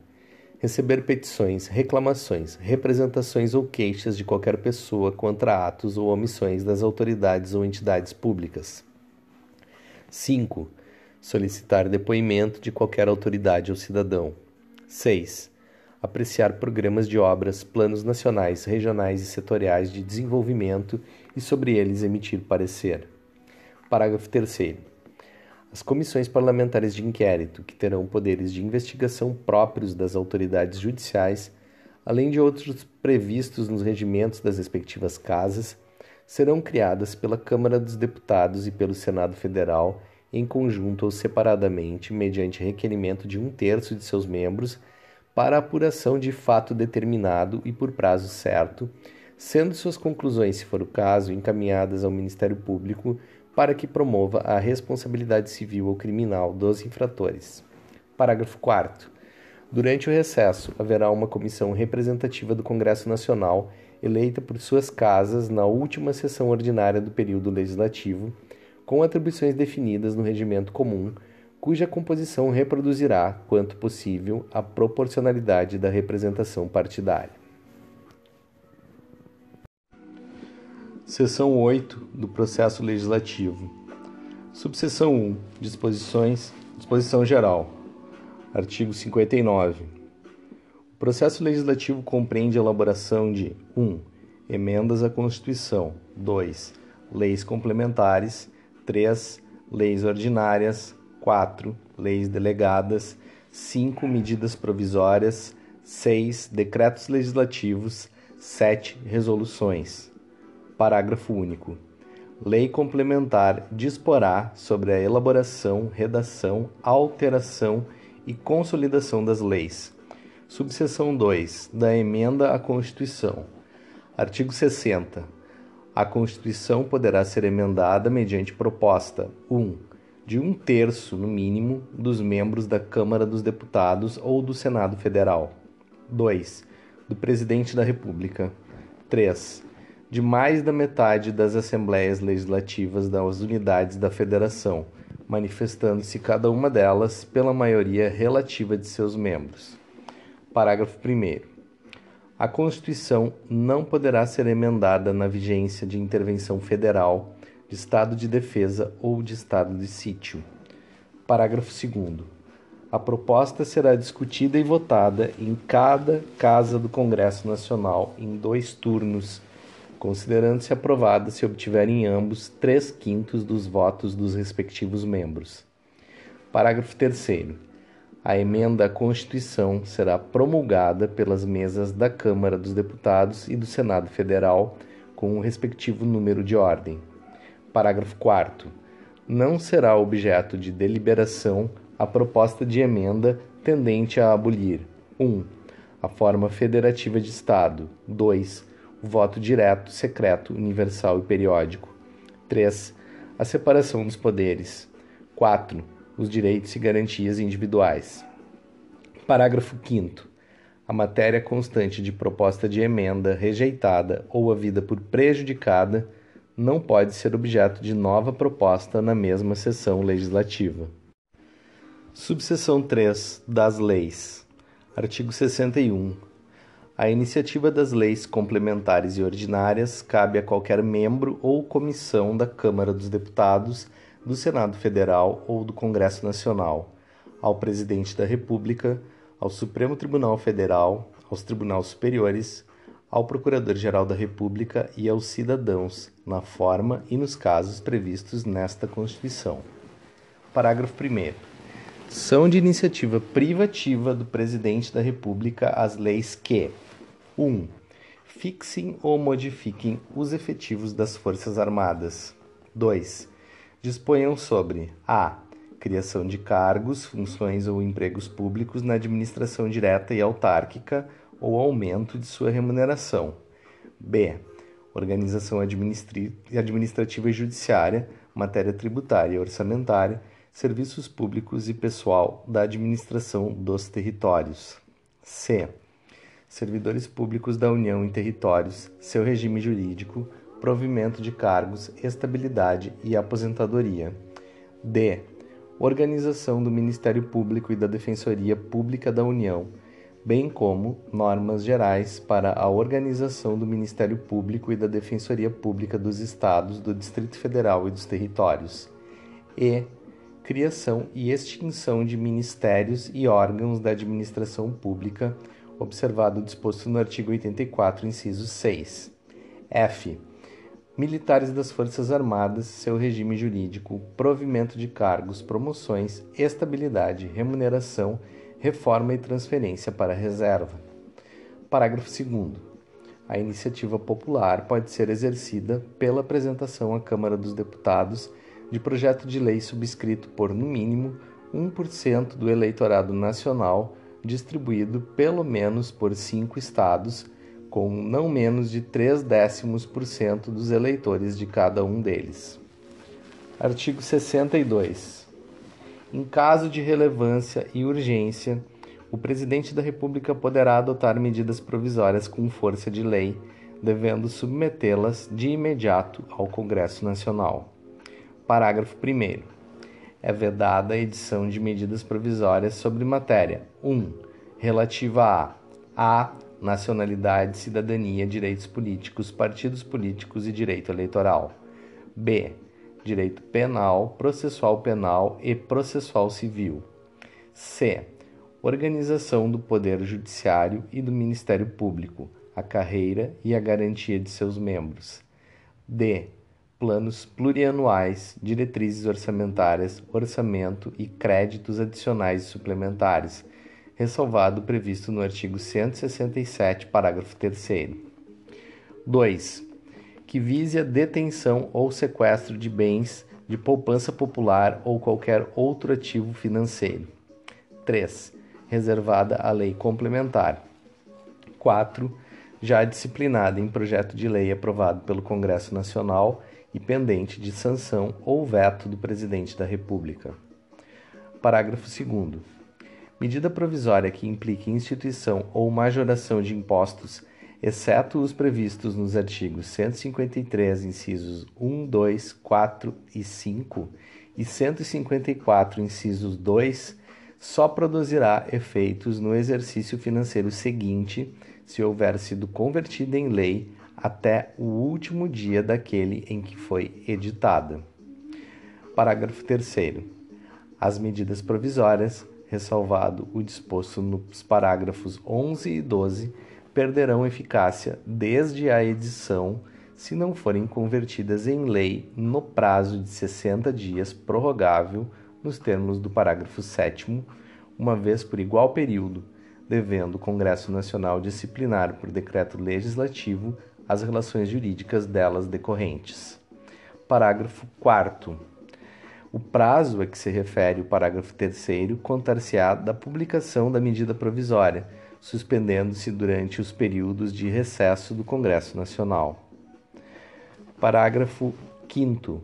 Receber 0.57 1.05
petições, 1.05 1.67
reclamações, 1.67 2.55
representações 2.55 3.53
ou 3.53 3.63
queixas 3.63 4.17
de 4.17 4.23
qualquer 4.23 4.57
pessoa 4.57 5.11
contra 5.11 5.67
atos 5.67 5.95
ou 5.95 6.07
omissões 6.07 6.63
das 6.63 6.81
autoridades 6.81 7.53
ou 7.53 7.63
entidades 7.63 8.11
públicas. 8.11 8.83
5. 10.09 10.67
Solicitar 11.21 11.87
depoimento 11.87 12.59
de 12.59 12.71
qualquer 12.71 13.07
autoridade 13.07 13.69
ou 13.69 13.77
cidadão. 13.77 14.33
6 14.87 15.52
apreciar 16.03 16.59
programas 16.59 17.07
de 17.07 17.17
obras, 17.17 17.63
planos 17.63 18.03
nacionais, 18.03 18.65
regionais 18.65 19.21
e 19.21 19.25
setoriais 19.25 19.89
de 19.89 20.03
desenvolvimento 20.03 20.99
e 21.33 21.39
sobre 21.39 21.77
eles 21.77 22.03
emitir 22.03 22.41
parecer. 22.41 23.07
Parágrafo 23.89 24.27
3. 24.27 24.75
As 25.71 25.81
comissões 25.81 26.27
parlamentares 26.27 26.93
de 26.93 27.05
inquérito, 27.05 27.63
que 27.63 27.73
terão 27.73 28.05
poderes 28.05 28.51
de 28.51 28.61
investigação 28.61 29.33
próprios 29.33 29.95
das 29.95 30.13
autoridades 30.13 30.77
judiciais, 30.77 31.49
além 32.05 32.29
de 32.29 32.39
outros 32.39 32.83
previstos 33.01 33.69
nos 33.69 33.81
regimentos 33.81 34.41
das 34.41 34.57
respectivas 34.57 35.17
casas, 35.17 35.77
serão 36.27 36.59
criadas 36.59 37.15
pela 37.15 37.37
Câmara 37.37 37.79
dos 37.79 37.95
Deputados 37.95 38.67
e 38.67 38.71
pelo 38.71 38.93
Senado 38.93 39.37
Federal, 39.37 40.01
em 40.33 40.45
conjunto 40.45 41.05
ou 41.05 41.11
separadamente, 41.11 42.11
mediante 42.11 42.61
requerimento 42.61 43.25
de 43.25 43.39
um 43.39 43.49
terço 43.49 43.95
de 43.95 44.03
seus 44.03 44.25
membros 44.25 44.77
para 45.35 45.57
apuração 45.57 46.19
de 46.19 46.31
fato 46.31 46.73
determinado 46.73 47.61
e 47.65 47.71
por 47.71 47.91
prazo 47.91 48.27
certo, 48.27 48.89
sendo 49.37 49.73
suas 49.73 49.97
conclusões, 49.97 50.57
se 50.57 50.65
for 50.65 50.81
o 50.81 50.85
caso, 50.85 51.33
encaminhadas 51.33 52.03
ao 52.03 52.11
Ministério 52.11 52.55
Público 52.55 53.17
para 53.55 53.73
que 53.73 53.87
promova 53.87 54.39
a 54.39 54.59
responsabilidade 54.59 55.49
civil 55.49 55.87
ou 55.87 55.95
criminal 55.95 56.53
dos 56.53 56.85
infratores. 56.85 57.63
Parágrafo 58.17 58.57
4. 58.57 59.11
Durante 59.71 60.07
o 60.07 60.13
recesso, 60.13 60.73
haverá 60.77 61.09
uma 61.09 61.27
comissão 61.27 61.71
representativa 61.71 62.53
do 62.53 62.61
Congresso 62.61 63.09
Nacional, 63.09 63.71
eleita 64.01 64.39
por 64.39 64.59
suas 64.59 64.89
casas 64.89 65.49
na 65.49 65.65
última 65.65 66.13
sessão 66.13 66.49
ordinária 66.49 67.01
do 67.01 67.09
período 67.09 67.49
legislativo, 67.49 68.31
com 68.85 69.01
atribuições 69.01 69.55
definidas 69.55 70.15
no 70.15 70.23
regimento 70.23 70.71
comum 70.71 71.13
cuja 71.63 71.87
composição 71.87 72.49
reproduzirá, 72.49 73.39
quanto 73.47 73.77
possível, 73.77 74.45
a 74.51 74.61
proporcionalidade 74.61 75.77
da 75.77 75.89
representação 75.89 76.67
partidária. 76.67 77.31
Seção 81.05 81.57
8 81.57 82.09
do 82.13 82.27
Processo 82.27 82.83
Legislativo. 82.83 83.71
Subseção 84.51 85.15
1. 85.15 85.37
Disposições. 85.61 86.53
Disposição 86.75 87.23
geral. 87.23 87.69
Artigo 88.53 88.91
59. 88.91 89.85
O 89.85 90.97
processo 90.99 91.41
legislativo 91.45 92.03
compreende 92.03 92.57
a 92.57 92.61
elaboração 92.61 93.31
de 93.31 93.55
1. 93.77 94.01
Emendas 94.49 95.01
à 95.01 95.09
Constituição. 95.09 95.93
2. 96.17 96.73
Leis 97.09 97.41
complementares. 97.41 98.51
3. 98.85 99.41
Leis 99.71 100.03
ordinárias. 100.03 101.01
4. 101.23 101.73
Leis 101.97 102.27
delegadas. 102.27 103.17
5. 103.49 104.05
Medidas 104.05 104.55
provisórias. 104.55 105.55
6. 105.81 106.49
Decretos 106.51 107.07
legislativos. 107.07 108.09
7. 108.37 108.99
Resoluções. 109.05 110.11
Parágrafo 110.77 111.33
único. 111.33 111.77
Lei 112.45 112.67
complementar 112.67 113.67
disporá 113.71 114.51
sobre 114.53 114.91
a 114.91 114.99
elaboração, 114.99 115.89
redação, 115.93 116.69
alteração 116.81 117.85
e 118.27 118.33
consolidação 118.33 119.23
das 119.23 119.39
leis. 119.39 119.95
Subseção 120.49 121.15
2. 121.15 121.69
Da 121.71 121.95
emenda 121.95 122.53
à 122.53 122.59
Constituição. 122.59 123.45
Artigo 124.17 124.51
60. 124.51 125.23
A 125.95 126.03
Constituição 126.03 126.83
poderá 126.83 127.23
ser 127.23 127.45
emendada 127.45 128.09
mediante 128.09 128.53
proposta 128.53 129.29
1. 129.49 129.57
Um, 129.57 129.77
de 130.25 130.39
um 130.39 130.53
terço, 130.53 131.17
no 131.17 131.27
mínimo, 131.27 131.83
dos 131.91 132.21
membros 132.21 132.67
da 132.67 132.79
Câmara 132.79 133.25
dos 133.25 133.41
Deputados 133.41 134.19
ou 134.21 134.41
do 134.41 134.53
Senado 134.53 134.97
Federal. 134.97 135.53
2. 136.09 136.65
Do 137.09 137.15
Presidente 137.15 137.75
da 137.75 137.83
República. 137.83 138.51
3 139.09 139.73
de 140.13 140.21
mais 140.21 140.61
da 140.61 140.71
metade 140.71 141.31
das 141.31 141.55
assembleias 141.55 142.19
legislativas 142.19 143.09
das 143.09 143.41
unidades 143.41 143.97
da 143.97 144.11
Federação, 144.11 144.85
manifestando-se 145.27 146.19
cada 146.19 146.51
uma 146.51 146.69
delas 146.69 147.23
pela 147.23 147.51
maioria 147.51 148.11
relativa 148.11 148.77
de 148.77 148.85
seus 148.85 149.15
membros. 149.15 149.75
Parágrafo 150.53 150.99
1. 151.03 151.39
A 152.37 152.47
Constituição 152.47 153.33
não 153.49 153.83
poderá 153.83 154.23
ser 154.27 154.45
emendada 154.45 155.11
na 155.11 155.27
vigência 155.27 155.87
de 155.87 155.99
intervenção 155.99 156.59
federal, 156.61 157.32
de 157.32 157.32
estado 157.73 158.15
de 158.15 158.27
defesa 158.27 158.93
ou 159.01 159.23
de 159.23 159.33
estado 159.33 159.77
de 159.77 159.87
sítio. 159.87 160.43
Parágrafo 161.25 161.71
2. 161.71 162.21
A 162.91 162.99
proposta 162.99 163.65
será 163.65 163.95
discutida 163.95 164.57
e 164.57 164.63
votada 164.63 165.31
em 165.39 165.55
cada 165.67 166.23
casa 166.37 166.77
do 166.77 166.89
Congresso 166.89 167.47
Nacional 167.47 168.13
em 168.17 168.35
dois 168.35 168.73
turnos 168.73 169.41
considerando-se 170.03 170.73
aprovada 170.73 171.31
se 171.31 171.45
obtiverem 171.45 172.05
ambos 172.05 172.49
três 172.49 172.91
quintos 172.91 173.41
dos 173.41 173.65
votos 173.65 174.13
dos 174.13 174.35
respectivos 174.35 175.05
membros. 175.05 175.63
Parágrafo 176.51 176.93
3. 176.93 177.55
A 178.21 178.37
emenda 178.37 178.83
à 178.83 178.89
Constituição 178.89 179.85
será 179.85 180.19
promulgada 180.19 181.07
pelas 181.07 181.45
mesas 181.45 181.93
da 181.93 182.09
Câmara 182.09 182.57
dos 182.57 182.73
Deputados 182.73 183.47
e 183.47 183.55
do 183.55 183.65
Senado 183.65 184.09
Federal 184.09 184.77
com 185.15 185.37
o 185.37 185.39
respectivo 185.39 186.03
número 186.03 186.43
de 186.43 186.57
ordem. 186.57 186.99
Parágrafo 187.73 188.15
4. 188.17 188.71
Não 189.27 189.59
será 189.59 189.97
objeto 189.97 190.57
de 190.57 190.71
deliberação 190.71 191.69
a 191.99 192.07
proposta 192.07 192.65
de 192.65 192.79
emenda 192.79 193.39
tendente 193.63 194.21
a 194.21 194.31
abolir 194.31 194.81
1. 195.19 195.25
Um, 195.25 195.43
a 196.01 196.07
forma 196.07 196.49
federativa 196.49 197.19
de 197.19 197.29
Estado. 197.29 197.89
2 198.07 198.71
voto 199.03 199.37
direto, 199.37 199.91
secreto, 199.91 200.53
universal 200.53 201.19
e 201.19 201.23
periódico. 201.23 201.93
3. 202.47 202.95
A 203.37 203.43
separação 203.43 204.05
dos 204.05 204.15
poderes. 204.15 204.89
4. 205.35 205.83
Os 206.17 206.29
direitos 206.29 206.73
e 206.73 206.79
garantias 206.79 207.37
individuais. 207.37 208.23
Parágrafo 209.27 209.75
5. 209.83 210.25
A 210.87 210.93
matéria 210.93 211.41
constante 211.41 212.01
de 212.01 212.13
proposta 212.13 212.69
de 212.69 212.79
emenda 212.79 213.33
rejeitada 213.33 214.25
ou 214.29 214.51
havida 214.51 214.81
por 214.81 215.01
prejudicada 215.01 216.07
não 216.55 216.79
pode 216.79 217.13
ser 217.15 217.33
objeto 217.33 217.81
de 217.81 217.93
nova 217.93 218.31
proposta 218.31 219.01
na 219.01 219.15
mesma 219.15 219.55
sessão 219.55 220.01
legislativa. 220.01 220.87
Subseção 222.13 222.81
3 222.81 223.43
das 223.47 223.79
Leis. 223.79 224.45
Artigo 224.95 225.31
61. 225.31 226.15
A 226.95 227.09
iniciativa 227.09 227.71
das 227.71 227.91
leis 227.91 228.27
complementares 228.27 229.17
e 229.17 229.23
ordinárias 229.23 230.03
cabe 230.03 230.37
a 230.37 230.43
qualquer 230.43 230.83
membro 230.83 231.39
ou 231.41 231.63
comissão 231.63 232.37
da 232.37 232.45
Câmara 232.45 232.93
dos 232.93 233.09
Deputados, 233.09 233.87
do 234.23 234.35
Senado 234.35 234.77
Federal 234.77 235.43
ou 235.47 235.63
do 235.63 235.73
Congresso 235.73 236.23
Nacional, 236.23 236.93
ao 237.41 237.55
Presidente 237.55 238.15
da 238.15 238.25
República, 238.25 239.01
ao 239.39 239.49
Supremo 239.49 239.95
Tribunal 239.95 240.37
Federal, 240.37 241.11
aos 241.31 241.41
Tribunais 241.41 241.87
Superiores, 241.87 242.63
ao 243.13 243.25
Procurador-Geral 243.25 244.07
da 244.07 244.15
República 244.15 244.89
e 244.97 245.07
aos 245.07 245.27
cidadãos, 245.27 246.11
na 246.25 246.41
forma 246.41 247.03
e 247.07 247.15
nos 247.15 247.35
casos 247.35 247.79
previstos 247.79 248.43
nesta 248.43 248.87
Constituição. 248.87 249.59
Parágrafo 250.51 250.95
1 250.99 251.31
são 252.09 252.49
de 252.49 252.57
iniciativa 252.57 253.19
privativa 253.19 254.15
do 254.15 254.25
Presidente 254.25 254.91
da 254.91 254.99
República 254.99 255.69
as 255.69 255.95
leis 255.95 256.33
que 256.33 256.71
1. 257.37 257.45
Um, 257.45 257.67
fixem 258.25 258.97
ou 259.03 259.19
modifiquem 259.19 259.99
os 260.15 260.33
efetivos 260.33 260.91
das 260.91 261.15
Forças 261.15 261.59
Armadas. 261.59 262.35
2. 262.73 263.29
Disponham 263.79 264.35
sobre 264.35 264.91
a. 265.07 265.37
Criação 265.79 266.25
de 266.25 266.37
cargos, 266.39 267.05
funções 267.05 267.67
ou 267.67 267.79
empregos 267.79 268.27
públicos 268.27 268.81
na 268.81 268.93
administração 268.93 269.69
direta 269.69 270.15
e 270.15 270.21
autárquica 270.21 271.07
ou 271.43 271.59
aumento 271.59 272.17
de 272.17 272.25
sua 272.25 272.49
remuneração. 272.49 273.35
B. 273.99 274.35
Organização 274.93 275.59
administrativa 275.59 277.29
e 277.29 277.33
judiciária, 277.33 278.09
matéria 278.33 278.71
tributária 278.71 279.35
e 279.35 279.39
orçamentária 279.39 280.21
serviços 280.53 281.07
públicos 281.07 281.67
e 281.67 281.73
pessoal 281.73 282.45
da 282.47 282.61
administração 282.61 283.51
dos 283.51 283.89
territórios. 283.89 284.77
C. 285.23 285.67
Servidores 286.47 287.07
públicos 287.07 287.57
da 287.57 287.71
União 287.71 288.05
em 288.05 288.09
territórios, 288.09 288.91
seu 288.99 289.23
regime 289.23 289.59
jurídico, 289.59 290.27
provimento 290.61 291.23
de 291.23 291.31
cargos, 291.31 291.91
estabilidade 292.03 292.93
e 293.03 293.17
aposentadoria. 293.17 294.15
D. 294.83 295.21
Organização 295.79 296.63
do 296.63 296.69
Ministério 296.69 297.23
Público 297.23 297.73
e 297.73 297.75
da 297.75 297.87
Defensoria 297.87 298.55
Pública 298.55 299.11
da 299.11 299.23
União, 299.23 299.67
bem 300.25 300.49
como 300.49 300.99
normas 301.11 301.63
gerais 301.63 302.19
para 302.19 302.53
a 302.53 302.69
organização 302.69 303.57
do 303.57 303.65
Ministério 303.65 304.17
Público 304.17 304.71
e 304.71 304.75
da 304.75 304.87
Defensoria 304.87 305.49
Pública 305.49 305.97
dos 305.97 306.19
Estados, 306.19 306.79
do 306.79 306.93
Distrito 306.93 307.37
Federal 307.37 307.87
e 307.87 307.91
dos 307.91 308.05
Territórios. 308.05 308.89
E 309.57 309.83
criação 310.43 311.07
e 311.13 311.31
extinção 311.31 312.05
de 312.05 312.15
ministérios 312.15 313.11
e 313.13 313.27
órgãos 313.27 313.79
da 313.79 313.91
administração 313.91 314.71
pública, 314.71 315.35
observado 315.77 316.39
o 316.39 316.43
disposto 316.43 316.89
no 316.89 316.99
artigo 316.99 317.31
84, 317.31 318.07
inciso 318.07 318.47
6. 318.47 319.11
F. 319.69 320.19
Militares 320.97 321.51
das 321.51 321.71
Forças 321.71 322.11
Armadas, 322.11 322.65
seu 322.65 322.97
regime 322.97 323.35
jurídico, 323.35 323.99
provimento 324.15 324.77
de 324.77 324.87
cargos, 324.87 325.41
promoções, 325.41 326.23
estabilidade, 326.37 327.25
remuneração, 327.25 328.19
reforma 328.63 329.13
e 329.13 329.17
transferência 329.17 329.91
para 329.91 330.13
reserva. 330.13 330.79
Parágrafo 331.69 332.07
2. 332.07 332.53
A 333.27 333.37
iniciativa 333.37 333.99
popular 333.99 334.69
pode 334.69 334.89
ser 334.89 335.09
exercida 335.09 335.83
pela 335.99 336.21
apresentação 336.21 336.95
à 336.95 337.01
Câmara 337.01 337.35
dos 337.35 337.53
Deputados 337.53 338.31
de 338.71 338.79
projeto 338.79 339.27
de 339.27 339.37
lei 339.37 339.59
subscrito 339.59 340.29
por, 340.29 340.53
no 340.53 340.65
mínimo, 340.65 341.17
1% 341.53 342.37
do 342.37 342.49
eleitorado 342.49 343.11
nacional, 343.11 343.97
distribuído 344.23 345.01
pelo 345.01 345.43
menos 345.43 345.91
por 345.91 346.15
cinco 346.15 346.57
estados, 346.57 347.25
com 347.69 347.89
não 347.89 348.29
menos 348.29 348.71
de 348.71 348.79
3 348.79 349.23
décimos 349.23 349.85
por 349.85 350.05
cento 350.05 350.49
dos 350.49 350.71
eleitores 350.71 351.37
de 351.37 351.45
cada 351.45 351.83
um 351.83 351.99
deles. 352.01 352.57
Artigo 353.59 354.01
62. 354.01 355.22
Em 356.13 356.23
caso 356.23 356.69
de 356.69 356.79
relevância 356.79 357.65
e 357.73 357.83
urgência, 357.83 358.63
o 359.11 359.17
Presidente 359.17 359.73
da 359.73 359.81
República 359.81 360.35
poderá 360.35 360.77
adotar 360.77 361.19
medidas 361.19 361.59
provisórias 361.59 362.27
com 362.27 362.51
força 362.51 362.91
de 362.91 363.01
lei, 363.01 363.35
devendo 363.81 364.29
submetê-las 364.29 365.27
de 365.31 365.49
imediato 365.49 366.23
ao 366.29 366.45
Congresso 366.45 367.03
Nacional. 367.03 367.73
Parágrafo 368.45 368.95
1. 368.95 369.41
É 370.21 370.31
vedada 370.31 370.93
a 370.93 370.97
edição 370.97 371.49
de 371.49 371.59
medidas 371.59 372.03
provisórias 372.03 372.75
sobre 372.75 373.03
matéria 373.03 373.63
1. 373.83 374.13
Relativa 374.59 375.23
a 375.23 375.63
a. 375.97 376.33
Nacionalidade, 376.61 377.57
cidadania, 377.57 378.25
direitos 378.25 378.65
políticos, 378.65 379.29
partidos 379.29 379.83
políticos 379.83 380.47
e 380.47 380.51
direito 380.51 380.93
eleitoral. 380.93 381.51
B. 382.15 382.53
Direito 383.03 383.41
penal, 383.41 384.15
processual 384.17 384.81
penal 384.81 385.37
e 385.41 385.53
processual 385.53 386.29
civil. 386.29 386.83
C. 387.53 388.07
Organização 388.61 389.51
do 389.51 389.59
Poder 389.59 390.01
Judiciário 390.03 390.85
e 390.91 391.01
do 391.01 391.11
Ministério 391.11 391.65
Público, 391.65 392.29
a 392.55 392.63
carreira 392.63 393.35
e 393.43 393.53
a 393.53 393.59
garantia 393.59 394.19
de 394.19 394.29
seus 394.29 394.57
membros. 394.57 395.21
D 395.87 396.29
planos 396.83 397.23
plurianuais, 397.23 398.37
diretrizes 398.43 399.05
orçamentárias, 399.05 400.03
orçamento 400.11 400.91
e 400.97 401.07
créditos 401.07 401.79
adicionais 401.79 402.43
e 402.43 402.45
suplementares, 402.47 403.45
ressalvado 403.95 404.63
previsto 404.63 405.09
no 405.09 405.21
artigo 405.21 405.57
167, 405.57 406.87
parágrafo 406.87 407.37
3 407.37 407.95
2. 409.07 409.72
Que 410.25 410.39
vise 410.39 410.79
a 410.79 410.83
detenção 410.83 411.69
ou 411.73 411.91
sequestro 411.91 412.57
de 412.57 412.69
bens 412.69 413.25
de 413.47 413.57
poupança 413.57 414.11
popular 414.11 414.81
ou 414.85 414.99
qualquer 414.99 415.47
outro 415.55 415.93
ativo 415.93 416.33
financeiro. 416.33 417.07
3. 417.85 418.33
Reservada 418.67 419.35
à 419.35 419.51
lei 419.51 419.73
complementar. 419.73 420.63
4. 421.59 422.17
Já 422.61 422.83
disciplinada 422.83 423.59
em 423.59 423.67
projeto 423.67 424.15
de 424.15 424.27
lei 424.27 424.51
aprovado 424.51 425.01
pelo 425.01 425.21
Congresso 425.21 425.73
Nacional 425.73 426.41
e 426.73 426.79
pendente 426.79 427.39
de 427.39 427.51
sanção 427.51 428.15
ou 428.25 428.45
veto 428.45 428.89
do 428.89 428.97
Presidente 428.97 429.57
da 429.57 429.65
República. 429.65 430.33
Parágrafo 431.41 431.83
2. 431.87 432.41
Medida 433.19 433.49
provisória 433.49 434.09
que 434.09 434.27
implique 434.27 434.71
instituição 434.71 435.45
ou 435.53 435.69
majoração 435.69 436.41
de 436.41 436.55
impostos 436.55 437.23
exceto 437.63 438.19
os 438.19 438.33
previstos 438.33 438.93
nos 438.93 439.15
artigos 439.15 439.67
153, 439.67 440.83
incisos 440.83 441.47
1, 441.57 441.85
2, 441.85 442.33
4 442.33 442.93
e 443.15 443.23
5 443.23 443.89
e 444.37 444.43
154, 444.43 445.81
incisos 445.81 446.35
2, 446.35 446.99
só 447.39 447.69
produzirá 447.69 448.45
efeitos 448.51 449.17
no 449.17 449.33
exercício 449.33 449.97
financeiro 449.97 450.51
seguinte, 450.51 451.33
se 451.65 451.81
houver 451.81 452.19
sido 452.19 452.47
convertida 452.47 453.17
em 453.17 453.29
lei 453.29 453.71
até 453.95 454.53
o 454.57 454.65
último 454.65 455.29
dia 455.29 455.63
daquele 455.63 456.25
em 456.27 456.41
que 456.41 456.57
foi 456.57 457.01
editada. 457.07 457.81
Parágrafo 458.93 459.41
3. 459.45 460.03
As 460.81 460.99
medidas 460.99 461.41
provisórias, 461.41 462.27
ressalvado 462.47 463.25
o 463.33 463.41
disposto 463.41 464.01
nos 464.01 464.43
parágrafos 464.43 465.17
11 465.25 465.69
e 465.69 465.81
12, 465.81 466.33
perderão 466.73 467.25
eficácia 467.25 467.99
desde 468.05 468.69
a 468.69 468.83
edição 468.83 469.61
se 469.95 470.15
não 470.15 470.33
forem 470.33 470.65
convertidas 470.65 471.47
em 471.47 471.65
lei 471.65 472.11
no 472.15 472.41
prazo 472.41 473.01
de 473.01 473.09
60 473.09 473.71
dias 473.71 474.11
prorrogável 474.11 475.07
nos 475.43 475.59
termos 475.59 475.99
do 475.99 476.09
parágrafo 476.09 476.61
7 476.61 477.23
uma 477.77 477.95
vez 477.95 478.23
por 478.23 478.39
igual 478.39 478.73
período, 478.73 479.23
devendo 479.67 480.15
o 480.15 480.19
Congresso 480.19 480.71
Nacional 480.71 481.21
disciplinar 481.21 481.95
por 481.95 482.11
decreto 482.11 482.61
legislativo 482.61 483.57
as 483.87 484.01
relações 484.01 484.49
jurídicas 484.49 485.05
delas 485.05 485.47
decorrentes. 485.47 486.39
Parágrafo 487.07 487.67
4 487.79 488.53
o 489.33 489.39
prazo 489.39 489.99
a 489.99 490.05
que 490.05 490.15
se 490.15 490.29
refere 490.29 490.81
o 490.81 490.85
parágrafo 490.85 491.33
3 491.33 491.97
contar-se-á 492.03 492.75
da 492.75 492.93
publicação 492.93 493.71
da 493.71 493.81
medida 493.81 494.13
provisória, 494.13 494.85
suspendendo-se 495.23 496.11
durante 496.11 496.59
os 496.59 496.73
períodos 496.73 497.33
de 497.33 497.47
recesso 497.47 498.13
do 498.13 498.25
Congresso 498.25 498.75
Nacional. 498.75 499.49
Parágrafo 500.81 501.53
5. 501.89 502.43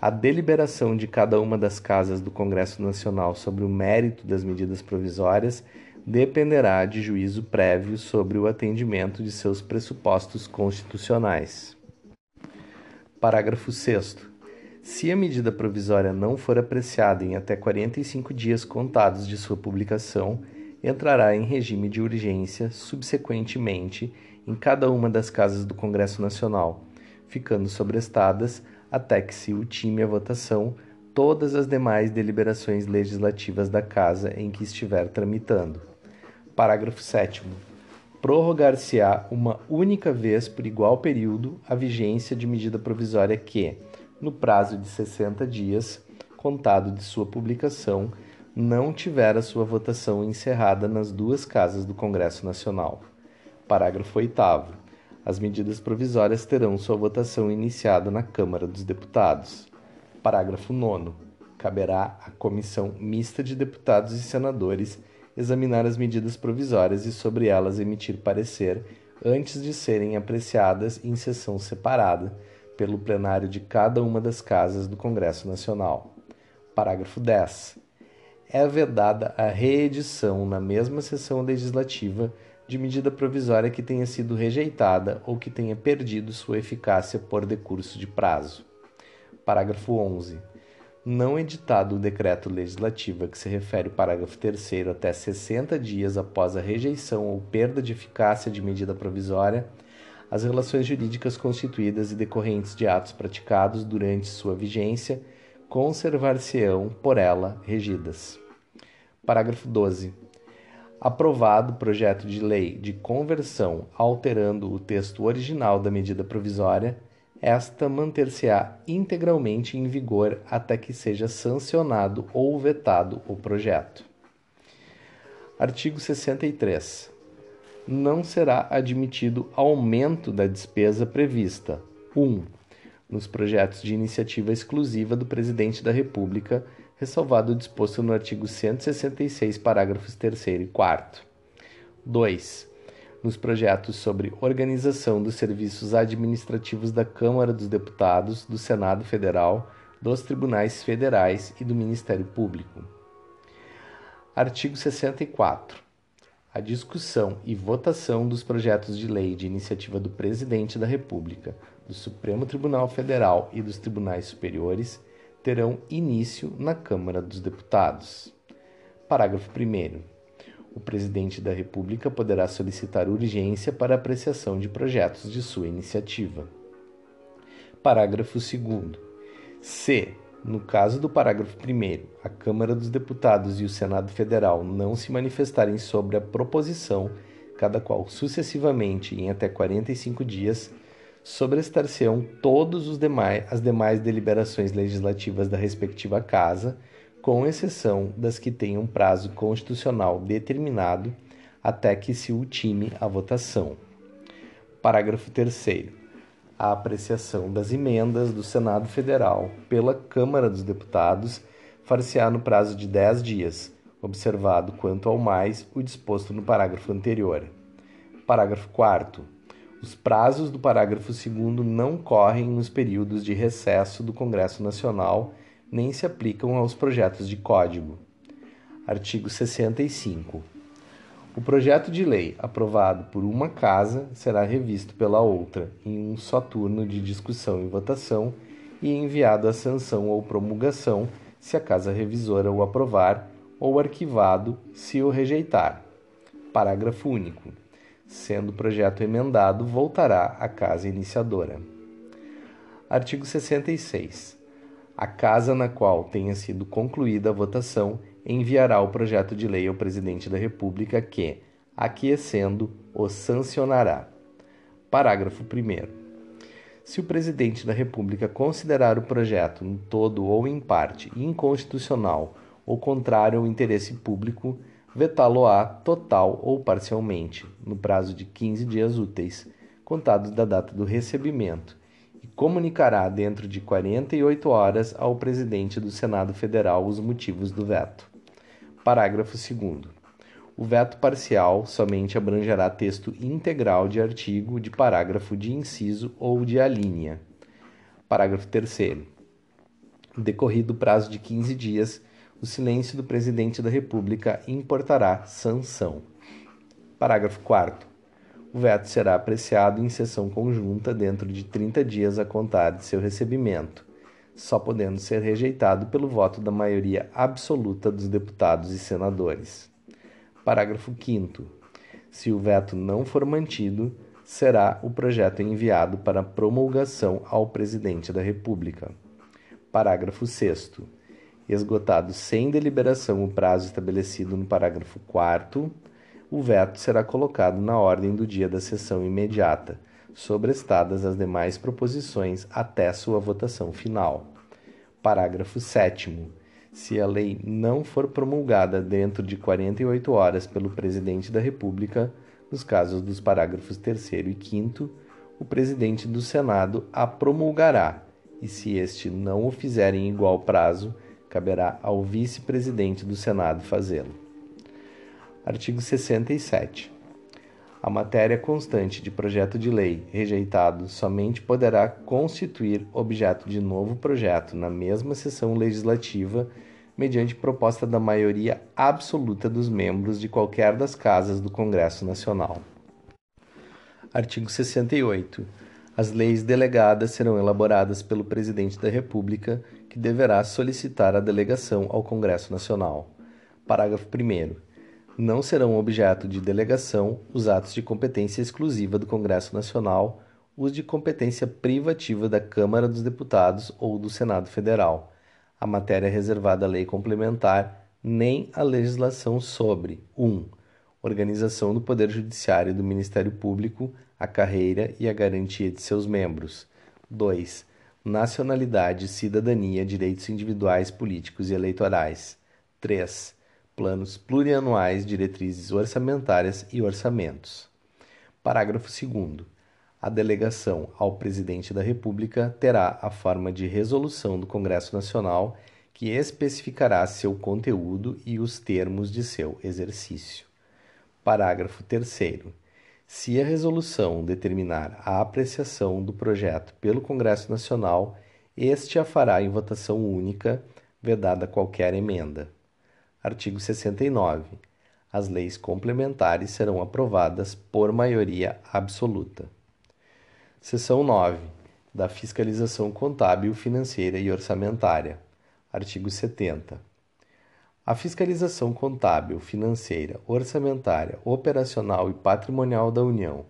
A 0.00 0.08
deliberação 0.08 0.96
de 0.96 1.08
cada 1.08 1.40
uma 1.40 1.58
das 1.58 1.80
casas 1.80 2.20
do 2.20 2.30
Congresso 2.30 2.80
Nacional 2.80 3.34
sobre 3.34 3.64
o 3.64 3.68
mérito 3.68 4.24
das 4.24 4.44
medidas 4.44 4.80
provisórias 4.80 5.64
dependerá 6.06 6.86
de 6.86 7.02
juízo 7.02 7.42
prévio 7.42 7.98
sobre 7.98 8.38
o 8.38 8.46
atendimento 8.46 9.20
de 9.20 9.32
seus 9.32 9.60
pressupostos 9.60 10.46
constitucionais. 10.46 11.76
Parágrafo 13.20 13.72
6. 13.72 14.16
Se 14.80 15.10
a 15.10 15.16
medida 15.16 15.50
provisória 15.50 16.12
não 16.12 16.36
for 16.36 16.56
apreciada 16.56 17.24
em 17.24 17.34
até 17.34 17.56
45 17.56 18.32
dias 18.32 18.64
contados 18.64 19.26
de 19.26 19.36
sua 19.36 19.56
publicação, 19.56 20.40
entrará 20.82 21.36
em 21.36 21.44
regime 21.44 21.88
de 21.88 22.00
urgência 22.00 22.70
subsequentemente 22.70 24.12
em 24.46 24.54
cada 24.54 24.90
uma 24.90 25.08
das 25.08 25.30
casas 25.30 25.64
do 25.64 25.74
Congresso 25.74 26.20
Nacional, 26.20 26.84
ficando 27.28 27.68
sobrestadas 27.68 28.62
até 28.90 29.22
que 29.22 29.34
se 29.34 29.54
ultime 29.54 30.02
a 30.02 30.06
votação 30.06 30.74
todas 31.14 31.54
as 31.54 31.66
demais 31.66 32.10
deliberações 32.10 32.86
legislativas 32.86 33.68
da 33.68 33.82
casa 33.82 34.32
em 34.38 34.50
que 34.50 34.64
estiver 34.64 35.08
tramitando. 35.08 35.80
Parágrafo 36.54 37.02
7 37.02 37.42
prorrogar-se-á 38.22 39.26
uma 39.32 39.58
única 39.68 40.12
vez 40.12 40.46
por 40.46 40.64
igual 40.64 40.98
período 40.98 41.60
a 41.68 41.74
vigência 41.74 42.36
de 42.36 42.46
medida 42.46 42.78
provisória 42.78 43.36
que, 43.36 43.76
no 44.20 44.30
prazo 44.30 44.78
de 44.78 44.86
60 44.86 45.44
dias, 45.44 46.00
contado 46.36 46.92
de 46.92 47.02
sua 47.02 47.26
publicação, 47.26 48.12
não 48.54 48.92
tiver 48.92 49.34
a 49.34 49.42
sua 49.42 49.64
votação 49.64 50.22
encerrada 50.22 50.86
nas 50.86 51.10
duas 51.10 51.46
casas 51.46 51.86
do 51.86 51.94
Congresso 51.94 52.44
Nacional. 52.44 53.00
Parágrafo 53.66 54.18
8. 54.18 54.42
As 55.24 55.38
medidas 55.38 55.80
provisórias 55.80 56.44
terão 56.44 56.76
sua 56.76 56.94
votação 56.94 57.50
iniciada 57.50 58.10
na 58.10 58.22
Câmara 58.22 58.66
dos 58.66 58.84
Deputados. 58.84 59.68
Parágrafo 60.22 60.70
9. 60.74 61.12
Caberá 61.56 62.18
à 62.26 62.30
Comissão 62.32 62.94
Mista 63.00 63.42
de 63.42 63.56
Deputados 63.56 64.12
e 64.12 64.22
Senadores 64.22 64.98
examinar 65.34 65.86
as 65.86 65.96
medidas 65.96 66.36
provisórias 66.36 67.06
e 67.06 67.12
sobre 67.12 67.46
elas 67.48 67.80
emitir 67.80 68.18
parecer 68.18 68.84
antes 69.24 69.62
de 69.62 69.72
serem 69.72 70.14
apreciadas 70.14 71.02
em 71.02 71.16
sessão 71.16 71.58
separada 71.58 72.36
pelo 72.76 72.98
plenário 72.98 73.48
de 73.48 73.60
cada 73.60 74.02
uma 74.02 74.20
das 74.20 74.42
casas 74.42 74.86
do 74.86 74.96
Congresso 74.96 75.48
Nacional. 75.48 76.14
Parágrafo 76.74 77.18
10 77.18 77.81
é 78.52 78.68
vedada 78.68 79.34
a 79.38 79.48
reedição 79.48 80.44
na 80.44 80.60
mesma 80.60 81.00
sessão 81.00 81.40
legislativa 81.40 82.30
de 82.68 82.76
medida 82.76 83.10
provisória 83.10 83.70
que 83.70 83.82
tenha 83.82 84.04
sido 84.04 84.34
rejeitada 84.34 85.22
ou 85.24 85.38
que 85.38 85.50
tenha 85.50 85.74
perdido 85.74 86.34
sua 86.34 86.58
eficácia 86.58 87.18
por 87.18 87.46
decurso 87.46 87.98
de 87.98 88.06
prazo. 88.06 88.62
Parágrafo 89.42 89.94
11. 89.94 90.38
Não 91.02 91.38
editado 91.38 91.96
o 91.96 91.98
decreto 91.98 92.52
legislativo 92.52 93.24
a 93.24 93.28
que 93.28 93.38
se 93.38 93.48
refere 93.48 93.88
o 93.88 93.92
parágrafo 93.92 94.36
3 94.36 94.86
até 94.86 95.14
60 95.14 95.78
dias 95.78 96.18
após 96.18 96.54
a 96.54 96.60
rejeição 96.60 97.26
ou 97.26 97.40
perda 97.40 97.80
de 97.80 97.92
eficácia 97.92 98.52
de 98.52 98.60
medida 98.60 98.94
provisória, 98.94 99.66
as 100.30 100.44
relações 100.44 100.86
jurídicas 100.86 101.38
constituídas 101.38 102.12
e 102.12 102.14
decorrentes 102.14 102.76
de 102.76 102.86
atos 102.86 103.12
praticados 103.12 103.82
durante 103.82 104.26
sua 104.26 104.54
vigência 104.54 105.22
conservar-se-ão 105.72 106.90
por 107.02 107.16
ela 107.16 107.58
regidas. 107.64 108.41
Parágrafo 109.24 109.68
12. 109.68 110.12
Aprovado 111.00 111.72
o 111.72 111.76
projeto 111.76 112.26
de 112.26 112.40
lei 112.40 112.76
de 112.76 112.92
conversão 112.92 113.86
alterando 113.96 114.72
o 114.72 114.80
texto 114.80 115.22
original 115.22 115.78
da 115.78 115.92
medida 115.92 116.24
provisória, 116.24 116.98
esta 117.40 117.88
manter-se-á 117.88 118.78
integralmente 118.84 119.78
em 119.78 119.86
vigor 119.86 120.40
até 120.50 120.76
que 120.76 120.92
seja 120.92 121.28
sancionado 121.28 122.26
ou 122.32 122.58
vetado 122.58 123.22
o 123.28 123.36
projeto. 123.36 124.04
Artigo 125.56 126.00
63. 126.00 127.08
Não 127.86 128.24
será 128.24 128.66
admitido 128.70 129.48
aumento 129.54 130.32
da 130.32 130.48
despesa 130.48 131.06
prevista: 131.06 131.80
1. 132.16 132.42
nos 133.08 133.28
projetos 133.28 133.82
de 133.82 133.94
iniciativa 133.94 134.52
exclusiva 134.52 135.14
do 135.14 135.26
Presidente 135.26 135.80
da 135.80 135.92
República 135.92 136.66
ressalvado 137.02 137.50
o 137.50 137.56
disposto 137.56 138.00
no 138.00 138.12
artigo 138.12 138.46
166, 138.46 139.58
parágrafos 139.58 140.14
3 140.14 140.46
e 140.46 140.66
4. 140.66 141.20
2. 142.06 142.70
Nos 143.24 143.36
projetos 143.36 143.96
sobre 143.96 144.32
organização 144.40 145.20
dos 145.20 145.34
serviços 145.34 145.94
administrativos 145.94 146.92
da 146.92 147.04
Câmara 147.04 147.52
dos 147.52 147.66
Deputados, 147.66 148.46
do 148.46 148.56
Senado 148.56 149.04
Federal, 149.04 149.68
dos 150.00 150.22
Tribunais 150.22 150.84
Federais 150.84 151.52
e 151.60 151.64
do 151.64 151.74
Ministério 151.74 152.24
Público. 152.24 152.84
Artigo 154.36 154.76
64. 154.76 155.82
A 156.54 156.60
discussão 156.60 157.38
e 157.44 157.52
votação 157.52 158.28
dos 158.28 158.44
projetos 158.44 158.96
de 158.96 159.08
lei 159.08 159.34
de 159.34 159.46
iniciativa 159.46 159.98
do 159.98 160.08
Presidente 160.08 160.78
da 160.78 160.86
República, 160.86 161.56
do 161.84 161.94
Supremo 161.94 162.46
Tribunal 162.46 162.88
Federal 162.88 163.50
e 163.52 163.60
dos 163.60 163.76
Tribunais 163.76 164.26
Superiores 164.26 165.00
terão 165.42 165.78
início 165.90 166.54
na 166.58 166.74
Câmara 166.74 167.20
dos 167.20 167.40
Deputados. 167.40 168.32
Parágrafo 169.08 169.50
1. 169.58 170.00
O 170.74 170.80
Presidente 170.80 171.40
da 171.40 171.52
República 171.52 172.10
poderá 172.10 172.46
solicitar 172.46 173.08
urgência 173.08 173.72
para 173.72 173.96
apreciação 173.96 174.58
de 174.58 174.68
projetos 174.68 175.30
de 175.30 175.42
sua 175.42 175.66
iniciativa. 175.66 176.48
Parágrafo 177.82 178.38
2. 178.38 178.98
Se, 179.60 180.14
no 180.44 180.60
caso 180.60 181.00
do 181.00 181.08
parágrafo 181.08 181.56
1, 181.58 182.06
a 182.22 182.28
Câmara 182.28 182.74
dos 182.74 182.88
Deputados 182.88 183.60
e 183.60 183.64
o 183.64 183.68
Senado 183.68 184.12
Federal 184.12 184.62
não 184.62 184.94
se 184.94 185.10
manifestarem 185.10 185.76
sobre 185.76 186.16
a 186.16 186.20
proposição, 186.20 187.10
cada 187.58 187.80
qual 187.80 188.08
sucessivamente 188.08 189.20
em 189.20 189.28
até 189.28 189.48
45 189.48 190.24
dias, 190.24 190.72
sobrestar-se-ão 191.22 192.26
todos 192.42 192.88
os 192.88 192.98
demais 192.98 193.44
as 193.50 193.60
demais 193.60 194.00
deliberações 194.00 194.72
legislativas 194.72 195.48
da 195.48 195.56
respectiva 195.56 196.20
casa, 196.20 196.76
com 197.20 197.46
exceção 197.46 198.12
das 198.16 198.38
que 198.38 198.50
tenham 198.50 198.86
prazo 198.86 199.30
constitucional 199.30 200.18
determinado 200.20 201.14
até 201.62 201.94
que 201.94 202.12
se 202.12 202.32
ultime 202.32 202.92
a 203.00 203.06
votação. 203.06 203.76
Parágrafo 204.80 205.30
3 205.30 205.86
a 206.58 206.72
apreciação 206.72 207.52
das 207.52 207.72
emendas 207.72 208.32
do 208.32 208.42
Senado 208.42 208.88
Federal 208.88 209.50
pela 209.68 209.94
Câmara 209.94 210.48
dos 210.48 210.62
Deputados 210.62 211.42
far-se-á 211.84 212.30
no 212.30 212.40
prazo 212.40 212.76
de 212.76 212.86
10 212.86 213.22
dias, 213.22 213.72
observado 214.00 214.72
quanto 214.72 215.08
ao 215.08 215.18
mais 215.18 215.66
o 215.74 215.82
disposto 215.82 216.32
no 216.32 216.42
parágrafo 216.42 216.92
anterior. 216.92 217.44
Parágrafo 218.26 218.68
4 218.68 219.24
os 219.82 219.96
prazos 219.96 220.48
do 220.48 220.60
parágrafo 220.60 221.12
2 221.12 221.26
não 221.66 221.98
correm 221.98 222.46
nos 222.46 222.68
períodos 222.68 223.24
de 223.24 223.34
recesso 223.34 224.04
do 224.04 224.12
Congresso 224.12 224.62
Nacional 224.62 225.34
nem 225.72 225.92
se 225.92 226.06
aplicam 226.06 226.54
aos 226.54 226.72
projetos 226.72 227.28
de 227.28 227.36
código. 227.36 227.98
Artigo 228.86 229.28
65. 229.28 230.40
O 231.36 231.40
projeto 231.40 231.90
de 231.90 232.04
lei 232.04 232.36
aprovado 232.38 233.10
por 233.10 233.24
uma 233.24 233.48
casa 233.48 234.08
será 234.14 234.44
revisto 234.44 234.94
pela 234.94 235.20
outra 235.20 235.72
em 235.84 236.12
um 236.12 236.16
só 236.16 236.40
turno 236.40 236.86
de 236.86 237.00
discussão 237.00 237.64
e 237.64 237.66
votação 237.66 238.32
e 238.80 238.92
enviado 238.92 239.48
à 239.48 239.52
sanção 239.52 240.08
ou 240.08 240.22
promulgação 240.22 241.08
se 241.40 241.56
a 241.56 241.60
casa 241.60 241.90
revisora 241.90 242.52
o 242.52 242.62
aprovar 242.62 243.28
ou 243.58 243.80
arquivado 243.80 244.56
se 244.74 245.02
o 245.02 245.10
rejeitar. 245.10 245.82
Parágrafo 246.52 247.08
único. 247.08 247.61
Sendo 248.12 248.50
o 248.50 248.52
projeto 248.52 249.02
emendado, 249.02 249.64
voltará 249.64 250.36
à 250.38 250.46
casa 250.46 250.86
iniciadora. 250.86 251.58
Artigo 252.88 253.24
66. 253.24 254.38
A 254.94 255.06
casa 255.06 255.54
na 255.54 255.66
qual 255.66 256.04
tenha 256.04 256.34
sido 256.34 256.66
concluída 256.66 257.30
a 257.30 257.32
votação 257.32 258.00
enviará 258.24 258.78
o 258.82 258.88
projeto 258.88 259.34
de 259.34 259.48
lei 259.48 259.66
ao 259.66 259.74
presidente 259.74 260.28
da 260.28 260.36
República, 260.36 261.00
que, 261.00 261.38
aquecendo, 261.74 262.70
o 262.92 263.08
sancionará. 263.08 264.06
Parágrafo 264.90 265.42
1. 265.42 265.88
Se 266.84 267.00
o 267.00 267.04
presidente 267.04 267.66
da 267.66 267.72
República 267.72 268.28
considerar 268.28 268.98
o 268.98 269.02
projeto, 269.02 269.64
em 269.64 269.78
todo 269.88 270.26
ou 270.26 270.46
em 270.46 270.60
parte, 270.60 271.10
inconstitucional 271.16 272.36
ou 272.66 272.76
contrário 272.76 273.38
ao 273.38 273.46
interesse 273.46 273.94
público, 273.94 274.58
vetá-lo-á 274.94 275.64
total 275.64 276.40
ou 276.42 276.60
parcialmente, 276.60 277.46
no 277.64 277.76
prazo 277.76 278.14
de 278.14 278.24
15 278.24 278.64
dias 278.64 278.98
úteis, 278.98 279.48
contados 279.84 280.30
da 280.30 280.44
data 280.44 280.74
do 280.74 280.84
recebimento, 280.84 281.76
e 282.22 282.26
comunicará 282.28 283.08
dentro 283.08 283.48
de 283.48 283.60
48 283.60 284.48
horas 284.48 284.94
ao 284.98 285.16
presidente 285.16 285.80
do 285.80 285.90
Senado 285.90 286.32
Federal 286.32 286.86
os 286.86 287.00
motivos 287.00 287.50
do 287.50 287.64
veto. 287.64 288.08
Parágrafo 288.84 289.36
2. 289.36 289.80
O 290.56 290.64
veto 290.64 290.98
parcial 290.98 291.64
somente 291.66 292.18
abrangerá 292.18 292.68
texto 292.68 293.14
integral 293.20 293.88
de 293.88 294.00
artigo, 294.00 294.60
de 294.60 294.70
parágrafo, 294.70 295.36
de 295.36 295.52
inciso 295.52 296.14
ou 296.18 296.44
de 296.44 296.60
alínea. 296.60 297.20
Parágrafo 298.08 298.46
3. 298.46 298.98
Decorrido 300.16 300.72
o 300.72 300.76
prazo 300.76 301.10
de 301.10 301.18
15 301.18 301.54
dias, 301.54 302.02
o 302.42 302.46
silêncio 302.46 302.96
do 302.96 303.04
presidente 303.04 303.62
da 303.62 303.70
República 303.70 304.40
importará 304.48 305.22
sanção. 305.26 306.02
Parágrafo 306.98 307.38
4. 307.38 307.86
O 308.52 308.58
veto 308.58 308.88
será 308.88 309.14
apreciado 309.14 309.80
em 309.80 309.88
sessão 309.88 310.28
conjunta 310.28 310.92
dentro 310.92 311.30
de 311.30 311.44
30 311.44 311.84
dias 311.84 312.18
a 312.18 312.24
contar 312.24 312.70
de 312.70 312.84
seu 312.84 312.98
recebimento, 312.98 313.86
só 314.34 314.58
podendo 314.58 314.98
ser 314.98 315.22
rejeitado 315.22 315.86
pelo 315.86 316.08
voto 316.08 316.40
da 316.40 316.50
maioria 316.50 317.08
absoluta 317.14 317.92
dos 317.92 318.08
deputados 318.08 318.72
e 318.72 318.78
senadores. 318.78 319.70
Parágrafo 320.44 320.92
5. 321.00 321.44
Se 322.10 322.32
o 322.32 322.40
veto 322.40 322.74
não 322.74 323.04
for 323.04 323.24
mantido, 323.24 323.94
será 324.24 324.80
o 324.82 324.90
projeto 324.90 325.42
enviado 325.42 325.98
para 325.98 326.24
promulgação 326.24 327.22
ao 327.24 327.46
presidente 327.46 328.12
da 328.12 328.20
República. 328.20 328.90
Parágrafo 329.70 330.26
6 330.26 330.72
Esgotado 331.52 332.14
sem 332.14 332.50
deliberação 332.50 333.22
o 333.22 333.28
prazo 333.28 333.66
estabelecido 333.66 334.38
no 334.38 334.46
parágrafo 334.46 334.98
4, 335.00 335.70
o 336.30 336.40
veto 336.40 336.78
será 336.78 337.04
colocado 337.04 337.60
na 337.60 337.78
ordem 337.78 338.16
do 338.16 338.26
dia 338.26 338.48
da 338.48 338.58
sessão 338.58 339.04
imediata, 339.04 339.78
sobrestadas 340.14 341.04
as 341.04 341.14
demais 341.14 341.58
proposições 341.58 342.46
até 342.50 342.90
sua 342.94 343.20
votação 343.20 343.70
final. 343.70 344.28
Parágrafo 345.02 345.60
7. 345.60 346.32
Se 346.72 346.98
a 346.98 347.06
lei 347.06 347.38
não 347.44 347.84
for 347.84 348.08
promulgada 348.08 348.80
dentro 348.80 349.22
de 349.22 349.36
48 349.36 350.10
horas 350.10 350.46
pelo 350.46 350.70
Presidente 350.70 351.30
da 351.30 351.38
República, 351.38 352.10
nos 352.50 352.64
casos 352.64 353.02
dos 353.02 353.20
parágrafos 353.20 353.76
3 353.76 354.12
e 354.12 354.38
5, 354.40 354.90
o 355.38 355.44
presidente 355.44 356.08
do 356.08 356.22
Senado 356.22 356.86
a 356.90 357.06
promulgará, 357.06 358.02
e 358.40 358.48
se 358.48 358.74
este 358.78 359.10
não 359.10 359.46
o 359.46 359.50
fizer 359.50 359.92
em 359.92 360.08
igual 360.08 360.40
prazo, 360.40 360.94
caberá 361.32 361.78
ao 361.82 362.04
vice-presidente 362.04 363.06
do 363.06 363.16
Senado 363.16 363.62
fazê-lo. 363.62 364.14
Artigo 365.46 365.80
67. 365.80 366.92
A 367.82 367.88
matéria 367.88 368.36
constante 368.36 369.00
de 369.00 369.10
projeto 369.10 369.58
de 369.58 369.70
lei 369.70 370.06
rejeitado 370.12 370.86
somente 370.88 371.40
poderá 371.40 371.88
constituir 371.88 372.86
objeto 372.92 373.48
de 373.48 373.62
novo 373.62 373.96
projeto 373.96 374.54
na 374.54 374.68
mesma 374.68 375.14
sessão 375.14 375.54
legislativa, 375.54 376.50
mediante 376.94 377.34
proposta 377.34 377.86
da 377.86 377.98
maioria 377.98 378.60
absoluta 378.76 379.48
dos 379.48 379.70
membros 379.70 380.20
de 380.20 380.28
qualquer 380.28 380.76
das 380.76 380.94
casas 380.94 381.40
do 381.40 381.50
Congresso 381.50 382.04
Nacional. 382.04 382.60
Artigo 384.12 384.50
68. 384.50 385.46
As 385.96 386.10
leis 386.10 386.42
delegadas 386.42 387.12
serão 387.12 387.38
elaboradas 387.38 388.02
pelo 388.02 388.22
Presidente 388.22 388.78
da 388.78 388.88
República, 388.88 389.62
que 389.92 389.98
deverá 389.98 390.42
solicitar 390.42 391.14
a 391.14 391.20
delegação 391.20 391.86
ao 391.90 392.02
Congresso 392.02 392.50
Nacional. 392.50 393.10
Parágrafo 393.66 394.06
1. 394.06 394.56
Não 395.18 395.42
serão 395.42 395.78
objeto 395.78 396.26
de 396.26 396.40
delegação 396.40 397.20
os 397.30 397.46
atos 397.46 397.74
de 397.74 397.82
competência 397.82 398.40
exclusiva 398.40 398.98
do 398.98 399.06
Congresso 399.06 399.54
Nacional, 399.54 400.22
os 400.56 400.72
de 400.72 400.82
competência 400.82 401.46
privativa 401.46 402.26
da 402.26 402.40
Câmara 402.40 402.88
dos 402.88 403.02
Deputados 403.02 403.70
ou 403.78 403.98
do 403.98 404.08
Senado 404.08 404.48
Federal, 404.48 405.12
a 405.60 405.66
matéria 405.66 406.08
reservada 406.08 406.64
à 406.64 406.68
lei 406.70 406.86
complementar, 406.86 407.86
nem 408.02 408.48
a 408.54 408.62
legislação 408.62 409.38
sobre 409.42 410.02
1. 410.16 410.26
Um, 410.26 410.48
organização 411.02 411.74
do 411.74 411.82
Poder 411.82 412.08
Judiciário 412.08 412.70
e 412.70 412.74
do 412.74 412.82
Ministério 412.82 413.32
Público, 413.32 413.92
a 414.18 414.26
carreira 414.26 414.94
e 414.98 415.06
a 415.06 415.12
garantia 415.12 415.70
de 415.70 415.82
seus 415.82 416.06
membros. 416.06 416.66
2. 417.10 417.70
Nacionalidade, 418.04 419.06
cidadania, 419.06 419.86
direitos 419.86 420.28
individuais, 420.28 420.90
políticos 420.90 421.50
e 421.50 421.54
eleitorais. 421.54 422.36
3. 422.80 423.32
Planos 423.76 424.16
plurianuais, 424.16 425.06
diretrizes 425.06 425.70
orçamentárias 425.70 426.66
e 426.72 426.82
orçamentos. 426.82 427.68
Parágrafo 428.42 428.88
2. 428.88 429.46
A 430.00 430.08
delegação 430.08 430.88
ao 430.98 431.14
Presidente 431.14 431.72
da 431.72 431.80
República 431.80 432.52
terá 432.58 432.98
a 433.00 433.08
forma 433.08 433.52
de 433.52 433.68
resolução 433.68 434.36
do 434.40 434.48
Congresso 434.48 434.96
Nacional 434.96 435.56
que 435.94 436.08
especificará 436.08 437.06
seu 437.06 437.36
conteúdo 437.36 438.18
e 438.26 438.40
os 438.40 438.58
termos 438.58 439.12
de 439.12 439.22
seu 439.22 439.60
exercício. 439.62 440.44
Parágrafo 441.22 441.84
3. 441.84 442.42
Se 443.06 443.40
a 443.40 443.44
resolução 443.44 444.24
determinar 444.24 445.00
a 445.04 445.20
apreciação 445.20 446.02
do 446.02 446.12
projeto 446.12 446.74
pelo 446.80 447.00
Congresso 447.00 447.50
Nacional, 447.50 448.16
este 448.56 448.98
a 448.98 449.04
fará 449.04 449.40
em 449.42 449.48
votação 449.48 450.04
única, 450.04 450.62
vedada 451.00 451.46
qualquer 451.46 451.94
emenda. 451.94 452.50
Artigo 453.22 453.60
69. 453.60 454.58
As 455.12 455.28
leis 455.28 455.56
complementares 455.56 456.50
serão 456.50 456.80
aprovadas 456.80 457.54
por 457.54 457.92
maioria 457.92 458.58
absoluta. 458.72 459.48
Seção 460.60 461.04
9. 461.04 461.38
Da 461.94 462.08
fiscalização 462.08 462.90
contábil, 462.90 463.54
financeira 463.54 464.18
e 464.18 464.30
orçamentária. 464.30 465.20
Artigo 465.72 466.10
70. 466.10 466.91
A 467.84 467.96
fiscalização 467.96 468.72
contábil, 468.72 469.40
financeira, 469.40 470.20
orçamentária, 470.24 471.18
operacional 471.24 472.08
e 472.08 472.14
patrimonial 472.14 472.92
da 472.92 473.02
União 473.02 473.44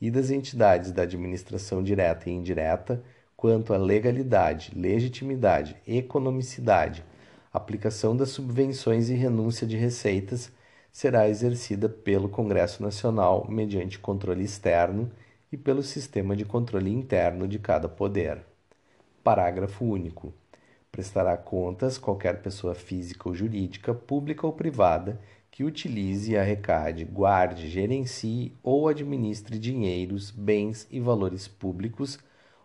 e 0.00 0.10
das 0.10 0.28
entidades 0.28 0.90
da 0.90 1.02
administração 1.02 1.84
direta 1.84 2.28
e 2.28 2.32
indireta, 2.32 3.00
quanto 3.36 3.72
à 3.72 3.76
legalidade, 3.76 4.72
legitimidade, 4.74 5.76
economicidade, 5.86 7.04
aplicação 7.52 8.16
das 8.16 8.30
subvenções 8.30 9.08
e 9.08 9.14
renúncia 9.14 9.64
de 9.64 9.76
receitas, 9.76 10.50
será 10.90 11.28
exercida 11.28 11.88
pelo 11.88 12.28
Congresso 12.28 12.82
Nacional 12.82 13.46
mediante 13.48 14.00
controle 14.00 14.42
externo 14.42 15.12
e 15.52 15.56
pelo 15.56 15.84
sistema 15.84 16.34
de 16.34 16.44
controle 16.44 16.90
interno 16.90 17.46
de 17.46 17.60
cada 17.60 17.88
poder. 17.88 18.44
Parágrafo 19.22 19.84
único 19.84 20.34
prestará 20.96 21.36
contas 21.36 21.98
qualquer 21.98 22.40
pessoa 22.40 22.74
física 22.74 23.28
ou 23.28 23.34
jurídica, 23.34 23.92
pública 23.92 24.46
ou 24.46 24.52
privada, 24.54 25.20
que 25.50 25.62
utilize, 25.62 26.34
arrecade, 26.34 27.04
guarde, 27.04 27.68
gerencie 27.68 28.54
ou 28.62 28.88
administre 28.88 29.58
dinheiros, 29.58 30.30
bens 30.30 30.88
e 30.90 30.98
valores 30.98 31.46
públicos 31.46 32.18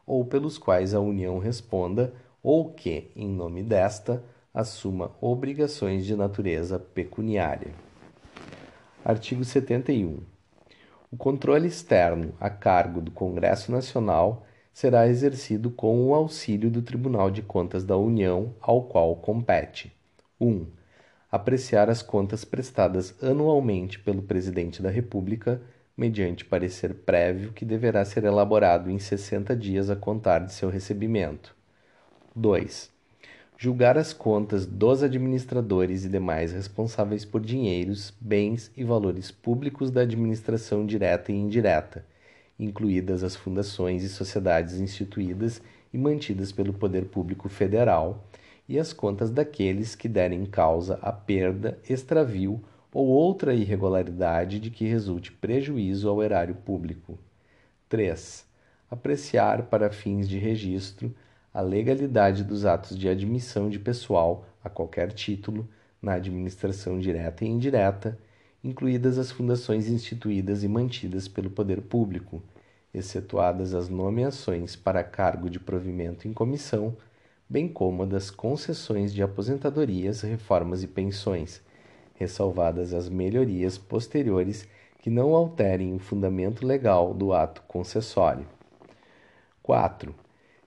ou 0.05 0.23
pelos 0.23 0.57
quais 0.57 0.93
a 0.93 1.01
União 1.01 1.39
responda, 1.39 2.13
ou 2.41 2.71
que, 2.71 3.11
em 3.17 3.27
nome 3.27 3.63
desta, 3.63 4.23
assuma 4.53 5.11
obrigações 5.19 6.05
de 6.05 6.15
natureza 6.15 6.79
pecuniária. 6.79 7.73
Artigo 9.03 9.43
71. 9.43 10.19
O 11.11 11.17
controle 11.17 11.67
externo 11.67 12.33
a 12.39 12.49
cargo 12.49 13.01
do 13.01 13.11
Congresso 13.11 13.73
Nacional 13.73 14.45
será 14.73 15.07
exercido 15.07 15.69
com 15.69 16.07
o 16.07 16.13
auxílio 16.13 16.69
do 16.69 16.81
Tribunal 16.81 17.29
de 17.29 17.41
Contas 17.41 17.83
da 17.83 17.97
União, 17.97 18.53
ao 18.61 18.83
qual 18.83 19.15
compete: 19.15 19.93
1. 20.39 20.65
Apreciar 21.31 21.89
as 21.89 22.01
contas 22.01 22.43
prestadas 22.43 23.15
anualmente 23.21 23.99
pelo 23.99 24.21
Presidente 24.21 24.81
da 24.81 24.89
República, 24.89 25.61
mediante 25.95 26.45
parecer 26.45 26.93
prévio 26.93 27.53
que 27.53 27.65
deverá 27.65 28.03
ser 28.03 28.23
elaborado 28.23 28.89
em 28.89 28.97
60 28.97 29.55
dias 29.55 29.89
a 29.89 29.95
contar 29.95 30.39
de 30.39 30.53
seu 30.53 30.69
recebimento. 30.69 31.55
2. 32.35 32.89
Julgar 33.57 33.97
as 33.97 34.11
contas 34.11 34.65
dos 34.65 35.03
administradores 35.03 36.03
e 36.03 36.09
demais 36.09 36.51
responsáveis 36.51 37.23
por 37.23 37.41
dinheiros, 37.41 38.11
bens 38.19 38.71
e 38.75 38.83
valores 38.83 39.29
públicos 39.29 39.91
da 39.91 40.01
administração 40.01 40.85
direta 40.85 41.31
e 41.31 41.35
indireta 41.35 42.03
incluídas 42.61 43.23
as 43.23 43.35
fundações 43.35 44.03
e 44.03 44.09
sociedades 44.09 44.79
instituídas 44.79 45.61
e 45.91 45.97
mantidas 45.97 46.51
pelo 46.51 46.71
Poder 46.71 47.05
Público 47.05 47.49
Federal, 47.49 48.23
e 48.69 48.79
as 48.79 48.93
contas 48.93 49.29
daqueles 49.29 49.95
que 49.95 50.07
derem 50.07 50.45
causa 50.45 50.97
à 51.01 51.11
perda, 51.11 51.77
extravio 51.89 52.61
ou 52.93 53.07
outra 53.07 53.53
irregularidade 53.53 54.59
de 54.59 54.69
que 54.69 54.85
resulte 54.85 55.31
prejuízo 55.31 56.07
ao 56.07 56.23
erário 56.23 56.55
público. 56.55 57.17
3. 57.89 58.45
Apreciar 58.89 59.63
para 59.63 59.91
fins 59.91 60.29
de 60.29 60.37
registro 60.37 61.13
a 61.53 61.59
legalidade 61.59 62.43
dos 62.43 62.65
atos 62.65 62.97
de 62.97 63.09
admissão 63.09 63.69
de 63.69 63.79
pessoal 63.79 64.45
a 64.63 64.69
qualquer 64.69 65.11
título 65.11 65.67
na 66.01 66.13
administração 66.13 66.99
direta 66.99 67.43
e 67.43 67.49
indireta, 67.49 68.17
incluídas 68.63 69.17
as 69.17 69.31
fundações 69.31 69.89
instituídas 69.89 70.63
e 70.63 70.67
mantidas 70.67 71.27
pelo 71.27 71.49
poder 71.49 71.81
público, 71.81 72.41
excetuadas 72.93 73.73
as 73.73 73.89
nomeações 73.89 74.75
para 74.75 75.03
cargo 75.03 75.49
de 75.49 75.59
provimento 75.59 76.27
em 76.27 76.33
comissão, 76.33 76.95
bem 77.49 77.67
como 77.67 78.05
das 78.05 78.29
concessões 78.29 79.13
de 79.13 79.21
aposentadorias, 79.21 80.21
reformas 80.21 80.83
e 80.83 80.87
pensões, 80.87 81.61
ressalvadas 82.15 82.93
as 82.93 83.09
melhorias 83.09 83.77
posteriores 83.77 84.67
que 84.99 85.09
não 85.09 85.33
alterem 85.33 85.95
o 85.95 85.99
fundamento 85.99 86.65
legal 86.65 87.13
do 87.13 87.33
ato 87.33 87.61
concessório. 87.63 88.45
4. 89.63 90.13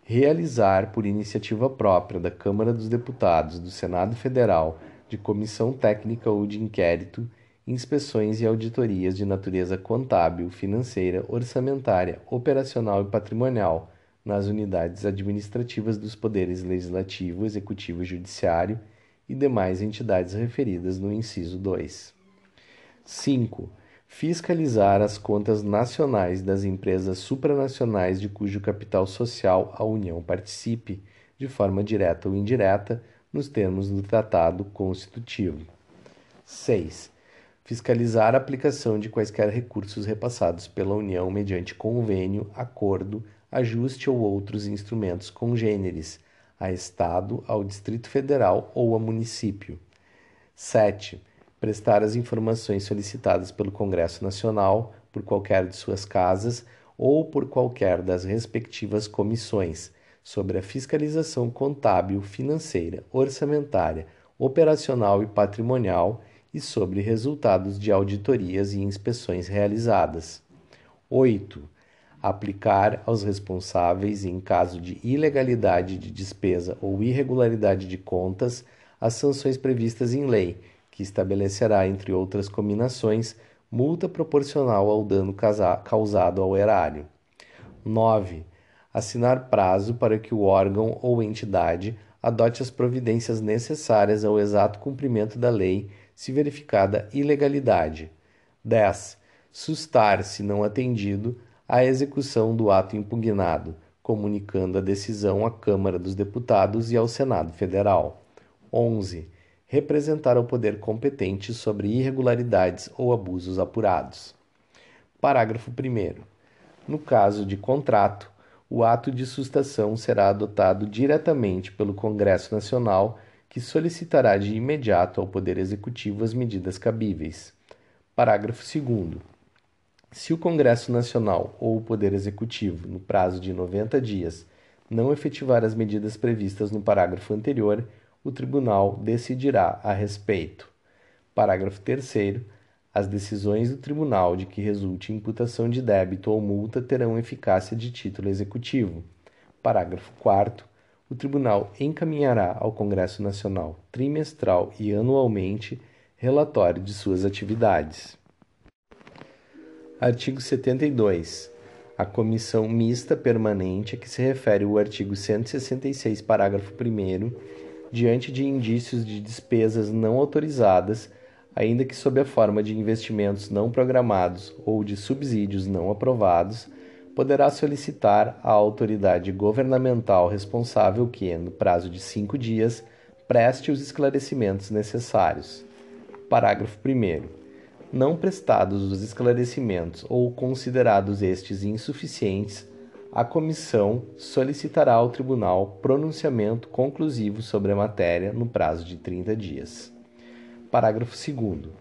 Realizar 0.02 0.92
por 0.92 1.06
iniciativa 1.06 1.70
própria 1.70 2.20
da 2.20 2.30
Câmara 2.30 2.72
dos 2.72 2.88
Deputados, 2.88 3.58
do 3.58 3.70
Senado 3.70 4.16
Federal, 4.16 4.78
de 5.08 5.16
comissão 5.16 5.72
técnica 5.72 6.30
ou 6.30 6.46
de 6.46 6.62
inquérito 6.62 7.28
inspeções 7.66 8.40
e 8.40 8.46
auditorias 8.46 9.16
de 9.16 9.24
natureza 9.24 9.78
contábil, 9.78 10.50
financeira, 10.50 11.24
orçamentária, 11.28 12.20
operacional 12.26 13.02
e 13.02 13.06
patrimonial 13.06 13.90
nas 14.22 14.46
unidades 14.46 15.06
administrativas 15.06 15.96
dos 15.96 16.14
poderes 16.14 16.62
legislativo, 16.62 17.46
executivo 17.46 18.02
e 18.02 18.06
judiciário 18.06 18.78
e 19.26 19.34
demais 19.34 19.80
entidades 19.80 20.34
referidas 20.34 20.98
no 20.98 21.10
inciso 21.10 21.58
2. 21.58 22.12
5. 23.04 23.70
Fiscalizar 24.06 25.00
as 25.00 25.16
contas 25.16 25.62
nacionais 25.62 26.42
das 26.42 26.64
empresas 26.64 27.18
supranacionais 27.18 28.20
de 28.20 28.28
cujo 28.28 28.60
capital 28.60 29.06
social 29.06 29.74
a 29.76 29.84
União 29.84 30.22
participe, 30.22 31.02
de 31.38 31.48
forma 31.48 31.82
direta 31.82 32.28
ou 32.28 32.36
indireta, 32.36 33.02
nos 33.32 33.48
termos 33.48 33.90
do 33.90 34.02
Tratado 34.02 34.64
Constitutivo. 34.66 35.66
6 36.44 37.13
fiscalizar 37.64 38.34
a 38.34 38.38
aplicação 38.38 38.98
de 38.98 39.08
quaisquer 39.08 39.48
recursos 39.48 40.04
repassados 40.04 40.68
pela 40.68 40.94
União 40.94 41.30
mediante 41.30 41.74
convênio, 41.74 42.50
acordo, 42.54 43.24
ajuste 43.50 44.10
ou 44.10 44.18
outros 44.18 44.66
instrumentos 44.66 45.30
congêneres 45.30 46.20
a 46.60 46.70
Estado, 46.70 47.42
ao 47.48 47.64
Distrito 47.64 48.08
Federal 48.08 48.70
ou 48.74 48.94
a 48.94 48.98
município. 48.98 49.78
7. 50.54 51.20
Prestar 51.58 52.02
as 52.02 52.14
informações 52.14 52.84
solicitadas 52.84 53.50
pelo 53.50 53.72
Congresso 53.72 54.22
Nacional 54.22 54.94
por 55.10 55.22
qualquer 55.22 55.66
de 55.66 55.74
suas 55.74 56.04
casas 56.04 56.64
ou 56.98 57.24
por 57.24 57.48
qualquer 57.48 58.02
das 58.02 58.24
respectivas 58.24 59.08
comissões 59.08 59.90
sobre 60.22 60.58
a 60.58 60.62
fiscalização 60.62 61.50
contábil, 61.50 62.20
financeira, 62.20 63.04
orçamentária, 63.10 64.06
operacional 64.38 65.22
e 65.22 65.26
patrimonial 65.26 66.22
e 66.54 66.60
sobre 66.60 67.00
resultados 67.00 67.80
de 67.80 67.90
auditorias 67.90 68.72
e 68.72 68.80
inspeções 68.80 69.48
realizadas. 69.48 70.40
8. 71.10 71.68
Aplicar 72.22 73.02
aos 73.04 73.24
responsáveis, 73.24 74.24
em 74.24 74.40
caso 74.40 74.80
de 74.80 75.00
ilegalidade 75.02 75.98
de 75.98 76.12
despesa 76.12 76.78
ou 76.80 77.02
irregularidade 77.02 77.88
de 77.88 77.98
contas, 77.98 78.64
as 79.00 79.14
sanções 79.14 79.58
previstas 79.58 80.14
em 80.14 80.26
lei, 80.26 80.60
que 80.90 81.02
estabelecerá, 81.02 81.86
entre 81.88 82.12
outras 82.12 82.48
combinações, 82.48 83.36
multa 83.70 84.08
proporcional 84.08 84.88
ao 84.88 85.04
dano 85.04 85.34
causado 85.84 86.40
ao 86.40 86.56
erário. 86.56 87.04
9. 87.84 88.46
Assinar 88.92 89.50
prazo 89.50 89.94
para 89.94 90.18
que 90.18 90.32
o 90.32 90.42
órgão 90.42 90.96
ou 91.02 91.20
entidade 91.20 91.98
adote 92.22 92.62
as 92.62 92.70
providências 92.70 93.40
necessárias 93.40 94.24
ao 94.24 94.38
exato 94.38 94.78
cumprimento 94.78 95.38
da 95.38 95.50
lei 95.50 95.90
se 96.14 96.32
verificada 96.32 97.08
ilegalidade. 97.12 98.10
10. 98.64 99.18
Sustar, 99.52 100.24
se 100.24 100.42
não 100.42 100.64
atendido, 100.64 101.38
a 101.68 101.84
execução 101.84 102.54
do 102.54 102.70
ato 102.70 102.96
impugnado, 102.96 103.74
comunicando 104.02 104.78
a 104.78 104.80
decisão 104.80 105.46
à 105.46 105.50
Câmara 105.50 105.98
dos 105.98 106.14
Deputados 106.14 106.92
e 106.92 106.96
ao 106.96 107.08
Senado 107.08 107.52
Federal. 107.52 108.22
11. 108.72 109.28
Representar 109.66 110.36
o 110.36 110.44
poder 110.44 110.78
competente 110.78 111.54
sobre 111.54 111.88
irregularidades 111.88 112.90
ou 112.96 113.12
abusos 113.12 113.58
apurados. 113.58 114.34
Parágrafo 115.20 115.70
1. 115.70 116.22
No 116.86 116.98
caso 116.98 117.46
de 117.46 117.56
contrato, 117.56 118.30
o 118.68 118.82
ato 118.82 119.10
de 119.10 119.24
sustação 119.24 119.96
será 119.96 120.28
adotado 120.28 120.86
diretamente 120.86 121.72
pelo 121.72 121.94
Congresso 121.94 122.54
Nacional 122.54 123.18
que 123.54 123.60
solicitará 123.60 124.36
de 124.36 124.52
imediato 124.52 125.20
ao 125.20 125.28
Poder 125.28 125.58
Executivo 125.58 126.24
as 126.24 126.34
medidas 126.34 126.76
cabíveis. 126.76 127.54
Parágrafo 128.12 128.64
2. 128.64 129.22
Se 130.10 130.32
o 130.32 130.38
Congresso 130.38 130.90
Nacional 130.90 131.56
ou 131.60 131.76
o 131.76 131.80
Poder 131.80 132.12
Executivo, 132.12 132.88
no 132.88 132.98
prazo 132.98 133.38
de 133.38 133.52
90 133.52 134.00
dias, 134.00 134.44
não 134.90 135.12
efetivar 135.12 135.64
as 135.64 135.72
medidas 135.72 136.16
previstas 136.16 136.72
no 136.72 136.82
parágrafo 136.82 137.32
anterior, 137.32 137.86
o 138.24 138.32
Tribunal 138.32 138.98
decidirá 139.00 139.78
a 139.84 139.92
respeito. 139.92 140.68
Parágrafo 141.32 141.80
3. 141.80 142.40
As 142.92 143.06
decisões 143.06 143.70
do 143.70 143.76
Tribunal 143.76 144.34
de 144.34 144.46
que 144.46 144.62
resulte 144.62 145.12
imputação 145.12 145.70
de 145.70 145.80
débito 145.80 146.28
ou 146.28 146.40
multa 146.40 146.82
terão 146.82 147.16
eficácia 147.16 147.76
de 147.76 147.92
título 147.92 148.28
executivo. 148.28 149.04
Parágrafo 149.62 150.10
4 150.18 150.73
o 151.14 151.16
Tribunal 151.16 151.72
encaminhará 151.78 152.56
ao 152.58 152.72
Congresso 152.72 153.22
Nacional 153.22 153.78
trimestral 153.92 154.72
e 154.80 154.92
anualmente 154.92 155.80
relatório 156.16 156.82
de 156.82 156.92
suas 156.92 157.24
atividades. 157.24 158.18
Artigo 160.00 160.40
72. 160.40 161.52
A 161.96 162.04
comissão 162.04 162.68
mista 162.68 163.16
permanente 163.16 163.94
a 163.94 163.98
que 163.98 164.10
se 164.10 164.20
refere 164.20 164.64
o 164.64 164.76
artigo 164.76 165.14
166, 165.14 166.20
parágrafo 166.20 166.74
1, 166.74 167.30
diante 167.92 168.32
de 168.32 168.44
indícios 168.44 169.06
de 169.06 169.20
despesas 169.20 169.92
não 169.92 170.16
autorizadas, 170.16 171.12
ainda 171.54 171.84
que 171.84 171.94
sob 171.94 172.20
a 172.20 172.24
forma 172.24 172.60
de 172.60 172.76
investimentos 172.76 173.50
não 173.50 173.70
programados 173.70 174.52
ou 174.66 174.82
de 174.82 174.96
subsídios 174.96 175.68
não 175.68 175.92
aprovados, 175.92 176.68
poderá 177.14 177.50
solicitar 177.50 178.38
à 178.42 178.50
autoridade 178.50 179.30
governamental 179.30 180.28
responsável 180.28 181.06
que, 181.06 181.36
no 181.36 181.50
prazo 181.50 181.88
de 181.88 182.00
cinco 182.00 182.36
dias, 182.36 182.84
preste 183.28 183.70
os 183.70 183.80
esclarecimentos 183.80 184.70
necessários. 184.70 185.64
Parágrafo 186.28 186.78
1. 186.84 187.22
Não 187.92 188.16
prestados 188.16 188.82
os 188.90 189.02
esclarecimentos 189.02 190.04
ou 190.08 190.32
considerados 190.32 191.22
estes 191.22 191.62
insuficientes, 191.62 192.68
a 193.12 193.24
comissão 193.24 194.02
solicitará 194.16 194.94
ao 194.94 195.10
tribunal 195.10 195.78
pronunciamento 195.80 196.66
conclusivo 196.66 197.40
sobre 197.40 197.70
a 197.70 197.76
matéria 197.76 198.32
no 198.32 198.46
prazo 198.46 198.84
de 198.84 198.96
30 198.96 199.36
dias. 199.36 199.92
Parágrafo 200.68 201.14
2. 201.14 201.72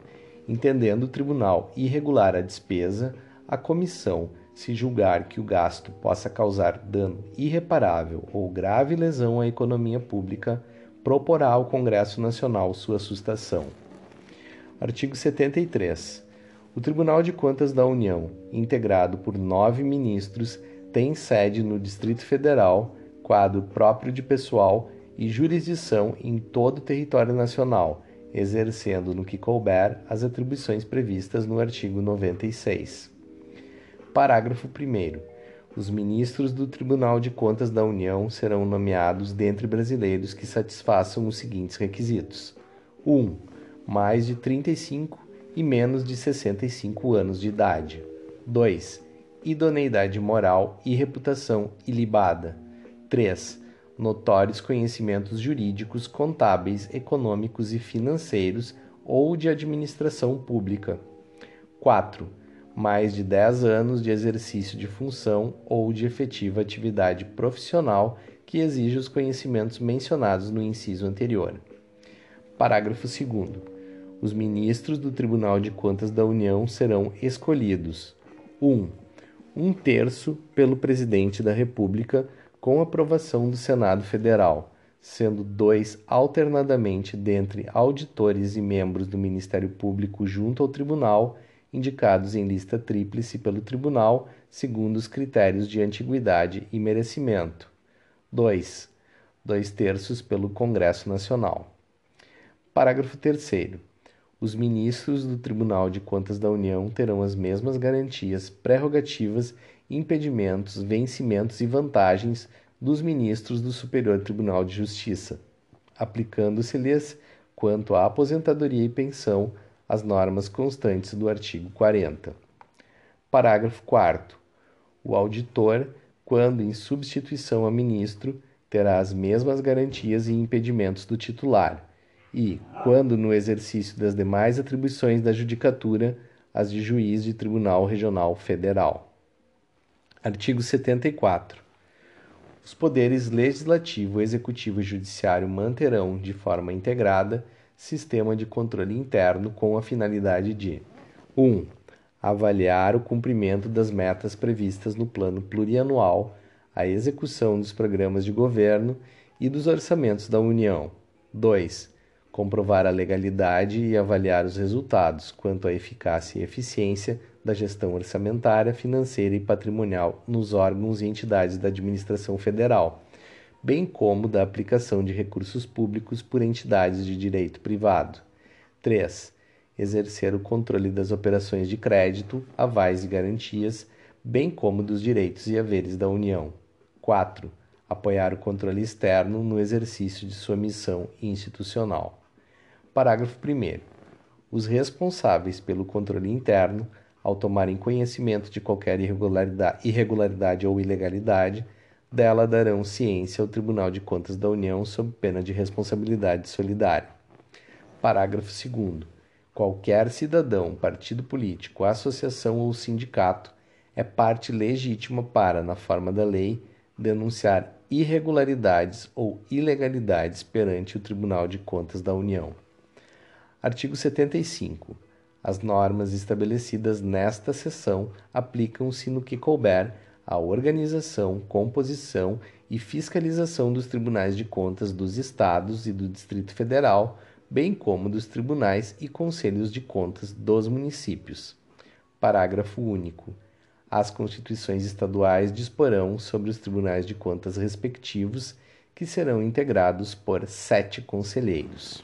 Entendendo 0.48 1.06
o 1.06 1.08
tribunal 1.08 1.72
irregular 1.76 2.36
a 2.36 2.42
despesa, 2.42 3.16
a 3.48 3.58
comissão 3.58 4.30
se 4.54 4.76
julgar 4.76 5.28
que 5.28 5.40
o 5.40 5.44
gasto 5.44 5.92
possa 5.92 6.30
causar 6.30 6.78
dano 6.78 7.24
irreparável 7.38 8.24
ou 8.32 8.50
grave 8.50 8.96
lesão 8.96 9.42
à 9.42 9.48
economia 9.48 10.00
pública, 10.00 10.64
proporá 11.04 11.48
ao 11.48 11.66
Congresso 11.66 12.22
Nacional 12.22 12.74
sua 12.74 13.00
sustação. 13.00 13.66
Artigo 14.80 15.16
73. 15.16 16.24
O 16.76 16.82
Tribunal 16.82 17.22
de 17.22 17.32
Contas 17.32 17.72
da 17.72 17.86
União, 17.86 18.32
integrado 18.52 19.18
por 19.18 19.38
nove 19.38 19.84
ministros, 19.84 20.60
tem 20.92 21.14
sede 21.14 21.62
no 21.62 21.80
Distrito 21.80 22.26
Federal, 22.26 22.96
quadro 23.22 23.62
próprio 23.62 24.12
de 24.12 24.22
pessoal 24.22 24.90
e 25.18 25.30
jurisdição 25.30 26.16
em 26.20 26.38
todo 26.40 26.80
o 26.80 26.82
território 26.82 27.34
nacional, 27.34 28.04
exercendo 28.34 29.14
no 29.14 29.24
que 29.24 29.38
couber 29.38 30.00
as 30.10 30.24
atribuições 30.24 30.84
previstas 30.84 31.46
no 31.46 31.60
artigo 31.60 32.02
96. 32.02 33.13
Parágrafo 34.14 34.68
1. 34.68 35.20
Os 35.76 35.90
ministros 35.90 36.54
do 36.54 36.68
Tribunal 36.68 37.20
de 37.20 37.32
Contas 37.32 37.72
da 37.72 37.84
União 37.84 38.30
serão 38.30 38.64
nomeados 38.64 39.34
dentre 39.34 39.66
brasileiros 39.66 40.36
que 40.36 40.46
satisfaçam 40.46 41.28
os 41.28 41.38
seguintes 41.38 41.78
requisitos: 41.78 42.56
1. 43.08 43.36
mais 43.88 44.28
de 44.28 44.36
35 44.36 45.18
e 45.56 45.64
menos 45.64 46.04
de 46.04 46.16
65 46.16 47.16
anos 47.16 47.42
de 47.42 47.50
idade. 47.50 48.04
2. 48.46 49.04
Idoneidade 49.44 50.20
moral 50.20 50.80
e 50.86 50.94
reputação 50.94 51.72
ilibada. 51.88 52.56
3 53.10 53.64
notórios 53.98 54.62
conhecimentos 54.62 55.40
jurídicos, 55.40 56.06
contábeis, 56.06 56.88
econômicos 56.94 57.74
e 57.74 57.80
financeiros 57.80 58.76
ou 59.04 59.36
de 59.36 59.50
administração 59.50 60.38
pública. 60.38 61.00
4. 61.80 62.43
Mais 62.76 63.14
de 63.14 63.24
10 63.24 63.64
anos 63.64 64.02
de 64.02 64.10
exercício 64.10 64.78
de 64.78 64.88
função 64.88 65.54
ou 65.66 65.94
de 65.94 66.06
efetiva 66.08 66.62
atividade 66.62 67.24
profissional 67.24 68.18
que 68.46 68.58
exige 68.58 68.98
os 68.98 69.08
conhecimentos 69.08 69.78
mencionados 69.78 70.50
no 70.50 70.62
inciso 70.62 71.06
anterior. 71.06 71.54
Parágrafo 72.58 73.08
2. 73.08 73.50
Os 74.22 74.34
ministros 74.34 74.98
do 74.98 75.12
Tribunal 75.12 75.60
de 75.60 75.70
Contas 75.70 76.10
da 76.10 76.26
União 76.26 76.66
serão 76.66 77.12
escolhidos: 77.22 78.16
1. 78.62 78.88
Um 79.56 79.72
terço 79.72 80.38
pelo 80.56 80.76
Presidente 80.76 81.44
da 81.44 81.52
República 81.52 82.28
com 82.60 82.82
aprovação 82.82 83.50
do 83.50 83.58
Senado 83.58 84.04
Federal, 84.04 84.74
sendo 85.02 85.44
dois 85.44 86.02
alternadamente 86.08 87.18
dentre 87.18 87.68
auditores 87.74 88.56
e 88.56 88.62
membros 88.62 89.06
do 89.06 89.18
Ministério 89.18 89.70
Público 89.70 90.26
junto 90.26 90.64
ao 90.64 90.70
Tribunal, 90.70 91.38
indicados 91.74 92.36
em 92.36 92.48
lista 92.48 92.78
tríplice 92.78 93.40
pelo 93.40 93.60
Tribunal, 93.60 94.30
segundo 94.50 94.96
os 94.96 95.08
critérios 95.08 95.68
de 95.68 95.82
antiguidade 95.82 96.68
e 96.72 96.80
merecimento. 96.80 97.70
2. 98.32 98.90
Dois 99.44 99.72
terços 99.72 100.22
pelo 100.22 100.50
Congresso 100.50 101.10
Nacional. 101.10 101.76
Parágrafo 102.74 103.18
3. 103.18 103.72
Os 104.40 104.54
ministros 104.54 105.26
do 105.26 105.38
Tribunal 105.38 105.90
de 105.90 106.00
Contas 106.00 106.38
da 106.38 106.50
União 106.50 106.90
terão 106.90 107.22
as 107.22 107.34
mesmas 107.34 107.78
garantias, 107.78 108.50
prerrogativas 108.50 109.56
impedimentos, 109.90 110.82
vencimentos 110.82 111.62
e 111.62 111.66
vantagens 111.66 112.50
dos 112.80 113.02
ministros 113.02 113.62
do 113.62 113.72
Superior 113.72 114.20
Tribunal 114.20 114.64
de 114.64 114.76
Justiça, 114.76 115.40
aplicando-se-lhes, 115.98 117.18
quanto 117.56 117.96
à 117.96 118.06
aposentadoria 118.06 118.84
e 118.84 118.90
pensão, 118.90 119.54
as 119.88 120.04
normas 120.04 120.48
constantes 120.48 121.14
do 121.14 121.28
artigo 121.30 121.70
40. 121.72 122.36
Parágrafo 123.30 123.82
4. 123.84 124.38
O 125.04 125.16
auditor, 125.16 125.90
quando 126.24 126.62
em 126.62 126.74
substituição 126.74 127.66
a 127.66 127.72
ministro, 127.72 128.42
terá 128.70 129.00
as 129.00 129.14
mesmas 129.14 129.62
garantias 129.62 130.28
e 130.28 130.34
impedimentos 130.34 131.06
do 131.06 131.18
titular, 131.18 131.88
e, 132.34 132.60
quando 132.84 133.16
no 133.16 133.34
exercício 133.34 134.00
das 134.00 134.16
demais 134.16 134.58
atribuições 134.60 135.22
da 135.22 135.32
judicatura, 135.32 136.18
as 136.54 136.72
de 136.72 136.82
juiz 136.82 137.24
de 137.24 137.34
tribunal 137.34 137.86
regional 137.86 138.36
federal. 138.36 139.14
Artigo 140.24 140.62
74. 140.62 141.62
Os 142.64 142.74
poderes 142.74 143.30
legislativo, 143.30 144.22
executivo 144.22 144.80
e 144.80 144.84
judiciário 144.84 145.48
manterão, 145.50 146.18
de 146.18 146.32
forma 146.32 146.72
integrada, 146.72 147.46
sistema 147.84 148.34
de 148.34 148.46
controle 148.46 148.98
interno 148.98 149.52
com 149.52 149.78
a 149.78 149.82
finalidade 149.82 150.54
de 150.54 150.82
1. 151.36 151.44
Um, 151.44 151.66
avaliar 152.22 152.96
o 152.96 153.02
cumprimento 153.02 153.68
das 153.68 153.92
metas 153.92 154.36
previstas 154.36 154.96
no 154.96 155.06
plano 155.06 155.42
plurianual, 155.42 156.38
a 156.74 156.88
execução 156.88 157.60
dos 157.60 157.74
programas 157.74 158.24
de 158.24 158.32
governo 158.32 158.96
e 159.38 159.50
dos 159.50 159.68
orçamentos 159.68 160.30
da 160.30 160.40
União. 160.40 160.92
2 161.34 161.92
comprovar 162.32 162.88
a 162.88 162.90
legalidade 162.90 163.80
e 163.80 163.96
avaliar 163.96 164.44
os 164.44 164.58
resultados 164.58 165.32
quanto 165.32 165.68
à 165.68 165.74
eficácia 165.74 166.40
e 166.40 166.44
eficiência 166.44 167.22
da 167.46 167.54
gestão 167.54 167.94
orçamentária, 167.94 168.74
financeira 168.74 169.36
e 169.36 169.40
patrimonial 169.40 170.24
nos 170.28 170.52
órgãos 170.52 171.00
e 171.00 171.06
entidades 171.06 171.60
da 171.60 171.68
administração 171.68 172.36
federal, 172.36 173.03
bem 173.64 173.86
como 173.86 174.28
da 174.28 174.44
aplicação 174.44 175.02
de 175.02 175.14
recursos 175.14 175.66
públicos 175.66 176.22
por 176.22 176.42
entidades 176.42 177.06
de 177.06 177.16
direito 177.16 177.62
privado. 177.62 178.20
3. 178.82 179.34
Exercer 179.80 180.36
o 180.36 180.40
controle 180.40 180.90
das 180.90 181.12
operações 181.12 181.70
de 181.70 181.78
crédito, 181.78 182.46
avais 182.58 183.06
e 183.06 183.08
garantias, 183.08 183.88
bem 184.22 184.52
como 184.52 184.84
dos 184.84 185.02
direitos 185.02 185.48
e 185.48 185.58
haveres 185.58 185.96
da 185.96 186.10
União. 186.10 186.52
4. 187.00 187.50
Apoiar 187.88 188.34
o 188.34 188.38
controle 188.38 188.82
externo 188.82 189.42
no 189.42 189.58
exercício 189.58 190.28
de 190.28 190.34
sua 190.34 190.58
missão 190.58 191.08
institucional. 191.22 192.22
Parágrafo 192.94 193.38
1. 193.48 193.80
Os 194.52 194.66
responsáveis 194.66 195.62
pelo 195.62 195.86
controle 195.86 196.30
interno, 196.30 196.86
ao 197.24 197.34
tomarem 197.38 197.78
conhecimento 197.78 198.52
de 198.52 198.60
qualquer 198.60 199.00
irregularidade, 199.00 199.88
irregularidade 199.88 200.68
ou 200.68 200.82
ilegalidade, 200.82 201.66
dela 202.14 202.46
darão 202.46 202.84
ciência 202.84 203.42
ao 203.42 203.48
Tribunal 203.48 203.90
de 203.90 204.00
Contas 204.00 204.38
da 204.38 204.48
União 204.48 204.86
sob 204.86 205.12
pena 205.20 205.42
de 205.42 205.52
responsabilidade 205.52 206.48
solidária. 206.48 207.10
Parágrafo 208.00 208.52
2. 208.70 209.08
Qualquer 209.52 210.12
cidadão, 210.12 210.76
partido 210.76 211.24
político, 211.24 211.84
associação 211.84 212.60
ou 212.60 212.72
sindicato 212.72 213.52
é 213.96 214.04
parte 214.04 214.52
legítima 214.52 215.24
para, 215.24 215.64
na 215.64 215.76
forma 215.76 216.14
da 216.14 216.24
lei, 216.24 216.64
denunciar 216.96 217.74
irregularidades 217.90 219.10
ou 219.16 219.42
ilegalidades 219.50 220.44
perante 220.44 220.98
o 220.98 221.00
Tribunal 221.00 221.48
de 221.48 221.58
Contas 221.58 222.00
da 222.00 222.14
União. 222.14 222.54
Artigo 223.60 223.96
75. 223.96 224.96
As 225.44 225.62
normas 225.62 226.14
estabelecidas 226.14 227.02
nesta 227.02 227.54
seção 227.54 228.12
aplicam-se 228.32 229.10
no 229.10 229.22
que 229.22 229.36
couber 229.36 229.96
à 230.26 230.38
organização, 230.38 231.42
composição 231.48 232.40
e 232.70 232.80
fiscalização 232.80 233.72
dos 233.72 233.88
tribunais 233.88 234.36
de 234.36 234.46
contas 234.46 234.92
dos 234.92 235.18
Estados 235.18 235.86
e 235.86 235.94
do 235.94 236.08
Distrito 236.08 236.54
Federal, 236.54 237.20
bem 237.50 237.74
como 237.74 238.10
dos 238.10 238.26
tribunais 238.26 238.96
e 239.00 239.08
conselhos 239.08 239.72
de 239.72 239.82
contas 239.82 240.34
dos 240.34 240.68
municípios. 240.68 241.56
Parágrafo 242.20 242.82
único. 242.82 243.36
As 243.92 244.10
constituições 244.10 244.86
estaduais 244.86 245.52
disporão 245.52 246.18
sobre 246.18 246.50
os 246.50 246.58
tribunais 246.58 247.06
de 247.06 247.14
contas 247.14 247.58
respectivos, 247.58 248.56
que 248.96 249.06
serão 249.06 249.42
integrados 249.42 250.16
por 250.16 250.48
sete 250.48 251.02
conselheiros. 251.02 252.04